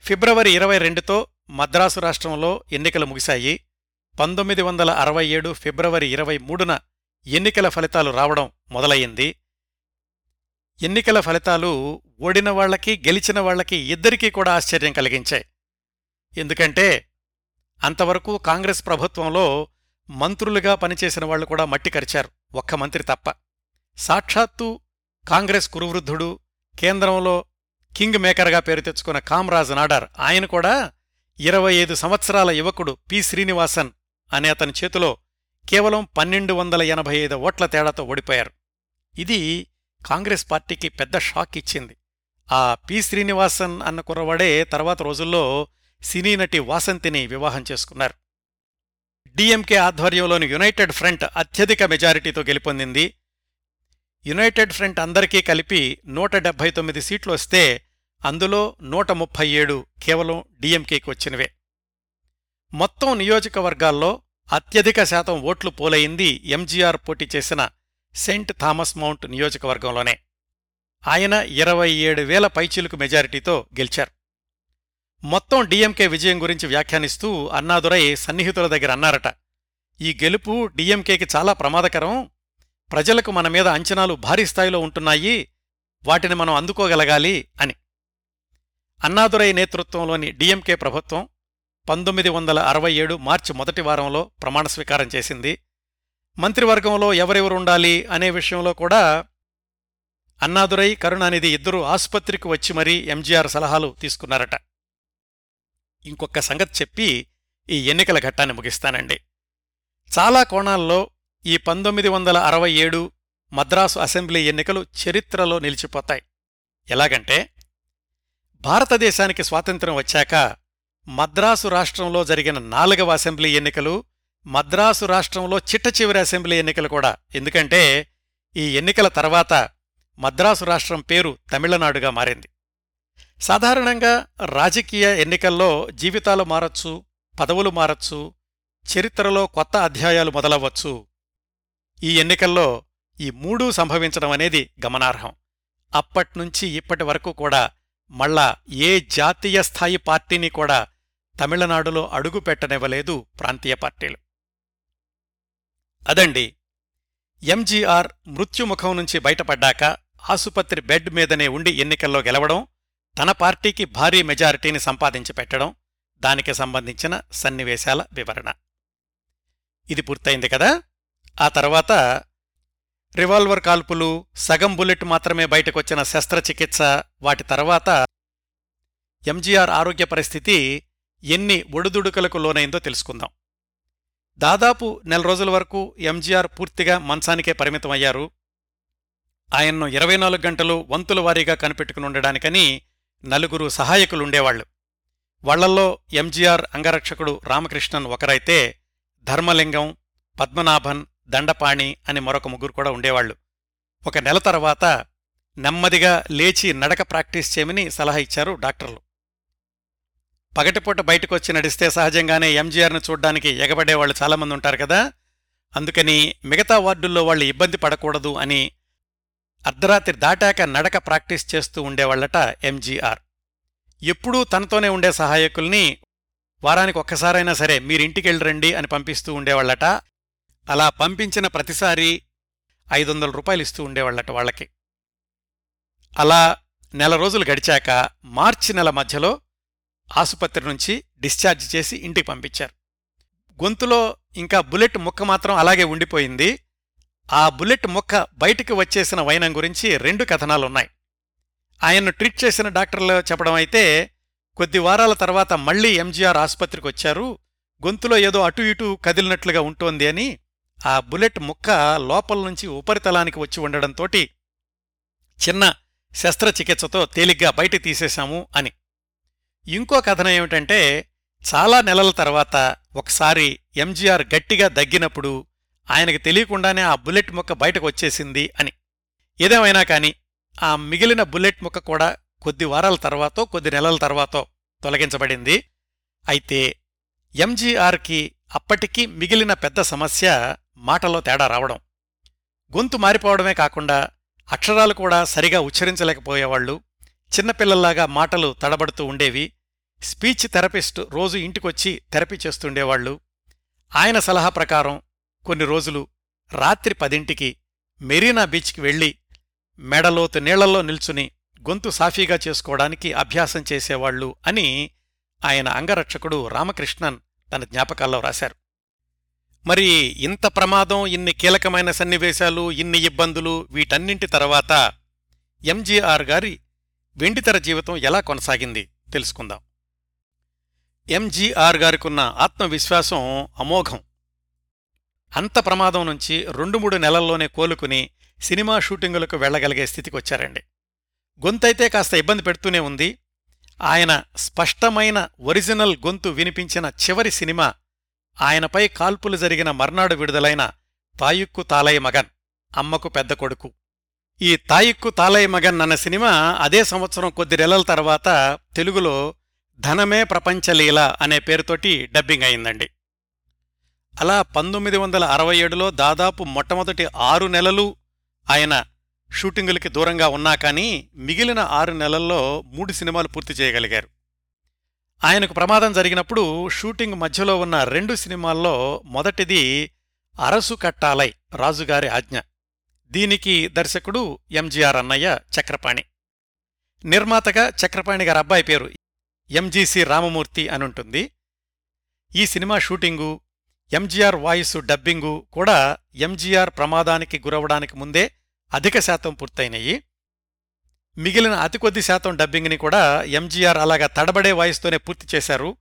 ఫిబ్రవరి 0.00 0.50
ఇరవై 0.50 0.78
రెండుతో 0.78 1.26
మద్రాసు 1.50 2.00
రాష్ట్రంలో 2.00 2.64
ఎన్నికలు 2.72 3.06
ముగిశాయి. 3.06 3.60
పంతొమ్మిది 4.20 4.62
వందల 4.62 4.90
అరవై 4.90 5.26
ఏడు 5.26 5.52
ఫిబ్రవరి 5.52 6.06
ఇరవై 6.06 6.38
మూడున 6.38 6.78
ఎన్నికల 7.26 7.68
ఫలితాలు 7.68 8.10
రావడం 8.10 8.50
మొదలయ్యింది. 8.70 9.34
ఎన్నికల 10.82 11.20
ఫలితాలు 11.20 12.02
ఓడిన 12.20 12.50
వాళ్ళకి 12.50 13.02
గెలిచిన 13.06 13.40
వాళ్ళకి 13.40 13.76
ఇద్దరికీ 13.76 14.30
కూడా 14.30 14.54
ఆశ్చర్యం 14.54 14.92
కలిగించాయి. 14.92 15.44
ఎందుకంటే 16.36 17.07
అంతవరకు 17.84 18.38
కాంగ్రెస్ 18.38 18.86
ప్రభుత్వంలో 18.86 19.68
మంత్రులుగా 20.10 20.74
పనిచేసిన 20.74 21.24
వాళ్ళు 21.24 21.46
కూడా 21.46 21.64
మట్టి 21.64 21.90
కరిచారు. 21.90 22.28
ఒక్క 22.54 22.74
మంత్రి 22.74 23.02
తప్ప. 23.02 23.34
సాక్షాత్తు 23.96 24.80
కాంగ్రెస్ 25.28 25.68
కురువృద్ధుడు 25.68 26.38
కేంద్రంలో 26.78 27.44
కింగ్ 27.96 28.18
మేకర్గా 28.18 28.60
పేరు 28.60 28.80
తెచ్చుకున్న 28.80 29.18
కామ్రాజ్ 29.18 29.70
నాడార్. 29.70 30.04
ఆయన 30.18 30.44
కూడా 30.44 30.92
ఇరవై 31.40 31.74
ఐదు 31.74 31.94
సంవత్సరాల 31.94 32.50
యువకుడు 32.50 32.98
పి. 33.12 33.22
శ్రీనివాసన్ 33.22 33.90
అనే 34.32 34.48
అతని 34.48 34.72
చేతిలో 34.84 35.16
కేవలం 35.68 36.08
పన్నెండు 36.18 36.52
వందల 36.52 36.82
ఎనభై 36.82 37.16
ఐదు 37.16 37.34
ఓట్ల 37.34 37.66
తేడాతో 37.66 38.04
ఓడిపోయారు. 38.04 38.50
ఇది 39.18 39.66
కాంగ్రెస్ 40.06 40.50
పార్టీకి 40.50 40.88
పెద్ద 40.88 41.18
షాక్ 41.18 41.58
ఇచ్చింది. 41.58 41.96
ఆ 42.52 42.74
పి. 42.74 43.02
శ్రీనివాసన్ 43.02 43.82
అన్న 43.82 44.00
కుర్రవాడే 44.00 44.64
తర్వాత 44.64 45.02
రోజుల్లో 45.02 45.68
సినీ 46.02 46.36
నటి 46.36 46.58
వాసంతిని 46.58 47.26
వివాహం 47.26 47.64
చేసుకున్నారు. 47.72 48.14
డిఎంకే 49.36 49.76
ఆధ్వర్యంలోని 49.76 50.46
యునైటెడ్ 50.46 50.92
ఫ్రంట్ 50.92 51.24
అత్యధిక 51.36 51.82
మెజారిటీతో 51.82 52.42
గెలుపొందింది. 52.42 53.14
యునైటెడ్ 54.26 54.72
ఫ్రంట్ 54.72 55.00
అందరికీ 55.00 55.42
కలిపి 55.42 55.98
నూట 56.06 56.36
డెబ్బై 56.36 56.70
తొమ్మిది 56.70 57.02
సీట్లు 57.02 57.32
వస్తే 57.32 57.86
అందులో 58.24 58.76
నూట 58.82 59.10
ముప్పై 59.10 59.48
ఏడు 59.48 59.86
కేవలం 60.02 60.44
డిఎంకేకి 60.60 61.10
వచ్చినవే. 61.10 61.52
మొత్తం 62.74 63.18
నియోజకవర్గాల్లో 63.18 64.22
అత్యధిక 64.52 65.04
శాతం 65.04 65.42
ఓట్లు 65.42 65.70
పోలయింది 65.70 66.42
ఎంజీఆర్ 66.44 66.96
పోటీ 66.96 67.28
చేసిన 67.36 67.68
సెయింట్ 68.14 68.52
థామస్ 68.60 68.98
మౌంట్ 68.98 69.30
నియోజకవర్గంలోనే. 69.30 70.18
ఆయన 71.08 71.32
ఇరవై 71.32 71.90
ఏడు 71.90 72.22
వేల 72.22 72.46
పైచిలుకు 72.46 72.96
మెజారిటీతో 72.96 73.66
గెలిచారు. 73.78 74.17
మొత్తం 75.24 75.68
డిఎంకే 75.68 76.06
విజయం 76.06 76.42
గురించి 76.42 76.66
వ్యాఖ్యానిస్తూ 76.66 77.48
అన్నాదురై 77.48 78.14
సన్నిహితుల 78.14 78.66
దగ్గర 78.66 78.92
అన్నారట. 78.92 79.34
ఈ 80.00 80.18
గెలుపు 80.22 80.66
డిఎంకేకి 80.66 81.26
చాలా 81.36 81.52
ప్రమాదకరం. 81.52 82.30
ప్రజలకు 82.92 83.30
మన 83.30 83.48
మీద 83.48 83.68
అంచనాలు 83.68 84.14
భారీ 84.14 84.46
స్థాయిలో 84.46 84.80
ఉంటున్నాయి. 84.80 85.48
వాటిని 86.04 86.34
మనం 86.34 86.54
అందుకోగలగాలి 86.54 87.48
అని. 87.60 87.74
అన్నాదురై 89.04 89.52
నేతృత్వంలోని 89.52 90.30
డిఎంకే 90.32 90.74
ప్రభుత్వం 90.74 91.28
పంతొమ్మిది 91.88 92.28
వందల 92.28 92.58
అరవై 92.60 92.92
ఏడు 92.92 93.16
మార్చి 93.16 93.54
మొదటి 93.54 93.80
వారంలో 93.80 94.30
ప్రమాణ 94.42 94.66
స్వీకారం 94.66 95.10
చేసింది. 95.14 95.58
మంత్రివర్గంలో 96.38 97.14
ఎవరెవరుండాలి 97.14 98.06
అనే 98.06 98.30
విషయంలో 98.30 98.72
కూడా 98.72 99.24
అన్నాదురై 100.42 100.94
కరుణానిధి 100.94 101.54
ఇద్దరూ 101.54 101.82
ఆసుపత్రికి 101.82 102.48
వచ్చి 102.48 102.72
మరీ 102.72 102.94
ఎంజీఆర్ 102.94 103.48
సలహాలు 103.48 103.96
తీసుకున్నారట. 104.00 104.54
ఇంకొక 106.06 106.38
సంగతి 106.38 106.70
చెప్పి 106.80 107.26
ఈ 107.70 107.90
ఎన్నికల 107.90 108.18
ఘట్టాన్ని 108.18 108.56
ముగిస్తానండి. 108.56 109.20
చాలా 110.18 110.42
కోణాల్లో 110.42 111.10
ఈ 111.46 111.56
పంతొమ్మిది 111.56 112.08
వందల 112.08 112.38
అరవై 112.38 112.72
ఏడు 112.72 113.12
మద్రాసు 113.52 113.98
అసెంబ్లీ 113.98 114.48
ఎన్నికలు 114.48 114.86
చరిత్రలో 115.04 115.58
నిలిచిపోతాయి. 115.58 116.22
ఎలాగంటే 116.90 117.50
భారతదేశానికి 118.60 119.44
స్వాతంత్ర్యం 119.44 119.96
వచ్చాక 119.96 120.56
మద్రాసు 121.08 121.68
రాష్ట్రంలో 121.68 122.24
జరిగిన 122.24 122.58
నాలుగవ 122.58 123.12
అసెంబ్లీ 123.12 123.56
ఎన్నికలు 123.56 124.04
మద్రాసు 124.46 125.04
రాష్ట్రంలో 125.04 125.58
చిట్ట 125.58 126.00
చివరి 126.00 126.18
అసెంబ్లీ 126.18 126.56
ఎన్నికలు 126.56 126.88
కూడా. 126.88 127.16
ఎందుకంటే 127.34 128.08
ఈ 128.56 128.78
ఎన్నికల 128.78 129.08
తర్వాత 129.08 129.68
మద్రాసు 130.18 130.64
రాష్ట్రం 130.64 131.00
పేరు 131.00 131.38
తమిళనాడుగా 131.52 132.10
మారింది. 132.10 132.48
సాధారణంగా 133.40 134.26
రాజకీయ 134.44 135.20
ఎన్నికల్లో 135.20 135.90
జీవితాలు 135.90 136.44
మారచ్చు 136.44 137.04
పదవులు 137.40 137.70
మారచ్చు 137.70 138.34
చరిత్రలో 138.86 139.46
కొత్త 139.46 139.76
అధ్యాయాలు 139.76 140.30
మొదలవ్వచ్చు. 140.30 141.06
ఈ 142.04 142.18
ఎన్నికల్లో 142.18 142.82
ఈ 143.20 143.30
మూడూ 143.30 143.70
సంభవించడం 143.70 144.30
అనేది 144.30 144.70
గమనార్హం. 144.86 145.32
అప్పట్నుంచి 145.94 146.68
ఇప్పటి 146.68 147.04
వరకు 147.04 147.32
కూడా 147.32 147.70
మళ్ళా 148.10 148.56
ఏ 148.68 149.00
జాతీయ 149.00 149.62
స్థాయి 149.62 149.96
పార్టీని 149.96 150.50
కూడా 150.50 150.86
తమిళనాడులో 151.40 152.08
అడుగు 152.08 152.40
పెట్టనివ్వలేదు 152.40 153.26
ప్రాంతీయ 153.40 153.74
పార్టీలు. 153.74 154.16
అదండి 156.08 156.54
ఎంజీఆర్ 157.42 158.08
మృత్యుముఖం 158.28 158.96
నుంచి 158.96 159.18
బయటపడ్డాక 159.18 159.84
ఆసుపత్రి 160.30 160.80
బెడ్ 160.80 161.10
మీదనే 161.10 161.48
ఉండి 161.48 161.70
ఎన్నికల్లో 161.70 162.20
గెలవడం 162.20 162.66
తన 163.18 163.32
పార్టీకి 163.32 163.84
భారీ 163.84 164.22
మెజారిటీని 164.22 164.80
సంపాదించి 164.80 165.32
పెట్టడం 165.32 165.74
దానికి 166.20 166.54
సంబంధించిన 166.54 167.20
సన్నివేశాల 167.32 168.04
వివరణ. 168.12 168.52
ఇది 169.90 170.02
పూర్తయింది 170.02 170.48
కదా? 170.48 170.82
ఆ 171.40 171.48
తర్వాత 171.48 171.92
రివాల్వర్ 173.16 173.60
కాల్పులు 173.60 174.26
సగం 174.36 174.76
బుల్లెట్ 174.76 175.04
మాత్రమే 175.04 175.46
బయటకొచ్చిన 175.46 176.02
శస్త్రచికిత్స 176.02 176.82
వాటి 177.22 177.44
తర్వాత 177.44 178.06
ఎంజీఆర్ 179.26 179.70
ఆరోగ్య 179.70 180.04
పరిస్థితి 180.04 180.82
ఎన్ని 181.24 181.64
ఒడుదుడుకులకు 181.74 182.38
లోనైందో 182.38 182.78
తెలుసుకుందాం. 182.78 183.28
దాదాపు 184.38 185.00
నెల 185.04 185.22
రోజుల 185.22 185.50
వరకు 185.50 185.94
ఎంజీఆర్ 185.98 186.46
పూర్తిగా 186.46 186.98
మంచానికే 186.98 187.52
పరిమితమయ్యారు 187.52 188.30
ఆయన్ను 189.54 189.86
ఇరవై 189.86 190.16
నాలుగు 190.16 190.46
గంటలు 190.46 190.86
వంతుల 190.88 191.20
వారీగా 191.20 191.54
కనిపెట్టుకుని 191.54 192.06
ఉండడానికని 192.06 192.82
నలుగురు 193.24 193.68
సహాయకులుండేవాళ్ళు 193.68 194.64
వాళ్ళల్లో 195.44 195.98
ఎంజీఆర్ 196.12 196.62
అంగరక్షకుడు 196.74 197.40
రామకృష్ణన్ 197.46 198.06
ఒకరైతే 198.06 198.78
ధర్మలింగం 199.24 199.96
పద్మనాభన్ 200.40 201.06
దండపాణి 201.28 201.96
అని 202.08 202.20
మరొక 202.20 202.48
ముగ్గురు 202.48 202.72
కూడా 202.72 202.90
ఉండేవాళ్ళు 202.90 203.36
ఒక 204.06 204.18
నెల 204.18 204.38
తర్వాత 204.38 205.06
నెమ్మదిగా 205.58 206.24
లేచి 206.30 206.72
నడక 206.72 207.02
ప్రాక్టీస్ 207.02 207.58
చేయమని 207.58 207.90
సలహా 207.90 208.18
ఇచ్చారు 208.18 208.54
డాక్టర్లు. 208.54 209.00
పగటిపూట 210.56 211.00
బయటకొచ్చి 211.00 211.52
నడిస్తే 211.52 211.90
సహజంగానే 211.90 212.52
ఎంజీఆర్ను 212.52 213.00
చూడ్డానికి 213.10 213.48
ఎగబడేవాళ్ళు 213.48 214.14
చాలామంది 214.22 214.54
ఉంటారు 214.54 214.76
కదా 214.76 215.12
అందుకని 215.76 216.34
మిగతా 216.44 216.78
వార్డుల్లో 216.78 217.24
వాళ్ళు 217.24 217.44
ఇబ్బంది 217.44 217.76
పడకూడదు 217.76 218.34
అని 218.34 218.72
అర్ధరాత్రి 219.66 220.16
దాటాక 220.16 220.62
నడక 220.62 220.96
ప్రాక్టీస్ 220.96 221.54
చేస్తూ 221.54 221.82
ఉండేవాళ్ళట 221.82 222.56
ఎంజీఆర్. 222.64 223.18
ఎప్పుడూ 224.02 224.44
తనతోనే 224.44 224.88
ఉండే 224.88 225.12
సహాయకుల్ని 225.12 225.98
వారానికి 226.64 226.98
ఒక్కసారైనా 226.98 227.54
సరే 227.54 227.78
మీరింటికెళ్ళరండి 227.78 228.74
అని 228.74 228.86
పంపిస్తూ 228.86 229.34
ఉండేవాళ్ళట 229.34 229.84
అలా 230.70 230.88
పంపించిన 230.88 231.46
ప్రతిసారి 231.46 232.22
ఐదు 232.92 233.12
వందల 233.12 233.30
రూపాయలు 233.30 233.62
ఇస్తూ 233.62 233.84
ఉండేవాళ్ళట 233.84 234.30
వాళ్ళకి. 234.30 234.68
అలా 236.18 236.56
నెల 236.94 237.16
రోజులు 237.16 237.44
గడిచాక 237.50 238.08
మార్చి 238.24 238.72
నెల 238.72 238.90
మధ్యలో 238.90 239.40
ఆసుపత్రి 240.16 240.64
నుంచి 240.64 241.04
డిశ్చార్జ్ 241.20 241.76
చేసి 241.76 241.96
ఇంటికి 241.96 242.26
పంపించారు. 242.26 242.72
గొంతులో 243.62 244.16
ఇంకా 244.36 244.60
బుల్లెట్ 244.60 244.98
ముక్క 244.98 245.22
మాత్రం 245.22 245.56
అలాగే 245.56 245.84
ఉండిపోయింది. 245.84 246.64
ఆ 247.32 247.48
బుల్లెట్ 247.48 247.86
ముక్క 247.86 248.26
బయటికి 248.38 248.72
వచ్చేసిన 248.72 249.20
వైనం 249.20 249.56
గురించి 249.56 249.96
రెండు 249.96 250.24
కథనాలున్నాయి. 250.24 250.90
ఆయన్ను 251.84 252.10
ట్రీట్ 252.10 252.44
చేసిన 252.44 252.68
డాక్టర్లు 252.68 253.12
చెప్పడం 253.12 253.54
అయితే 253.54 254.10
కొద్ది 254.56 254.78
వారాల 254.78 255.12
తర్వాత 255.12 255.52
మళ్ళీ 255.52 255.90
ఎంజీఆర్ 255.90 256.36
ఆసుపత్రికి 256.36 256.86
వచ్చారు. 256.86 257.38
గొంతులో 257.86 258.18
ఏదో 258.18 258.42
అటు 258.42 258.62
ఇటు 258.62 258.98
కదిలినట్లుగా 259.04 259.60
ఉంటోంది 259.60 260.06
అని 260.06 260.38
ఆ 260.86 261.00
బుల్లెట్ 261.00 261.40
ముక్క 261.40 261.70
లోపల 262.06 262.38
నుంచి 262.38 262.66
ఉపరితలానికి 262.66 263.38
వచ్చి 263.38 263.60
ఉండడంతోటి 263.60 264.30
చిన్న 265.48 265.74
శస్త్రచికిత్సతో 266.14 267.06
తేలిగ్గా 267.06 267.50
బయట 267.50 267.82
తీసేశాము 267.82 268.48
అని. 268.56 268.72
ఇంకో 269.68 270.00
కథనం 270.00 270.28
ఏమిటంటే 270.28 271.08
చాలా 271.54 271.80
నెలల 271.80 272.10
తర్వాత 272.10 272.76
ఒకసారి 272.96 273.60
ఎంజీఆర్ 273.76 274.22
గట్టిగా 274.34 274.68
దగ్గినప్పుడు 274.68 275.46
ఆయనకు 275.90 276.18
తెలియకుండానే 276.18 276.82
ఆ 276.82 276.94
బుల్లెట్ 276.94 277.32
ముక్క 277.32 277.52
బయటకు 277.52 277.86
వచ్చేసింది 277.86 278.50
అని. 278.60 278.72
ఏదేమైనా 279.40 279.82
కాని 279.82 280.14
ఆ 280.62 280.76
మిగిలిన 280.76 281.22
బుల్లెట్ 281.22 281.62
ముక్క 281.62 281.78
కూడా 281.78 282.16
కొద్ది 282.42 282.64
వారాల 282.64 282.94
తర్వాతో 282.94 283.44
కొద్ది 283.44 283.70
నెలల 283.70 283.96
తర్వాతో 283.96 284.46
తొలగించబడింది. 284.82 285.64
అయితే 286.28 286.76
ఎంజీఆర్కి 287.36 288.34
అప్పటికీ 288.54 289.06
మిగిలిన 289.06 289.52
పెద్ద 289.52 289.80
సమస్య 289.80 290.56
మాటలో 290.76 291.20
తేడా 291.20 291.46
రావడం. 291.46 291.78
గొంతు 292.76 292.96
మారిపోవడమే 292.96 293.54
కాకుండా 293.54 294.08
అక్షరాలు 294.52 294.94
కూడా 294.94 295.24
సరిగా 295.24 295.60
ఉచ్చరించలేకపోయేవాళ్ళు 295.60 296.80
చిన్నపిల్లల్లాగా 297.32 298.06
మాటలు 298.06 298.56
తడబడుతూ 298.62 299.04
ఉండేవి 299.04 299.52
స్పీచ్ 300.02 300.48
థెరపిస్ట్ 300.48 301.00
రోజు 301.10 301.38
ఇంటికొచ్చి 301.38 302.02
థెరపీ 302.12 302.38
చేస్తుండేవాళ్ళు 302.46 303.20
ఆయన 303.96 304.18
సలహా 304.18 304.48
ప్రకారం 304.48 305.02
కొన్ని 305.48 305.64
రోజులు 305.64 306.08
రాత్రి 306.52 306.94
పదింటికి 306.94 307.56
మెరీనా 308.00 308.44
బీచ్కి 308.44 308.80
వెళ్ళి 308.80 309.18
మెడలోతు 309.78 310.38
నీళ్ళలో 310.38 310.82
నిల్చుని 310.82 311.30
గొంతు 311.60 311.90
సాఫీగా 311.90 312.38
చేసుకోవడానికి 312.48 313.12
అభ్యాసం 313.12 313.64
చేసేవాళ్ళు 313.72 314.36
అని 314.46 314.90
ఆయన 315.44 315.68
అంగరక్షకుడు 315.68 316.48
రామకృష్ణన్ 316.48 317.18
తన 317.52 317.64
జ్ఞాపకాల్లో 317.64 318.20
రాశారు. 318.20 318.54
మరి 319.66 319.84
ఇంత 320.18 320.46
ప్రమాదం 320.46 321.06
ఇన్ని 321.06 321.32
కీలకమైన 321.32 321.90
సన్నివేశాలు 321.90 322.72
ఇన్ని 322.72 322.98
ఇబ్బందులు 322.98 323.68
వీటన్నింటి 323.70 324.26
తర్వాత 324.26 324.92
ఎంజీఆర్ 325.64 326.22
గారి 326.22 326.60
వెండితెర 327.16 327.58
జీవితం 327.58 327.96
ఎలా 327.96 328.20
కొనసాగింది 328.20 328.90
తెలుసుకుందాం. 329.12 329.60
ఎంజీఆర్ 331.08 331.76
గారికున్న 331.76 332.20
ఆత్మవిశ్వాసం 332.20 333.48
అమోఘం. 333.58 334.00
అంత 335.36 335.58
ప్రమాదం 335.58 336.06
నుంచి 336.06 336.46
రెండు 336.52 336.78
మూడు 336.78 336.96
నెలల్లోనే 336.96 337.46
కోలుకుని 337.46 338.10
సినిమా 338.42 338.80
షూటింగులకు 338.80 339.36
వెళ్ళగలిగే 339.36 339.86
స్థితికొచ్చారండి. 339.86 340.60
గొంతైతే 341.46 341.88
కాస్త 341.88 342.14
ఇబ్బంది 342.14 342.42
పెడుతూనే 342.42 342.78
ఉంది. 342.78 343.18
ఆయన 343.82 344.22
స్పష్టమైన 344.36 345.28
ఒరిజినల్ 345.40 345.96
గొంతు 345.96 346.28
వినిపించిన 346.28 346.86
చివరి 346.86 347.30
సినిమా 347.30 347.74
ఆయనపై 348.40 348.88
కాల్పులు 348.88 349.36
జరిగిన 349.36 349.70
మర్నాడు 349.70 350.14
విడుదలైన 350.14 350.70
తాయుక్కు 351.20 351.62
తాలయ్య 351.62 351.98
మగన్ 351.98 352.26
అమ్మకు 352.76 353.08
పెద్ద 353.08 353.32
కొడుకు. 353.32 353.72
ఈ 354.42 354.56
తాయిక్కు 354.56 355.10
తాలయ్య 355.10 355.46
మగన్ 355.46 355.80
అన్న 355.80 355.94
సినిమా 355.94 356.30
అదే 356.60 356.84
సంవత్సరం 356.84 357.30
కొద్ది 357.30 357.56
నెలల 357.56 357.82
తర్వాత 357.82 358.58
తెలుగులో 358.76 359.34
ధనమే 359.80 360.24
ప్రపంచలీల 360.24 361.16
అనే 361.20 361.38
పేరుతోటి 361.38 362.06
డబ్బింగ్ 362.06 362.42
అయిందండి. 362.42 362.90
అలా 364.20 364.42
పంతొమ్మిది 364.42 364.96
వందల 364.96 365.24
అరవై 365.24 365.58
ఏడులో 365.58 365.90
దాదాపు 365.90 366.44
మొట్టమొదటి 366.44 367.06
ఆరు 367.16 367.46
నెలలు 367.46 367.96
ఆయన 368.50 368.84
షూటింగులకి 369.32 369.88
దూరంగా 369.88 370.28
ఉన్నా 370.28 370.54
కానీ 370.54 371.10
మిగిలిన 371.14 371.58
ఆరు 371.58 371.92
నెలల్లో 371.92 372.62
మూడు 372.62 372.92
సినిమాలు 372.92 373.28
పూర్తి 373.28 373.52
చేయగలిగారు. 373.52 374.08
ఆయనకు 375.24 375.52
ప్రమాదం 375.52 375.92
జరిగినప్పుడు 375.92 376.68
షూటింగ్ 376.68 377.14
మధ్యలో 377.14 377.60
ఉన్న 377.60 377.84
రెండు 377.84 378.14
సినిమాల్లో 378.14 379.02
మొదటిది 379.04 379.90
అరసు 380.40 380.74
కట్టాలై 380.74 381.34
రాజుగారి 381.54 382.08
ఆజ్ఞ. 382.08 382.40
దీనికి 383.10 383.68
దర్శకుడు 383.68 384.38
ఎంజీఆర్ 384.50 384.96
అన్నయ్య 384.96 385.38
చక్రపాణి. 385.60 386.04
నిర్మాతగా 387.04 387.68
చక్రపాణి 387.68 388.24
గారి 388.24 388.38
అబ్బాయి 388.38 388.62
పేరు 388.62 388.90
ఎంజీసీ 389.50 390.04
రామమూర్తి 390.04 390.68
అనుంటుంది. 390.68 391.32
ఈ 392.36 392.46
cinema 392.46 392.78
shooting 392.78 393.40
MGR 393.92 394.36
voice 394.36 394.76
dubbing 394.76 395.46
కూడా 395.52 395.96
ఎంజీఆర్ 396.14 396.70
ప్రమాదానికి 396.70 397.38
గురవడానికి 397.38 397.96
ముందే 397.96 398.32
అధిక 398.74 398.98
శాతం 398.98 399.34
పూర్తయినాయి. 399.34 400.02
మిగిలిన 401.18 401.52
అతి 401.52 401.78
కొద్ది 401.78 402.02
శాతం 402.02 402.36
డబ్బింగ్ని 402.36 402.76
కూడా 402.76 403.22
ఎంజీఆర్ 403.22 403.78
అలాగా 403.78 404.06
తడబడే 404.06 404.52
వాయిస్తోనే 404.52 404.96
పూర్తి 404.96 405.36
చేశారు. 405.36 405.76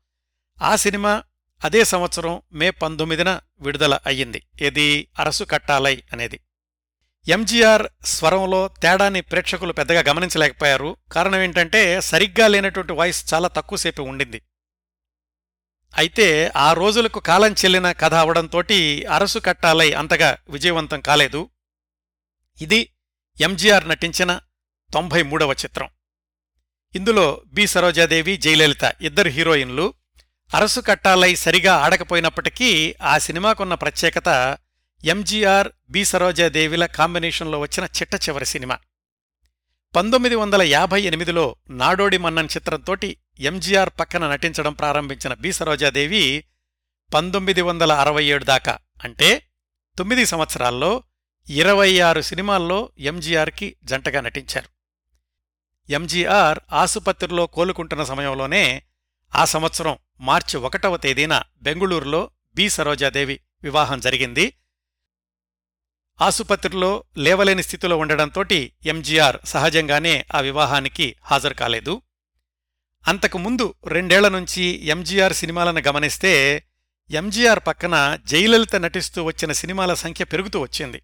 ఆ 0.62 0.76
సినిమా 0.76 1.24
అదే 1.64 1.84
సంవత్సరం 1.84 2.41
మే 2.53 2.70
పంతొమ్మిదిన 2.70 3.39
విడుదల 3.60 3.99
అయ్యింది. 4.05 4.43
ఏది? 4.62 5.08
అరసు 5.20 5.43
కట్టాలై 5.43 6.03
అనేది. 6.14 6.39
ఎంజీఆర్ 7.28 7.88
స్వరంలో 8.05 8.68
తేడాని 8.68 9.22
ప్రేక్షకులు 9.22 9.74
పెద్దగా 9.74 10.03
గమనించలేకపోయారు. 10.10 10.97
కారణం 11.12 11.39
ఏంటంటే 11.39 12.01
సరిగ్గా 12.01 12.47
లేనటువంటి 12.47 12.93
వాయిస్ 12.93 13.34
చాలా 13.34 13.47
తక్కువసేపు 13.47 14.01
ఉండింది. 14.01 14.41
అయితే 15.98 16.52
ఆ 16.56 16.74
రోజులకు 16.74 17.20
కాలం 17.20 17.52
చెల్లిన 17.52 17.91
కథ 17.91 18.14
అవడంతో 18.14 18.64
అరసు 19.12 19.39
కట్టాలై 19.39 19.91
అంతగా 19.91 20.38
విజయవంతం 20.50 21.02
కాలేదు. 21.02 21.50
ఇది 22.62 22.89
ఎంజీఆర్ 23.41 23.89
నటించిన 23.89 24.39
తొంభై 24.93 25.24
మూడవ 25.24 25.54
చిత్రం. 25.54 25.89
ఇందులో 26.95 27.41
బి. 27.54 27.68
సరోజాదేవి 27.68 28.38
జయలలిత 28.38 28.95
ఇద్దరు 29.02 29.30
హీరోయిన్లు. 29.30 29.93
అరసు 30.54 30.80
కట్టాలై 30.80 31.36
సరిగా 31.36 31.76
ఆడకపోయినప్పటికీ 31.76 32.95
ఆ 33.02 33.18
సినిమాకున్న 33.18 33.74
ప్రత్యేకత 33.74 34.58
ఎంజీఆర్ 35.04 35.68
బి. 35.89 36.06
సరోజాదేవిల 36.06 36.86
కాంబినేషన్లో 36.86 37.60
వచ్చిన 37.60 37.86
చిట్ట 37.86 38.16
చివరి 38.16 38.45
సినిమా. 38.45 38.78
పంతొమ్మిది 39.98 40.36
వందల 40.36 40.62
యాభై 40.62 41.02
ఎనిమిదిలో 41.02 41.56
నాడోడి 41.70 42.18
మన్నన్ 42.18 42.50
చిత్రంతోటి 42.58 43.18
ఎంజీఆర్ 43.39 43.89
పక్కన 44.00 44.32
నటించడం 44.32 44.74
ప్రారంభించిన 44.74 45.34
బి. 45.34 45.52
సరోజాదేవి 45.52 46.43
పంతొమ్మిది 47.14 47.62
వందల 47.62 47.93
అరవై 47.93 48.26
ఏడు 48.26 48.43
దాకా. 48.43 48.78
అంటే 49.04 49.43
తొమ్మిది 49.98 50.26
సంవత్సరాల్లో 50.26 51.04
ఇరవై 51.50 52.00
ఆరు 52.00 52.22
సినిమాల్లో 52.22 52.89
ఎంజీఆర్కి 53.00 53.76
జంటగా 53.84 54.22
నటించారు. 54.22 54.70
ఎంజీఆర్ 55.91 56.60
ఆసుపత్రిలో 56.74 57.45
కోలుకుంటున్న 57.48 58.04
సమయంలోనే 58.04 58.84
ఆ 59.36 59.45
సంవత్సరం 59.45 59.98
మార్చి 60.20 60.58
ఒకటవ 60.58 60.98
తేదీన 60.98 61.41
బెంగుళూరులో 61.62 62.30
బి. 62.56 62.70
సరోజాదేవి 62.70 63.39
వివాహం 63.64 64.00
జరిగింది. 64.00 64.54
ఆసుపత్రిలో 66.22 67.03
లేవలేని 67.18 67.63
స్థితిలో 67.63 67.97
ఉండడంతోటి 67.97 68.74
ఎంజీఆర్ 68.86 69.38
సహజంగానే 69.45 70.26
ఆ 70.36 70.39
వివాహానికి 70.39 71.15
హాజరు 71.24 71.53
కాలేదు. 71.53 72.01
అంతకు 73.07 73.38
ముందు 73.38 73.74
రెండేళ్ళ 73.88 74.28
నుంచి 74.28 74.63
ఎంజీఆర్ 74.86 75.34
సినిమాలను 75.34 75.82
గమనిస్తే 75.88 76.63
ఎంజీఆర్ 77.09 77.59
పక్కన 77.68 78.20
జయలలిత 78.26 78.76
నటిస్తూ 78.76 79.24
వచ్చిన 79.24 79.51
సినిమాల 79.51 79.93
సంఖ్య 79.93 80.26
పెరుగుతూ 80.26 80.59
వచ్చింది. 80.59 81.01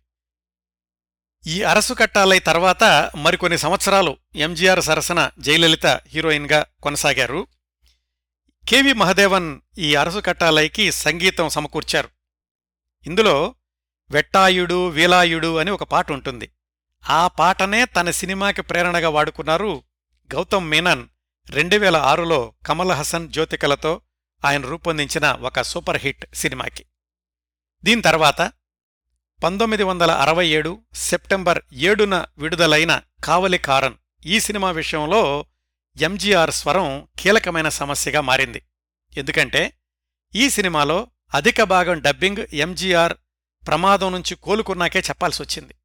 ఈ 1.47 1.63
అరసు 1.63 1.93
కట్టాలై 1.93 2.39
తర్వాత 2.39 3.11
మరికొన్ని 3.15 3.57
సంవత్సరాలు 3.57 4.17
ఎంజీఆర్ 4.35 4.81
సరసన 4.81 5.31
జయలలిత 5.39 5.85
హీరోయిన్గా 5.85 6.65
కొనసాగారు. 6.83 7.47
కెవి 8.69 8.93
మహదేవన్ 8.93 9.61
ఈ 9.77 9.95
అరసు 9.95 10.19
కట్టాలైకి 10.19 10.91
సంగీతం 10.91 11.49
సమకూర్చారు. 11.49 12.09
ఇందులో 13.05 13.55
వెట్టాయుడు 14.13 14.87
వీలాయుడు 14.87 15.57
అని 15.57 15.71
ఒక 15.71 15.83
పాట 15.83 16.11
ఉంటుంది. 16.11 16.49
ఆ 17.09 17.27
పాటనే 17.27 17.85
తన 17.85 18.11
సినిమాకి 18.11 18.61
ప్రేరణగా 18.61 19.09
వాడుకున్నారు 19.09 19.83
గౌతమ్ 20.33 20.69
మీనన్. 20.69 21.07
రెండు 21.49 21.75
వేల 21.75 21.95
ఆరులో 21.95 22.53
కమల్ 22.65 22.91
హసన్ 22.91 23.29
జ్యోతికలతో 23.29 24.01
ఆయన 24.45 24.61
రూపొందించిన 24.61 25.31
ఒక 25.31 25.61
సూపర్ 25.61 25.97
హిట్ 25.97 26.35
సినిమాకి. 26.35 26.85
దీని 27.83 28.01
తర్వాత 28.01 28.41
పంతొమ్మిది 29.43 29.83
వందల 29.83 30.11
అరవై 30.11 30.47
ఏడు 30.47 30.81
సెప్టెంబర్ 30.93 31.61
ఏడున 31.73 32.25
విడుదలైన 32.37 33.01
కావలి 33.23 33.57
కారన్ 33.57 33.93
ఈ 34.25 34.39
సినిమా 34.39 34.71
విషయంలో 34.71 35.45
ఎంజీఆర్ 36.01 36.51
స్వరం 36.51 37.07
కీలకమైన 37.19 37.69
సమస్యగా 37.69 38.21
మారింది. 38.21 38.61
ఎందుకంటే 39.17 39.73
ఈ 40.35 40.49
సినిమాలో 40.49 41.07
అధిక 41.33 41.63
భాగం 41.63 42.01
డబ్బింగ్ 42.01 42.55
ఎంజీఆర్ 42.55 43.13
ప్రమాదం 43.67 44.11
నుంచి 44.11 44.35
కోలుకున్నాకే 44.35 44.99
చెప్పాల్సొచ్చింది. 44.99 45.75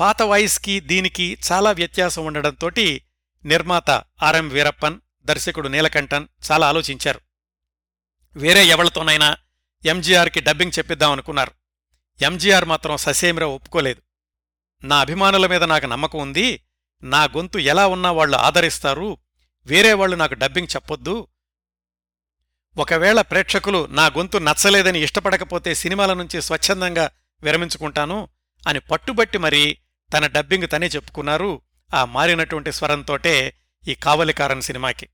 పాత 0.00 0.22
వాయిస్కి 0.22 0.80
దీనికి 0.80 1.38
చాలా 1.52 1.72
వ్యత్యాసం 1.72 2.26
ఉండడంతో 2.26 2.70
నిర్మాత 3.44 3.90
ఆర్ఎం 4.22 4.48
వీరప్పన్ 4.48 5.00
దర్శకుడు 5.24 5.68
నీలకంఠన్ 5.68 6.26
చాలా 6.52 6.68
ఆలోచించారు. 6.68 7.20
వేరే 8.36 8.64
ఎవళ్ళతోనైనా 8.64 9.36
ఎంజీఆర్కి 9.84 10.40
డబ్బింగ్ 10.40 10.78
చెప్పిద్దామనుకున్నారు 10.78 11.52
ఎంజీఆర్ 12.22 12.64
మాత్రం 12.64 12.96
ససేమిరా 12.96 13.46
ఒప్పుకోలేదు. 13.46 14.02
నా 14.86 14.98
అభిమానుల 14.98 15.46
మీద 15.46 15.64
నాకు 15.64 15.86
నమ్మకం 15.86 16.18
ఉంది. 16.18 16.62
నా 17.02 17.24
గొంతు 17.24 17.58
ఎలా 17.58 17.86
ఉన్నా 17.86 18.10
వాళ్ళు 18.10 18.36
ఆదరిస్తారు. 18.36 19.18
వేరే 19.66 19.92
వాళ్ళు 19.92 20.16
నాకు 20.16 20.34
డబ్బింగ్ 20.34 20.74
చెప్పొద్దు. 20.74 21.28
ఒకవేళ 22.78 23.20
ప్రేక్షకులు 23.20 23.86
నా 23.90 24.06
గొంతు 24.06 24.38
నచ్చలేదని 24.38 25.02
ఇష్టపడకపోతే 25.02 25.74
సినిమాల 25.74 26.14
నుంచి 26.14 26.42
స్వచ్ఛందంగా 26.42 27.10
విరమించుకుంటాను 27.42 28.28
అని 28.68 28.80
పట్టుబట్టి 28.80 29.38
మరీ 29.38 29.78
తన 30.12 30.26
డబ్బింగ్ 30.26 30.68
తనే 30.72 30.86
చెప్పుకున్నారు 30.86 31.62
ఆ 31.94 32.04
మారినటువంటి 32.04 32.72
స్వరంతోటే 32.72 33.54
ఈ 33.88 33.94
కావలికారన్ 33.94 34.62
సినిమాకి. 34.62 35.08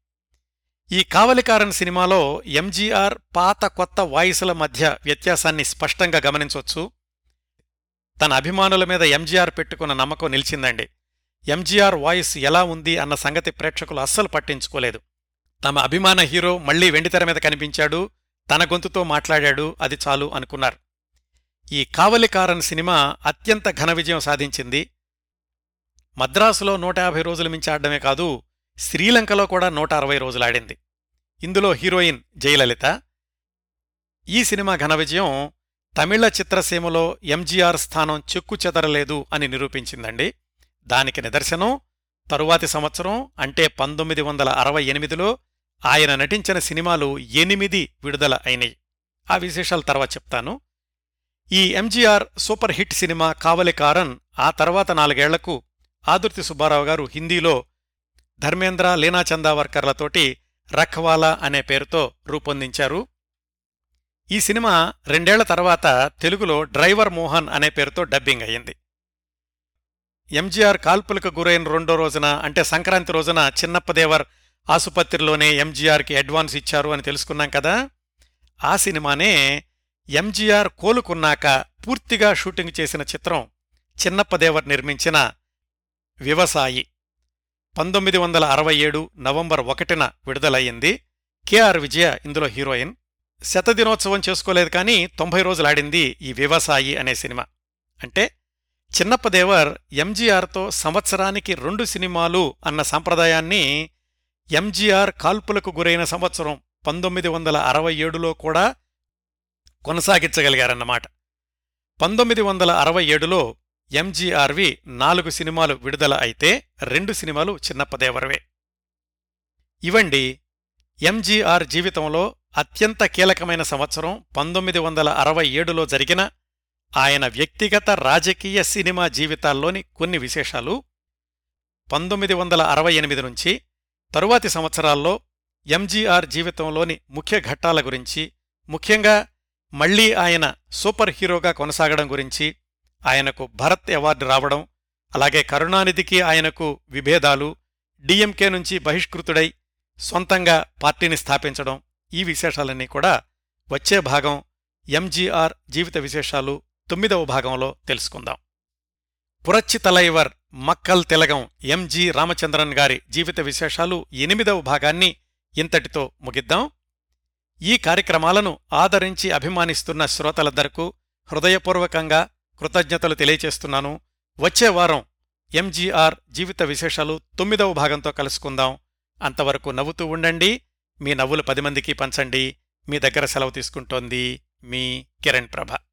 ఈ 0.92 1.02
కావలికారన్ 1.02 1.72
సినిమాలో 1.72 2.42
ఎంజీఆర్ 2.46 3.18
పాత 3.36 3.64
కొత్త 3.64 4.00
వాయిసుల 4.00 4.52
మధ్య 4.52 4.96
వ్యత్యాసాన్ని 5.04 5.64
స్పష్టంగా 5.64 6.20
గమనించొచ్చు. 6.26 6.92
తన 8.20 8.32
అభిమానుల 8.32 8.84
మీద 8.84 9.02
ఎంజీఆర్ 9.02 9.50
పెట్టుకున్న 9.58 9.92
నమ్మకం 9.92 10.30
నిలిచిందండి. 10.30 10.88
ఎంజీఆర్ 11.48 11.94
వాయిస్ 11.94 12.38
ఎలా 12.38 12.64
ఉంది 12.64 12.98
అన్న 12.98 13.14
సంగతి 13.14 13.50
ప్రేక్షకులు 13.50 14.00
అస్సలు 14.00 14.28
పట్టించుకోలేదు. 14.28 15.00
తమ 15.64 15.78
అభిమాన 15.78 16.20
హీరో 16.20 16.58
మళ్ళీ 16.58 16.90
వెండితెర 16.90 17.24
మీద 17.24 17.36
కనిపించాడు 17.36 18.10
తన 18.50 18.64
గొంతుతో 18.64 19.04
మాట్లాడాడు 19.04 19.76
అది 19.80 19.98
చాలు 20.08 20.34
అనుకున్నారు. 20.34 20.76
ఈ 21.72 21.84
కావలికారన్ 21.84 22.62
సినిమా 22.62 23.16
అత్యంత 23.26 23.70
ఘన 23.70 23.92
విజయం 23.92 24.20
సాధించింది. 24.20 24.90
మద్రాసులో 26.18 26.76
నూట 26.76 26.98
యాభై 26.98 27.22
రోజులు 27.22 27.48
మించి 27.48 27.72
ఆడమే 27.72 27.98
కాదు 27.98 28.42
శ్రీలంకలో 28.78 29.46
కూడా 29.46 29.68
నూట 29.68 29.94
అరవై 29.94 30.18
రోజులాడింది 30.18 30.78
ఇందులో 31.42 31.72
హీరోయిన్ 31.72 32.20
జయలలిత. 32.36 33.02
ఈ 34.28 34.44
సినిమా 34.44 34.76
ఘన 34.76 34.94
విజయం 34.94 35.52
తమిళ 35.96 36.26
చిత్రసీమలో 36.26 37.16
ఎంజీఆర్ 37.22 37.76
స్థానం 37.76 38.22
చెక్కు 38.36 38.56
చెదరలేదు 38.66 39.26
అని 39.32 39.48
నిరూపించిందండి. 39.48 40.34
దానికి 40.86 41.22
నిదర్శనం 41.22 41.80
తరువాతి 42.30 42.68
సంవత్సరం 42.68 43.30
అంటే 43.38 43.66
పంతొమ్మిది 43.68 44.22
వందల 44.22 44.48
అరవై 44.48 44.84
ఎనిమిదిలో 44.84 45.38
ఆయన 45.84 46.14
నటించిన 46.14 46.58
సినిమాలు 46.58 47.18
ఎనిమిది 47.18 47.92
విడుదల 48.04 48.38
అయినాయి. 48.46 48.76
ఆ 49.30 49.36
విశేషాలు 49.36 49.80
తర్వాత 49.80 50.10
చెప్తాను. 50.12 50.60
ఈ 51.52 51.74
MGR 51.74 52.24
super 52.38 52.72
hit 52.72 52.92
cinema 52.92 53.32
Kavalkaran 53.72 54.18
ఆ 54.38 54.50
తర్వాత 54.50 54.90
నాలుగేళ్ళకు 54.90 55.62
ఆదుర్తి 56.08 56.42
సుబ్బారావు 56.42 56.84
గారు 56.84 57.08
హిందీలో 57.14 57.64
ధర్మేంద్ర 58.40 58.94
లీనా 58.94 59.24
చందావర్కర్లతోటి 59.34 60.36
రఖ్వాలా 60.72 61.38
అనే 61.42 61.62
పేరుతో 61.62 62.12
రూపొందించారు. 62.26 63.08
ఈ 64.30 64.40
సినిమా 64.40 64.92
రెండేళ్ళ 65.06 65.42
తర్వాత 65.42 66.10
తెలుగులో 66.20 66.64
డ్రైవర్ 66.64 67.08
మోహన్ 67.08 67.48
అనే 67.48 67.70
పేరుతో 67.70 68.04
డబ్బింగ్ 68.04 68.42
అయింది 68.42 68.76
ఎంజీఆర్ 70.32 70.78
కాల్పులకు 70.78 71.28
గురైన 71.28 71.68
రెండో 71.68 71.96
రోజున 71.96 72.24
అంటే 72.24 72.64
సంక్రాంతి 72.64 73.12
రోజున 73.12 73.50
చిన్నప్పదేవర్ 73.64 74.24
ఆసుపత్రిలోనే 74.70 75.54
ఎంజీఆర్కి 75.54 76.16
అడ్వాన్స్ 76.16 76.56
ఇచ్చారు 76.56 76.90
అని 76.90 77.02
తెలుసుకున్నాం 77.02 77.50
కదా. 77.50 77.90
ఆ 78.64 78.76
సినిమానే 78.76 79.64
ఎంజీఆర్ 80.08 80.68
కోలుకున్నాక 80.68 81.64
పూర్తిగా 81.86 82.34
షూటింగ్ 82.34 82.80
చేసిన 82.80 83.02
చిత్రం 83.02 83.50
చిన్నప్పదేవర్ 84.06 84.68
నిర్మించిన 84.68 85.32
వ్యవసాయి. 86.20 86.86
పంతొమ్మిది 87.78 88.18
వందల 88.18 88.44
అరవై 88.44 88.76
ఏడు 88.76 89.10
నవంబర్ 89.18 89.60
ఒకటిన 89.60 90.10
విడుదలయ్యింది. 90.26 91.04
కెఆర్ 91.48 91.78
విజయ 91.78 92.18
ఇందులో 92.24 92.46
హీరోయిన్. 92.46 92.94
శతదినోత్సవం 93.44 94.20
చేసుకోలేదు 94.28 94.68
కానీ 94.68 95.06
తొంభై 95.06 95.42
రోజులాడింది 95.42 96.16
ఈ 96.22 96.32
వ్యవసాయి 96.32 96.96
అనే 96.96 97.14
సినిమా. 97.14 97.46
అంటే 98.02 98.34
చిన్నప్పదేవర్ 99.00 99.78
ఎంజీఆర్తో 99.92 100.70
సంవత్సరానికి 100.70 101.54
రెండు 101.54 101.84
సినిమాలు 101.84 102.54
అన్న 102.66 102.82
సంప్రదాయాన్ని 102.82 103.90
ఎంజీఆర్ 104.50 105.12
కాల్పులకు 105.20 105.70
గురైన 105.70 106.04
సంవత్సరం 106.04 106.60
పంతొమ్మిది 106.86 107.28
వందల 107.28 107.56
అరవై 107.56 107.94
ఏడులో 107.94 108.32
కూడా 108.32 108.74
కొనసాగించగలిగారన్నమాట. 109.84 111.02
పంతొమ్మిది 112.02 112.42
వందల 112.42 112.70
అరవై 112.70 113.04
ఏడులో 113.06 113.56
ఎంజీఆర్వి 113.92 114.78
నాలుగు 114.86 115.30
సినిమాలు 115.30 115.74
విడుదల 115.74 116.14
అయితే 116.14 116.68
రెండు 116.82 117.12
సినిమాలు 117.12 117.56
చిన్నప్పదేవరవే 117.56 118.40
ఇవండి 119.84 120.40
ఎంజీఆర్ 121.02 121.66
జీవితంలో 121.66 122.36
అత్యంత 122.58 123.04
కీలకమైన 123.04 123.62
సంవత్సరం 123.62 124.24
పంతొమ్మిది 124.36 124.78
వందల 124.78 125.08
అరవై 125.08 125.48
ఏడులో 125.48 125.86
జరిగిన 125.86 126.30
ఆయన 126.96 127.26
వ్యక్తిగత 127.26 127.90
రాజకీయ 127.90 128.62
సినిమా 128.62 129.08
జీవితాల్లోని 129.08 129.82
కొన్ని 129.82 130.18
విశేషాలు. 130.18 130.84
పంతొమ్మిది 131.92 132.34
వందల 132.34 132.62
అరవై 132.62 132.94
ఎనిమిది 132.94 133.22
నుంచి 133.22 133.60
తరువాతి 134.14 134.48
సంవత్సరాల్లో 134.48 135.20
ఎంజీఆర్ 135.66 136.26
జీవితంలోని 136.26 137.00
ముఖ్య 137.10 137.40
ఘట్టాల 137.40 137.80
గురించి 137.80 138.32
ముఖ్యంగా 138.68 139.26
మళ్ళీ 139.72 140.12
ఆయన 140.14 140.54
సూపర్ 140.70 141.10
హీరోగా 141.10 141.52
కొనసాగడం 141.52 142.12
గురించి 142.12 142.56
ఆయనకు 143.06 143.46
భరత్ 143.54 143.90
అవార్డు 143.90 144.24
రావడం 144.26 144.60
అలాగే 145.12 145.42
కరుణానిధికి 145.42 146.20
ఆయనకు 146.20 146.80
విభేదాలు 146.90 147.56
డిఎంకే 148.04 148.48
నుంచి 148.48 148.78
బహిష్కృతుడై 148.78 149.54
సొంతంగా 149.98 150.64
పార్టీని 150.82 151.16
స్థాపించడం 151.16 151.82
ఈ 152.12 152.24
విశేషాలన్నీ 152.24 152.86
కూడా 152.86 153.22
వచ్చే 153.72 154.00
భాగం 154.00 154.44
ఎంజీఆర్ 154.88 155.54
జీవిత 155.68 155.98
విశేషాలు 155.98 156.62
తొమ్మిదవ 156.90 157.24
భాగంలో 157.24 157.76
తెలుసుకుందాం. 157.88 158.36
పురచ్చి 159.48 159.78
తలైవర్ 159.78 160.28
మక్కల్ 160.54 161.04
తెలగం 161.04 161.48
ఎంజి 161.64 162.10
రామచంద్రన్ 162.10 162.74
గారి 162.74 163.02
జీవిత 163.10 163.40
విశేషాలు 163.40 164.06
ఎనిమిదవ 164.12 164.60
భాగాన్ని 164.60 165.16
ఇంతటితో 165.58 166.10
ముగిద్దాం. 166.20 166.70
ఈ 167.62 167.76
కార్యక్రమాలను 167.76 168.58
ఆదరించి 168.72 169.30
అభిమానిస్తున్న 169.30 170.06
శ్రోతలందరకు 170.06 170.94
హృదయపూర్వకంగా 171.32 172.28
కృతజ్ఞతలు 172.58 173.14
తెలియచేస్తున్నాను. 173.14 174.00
వచ్చే 174.40 174.68
వారం 174.68 175.04
ఎంజీఆర్ 175.54 176.14
జీవిత 176.30 176.62
విశేషాలు 176.62 177.20
తొమ్మిదవ 177.38 177.72
భాగంతో 177.72 178.12
కలుసుకుందాం. 178.12 178.78
అంతవరకు 179.22 179.70
నవ్వుతూ 179.70 180.06
ఉండండి. 180.06 180.62
మీ 181.00 181.14
నవ్వులు 181.14 181.42
పది 181.42 181.60
మందికి 181.60 181.92
పంచండి. 181.92 182.56
మీ 182.88 182.98
దగ్గర 182.98 183.24
సెలవు 183.24 183.50
తీసుకుంటోంది 183.50 184.42
మీ 184.64 185.06
కిరణ్ 185.24 185.48
ప్రభ. 185.54 185.91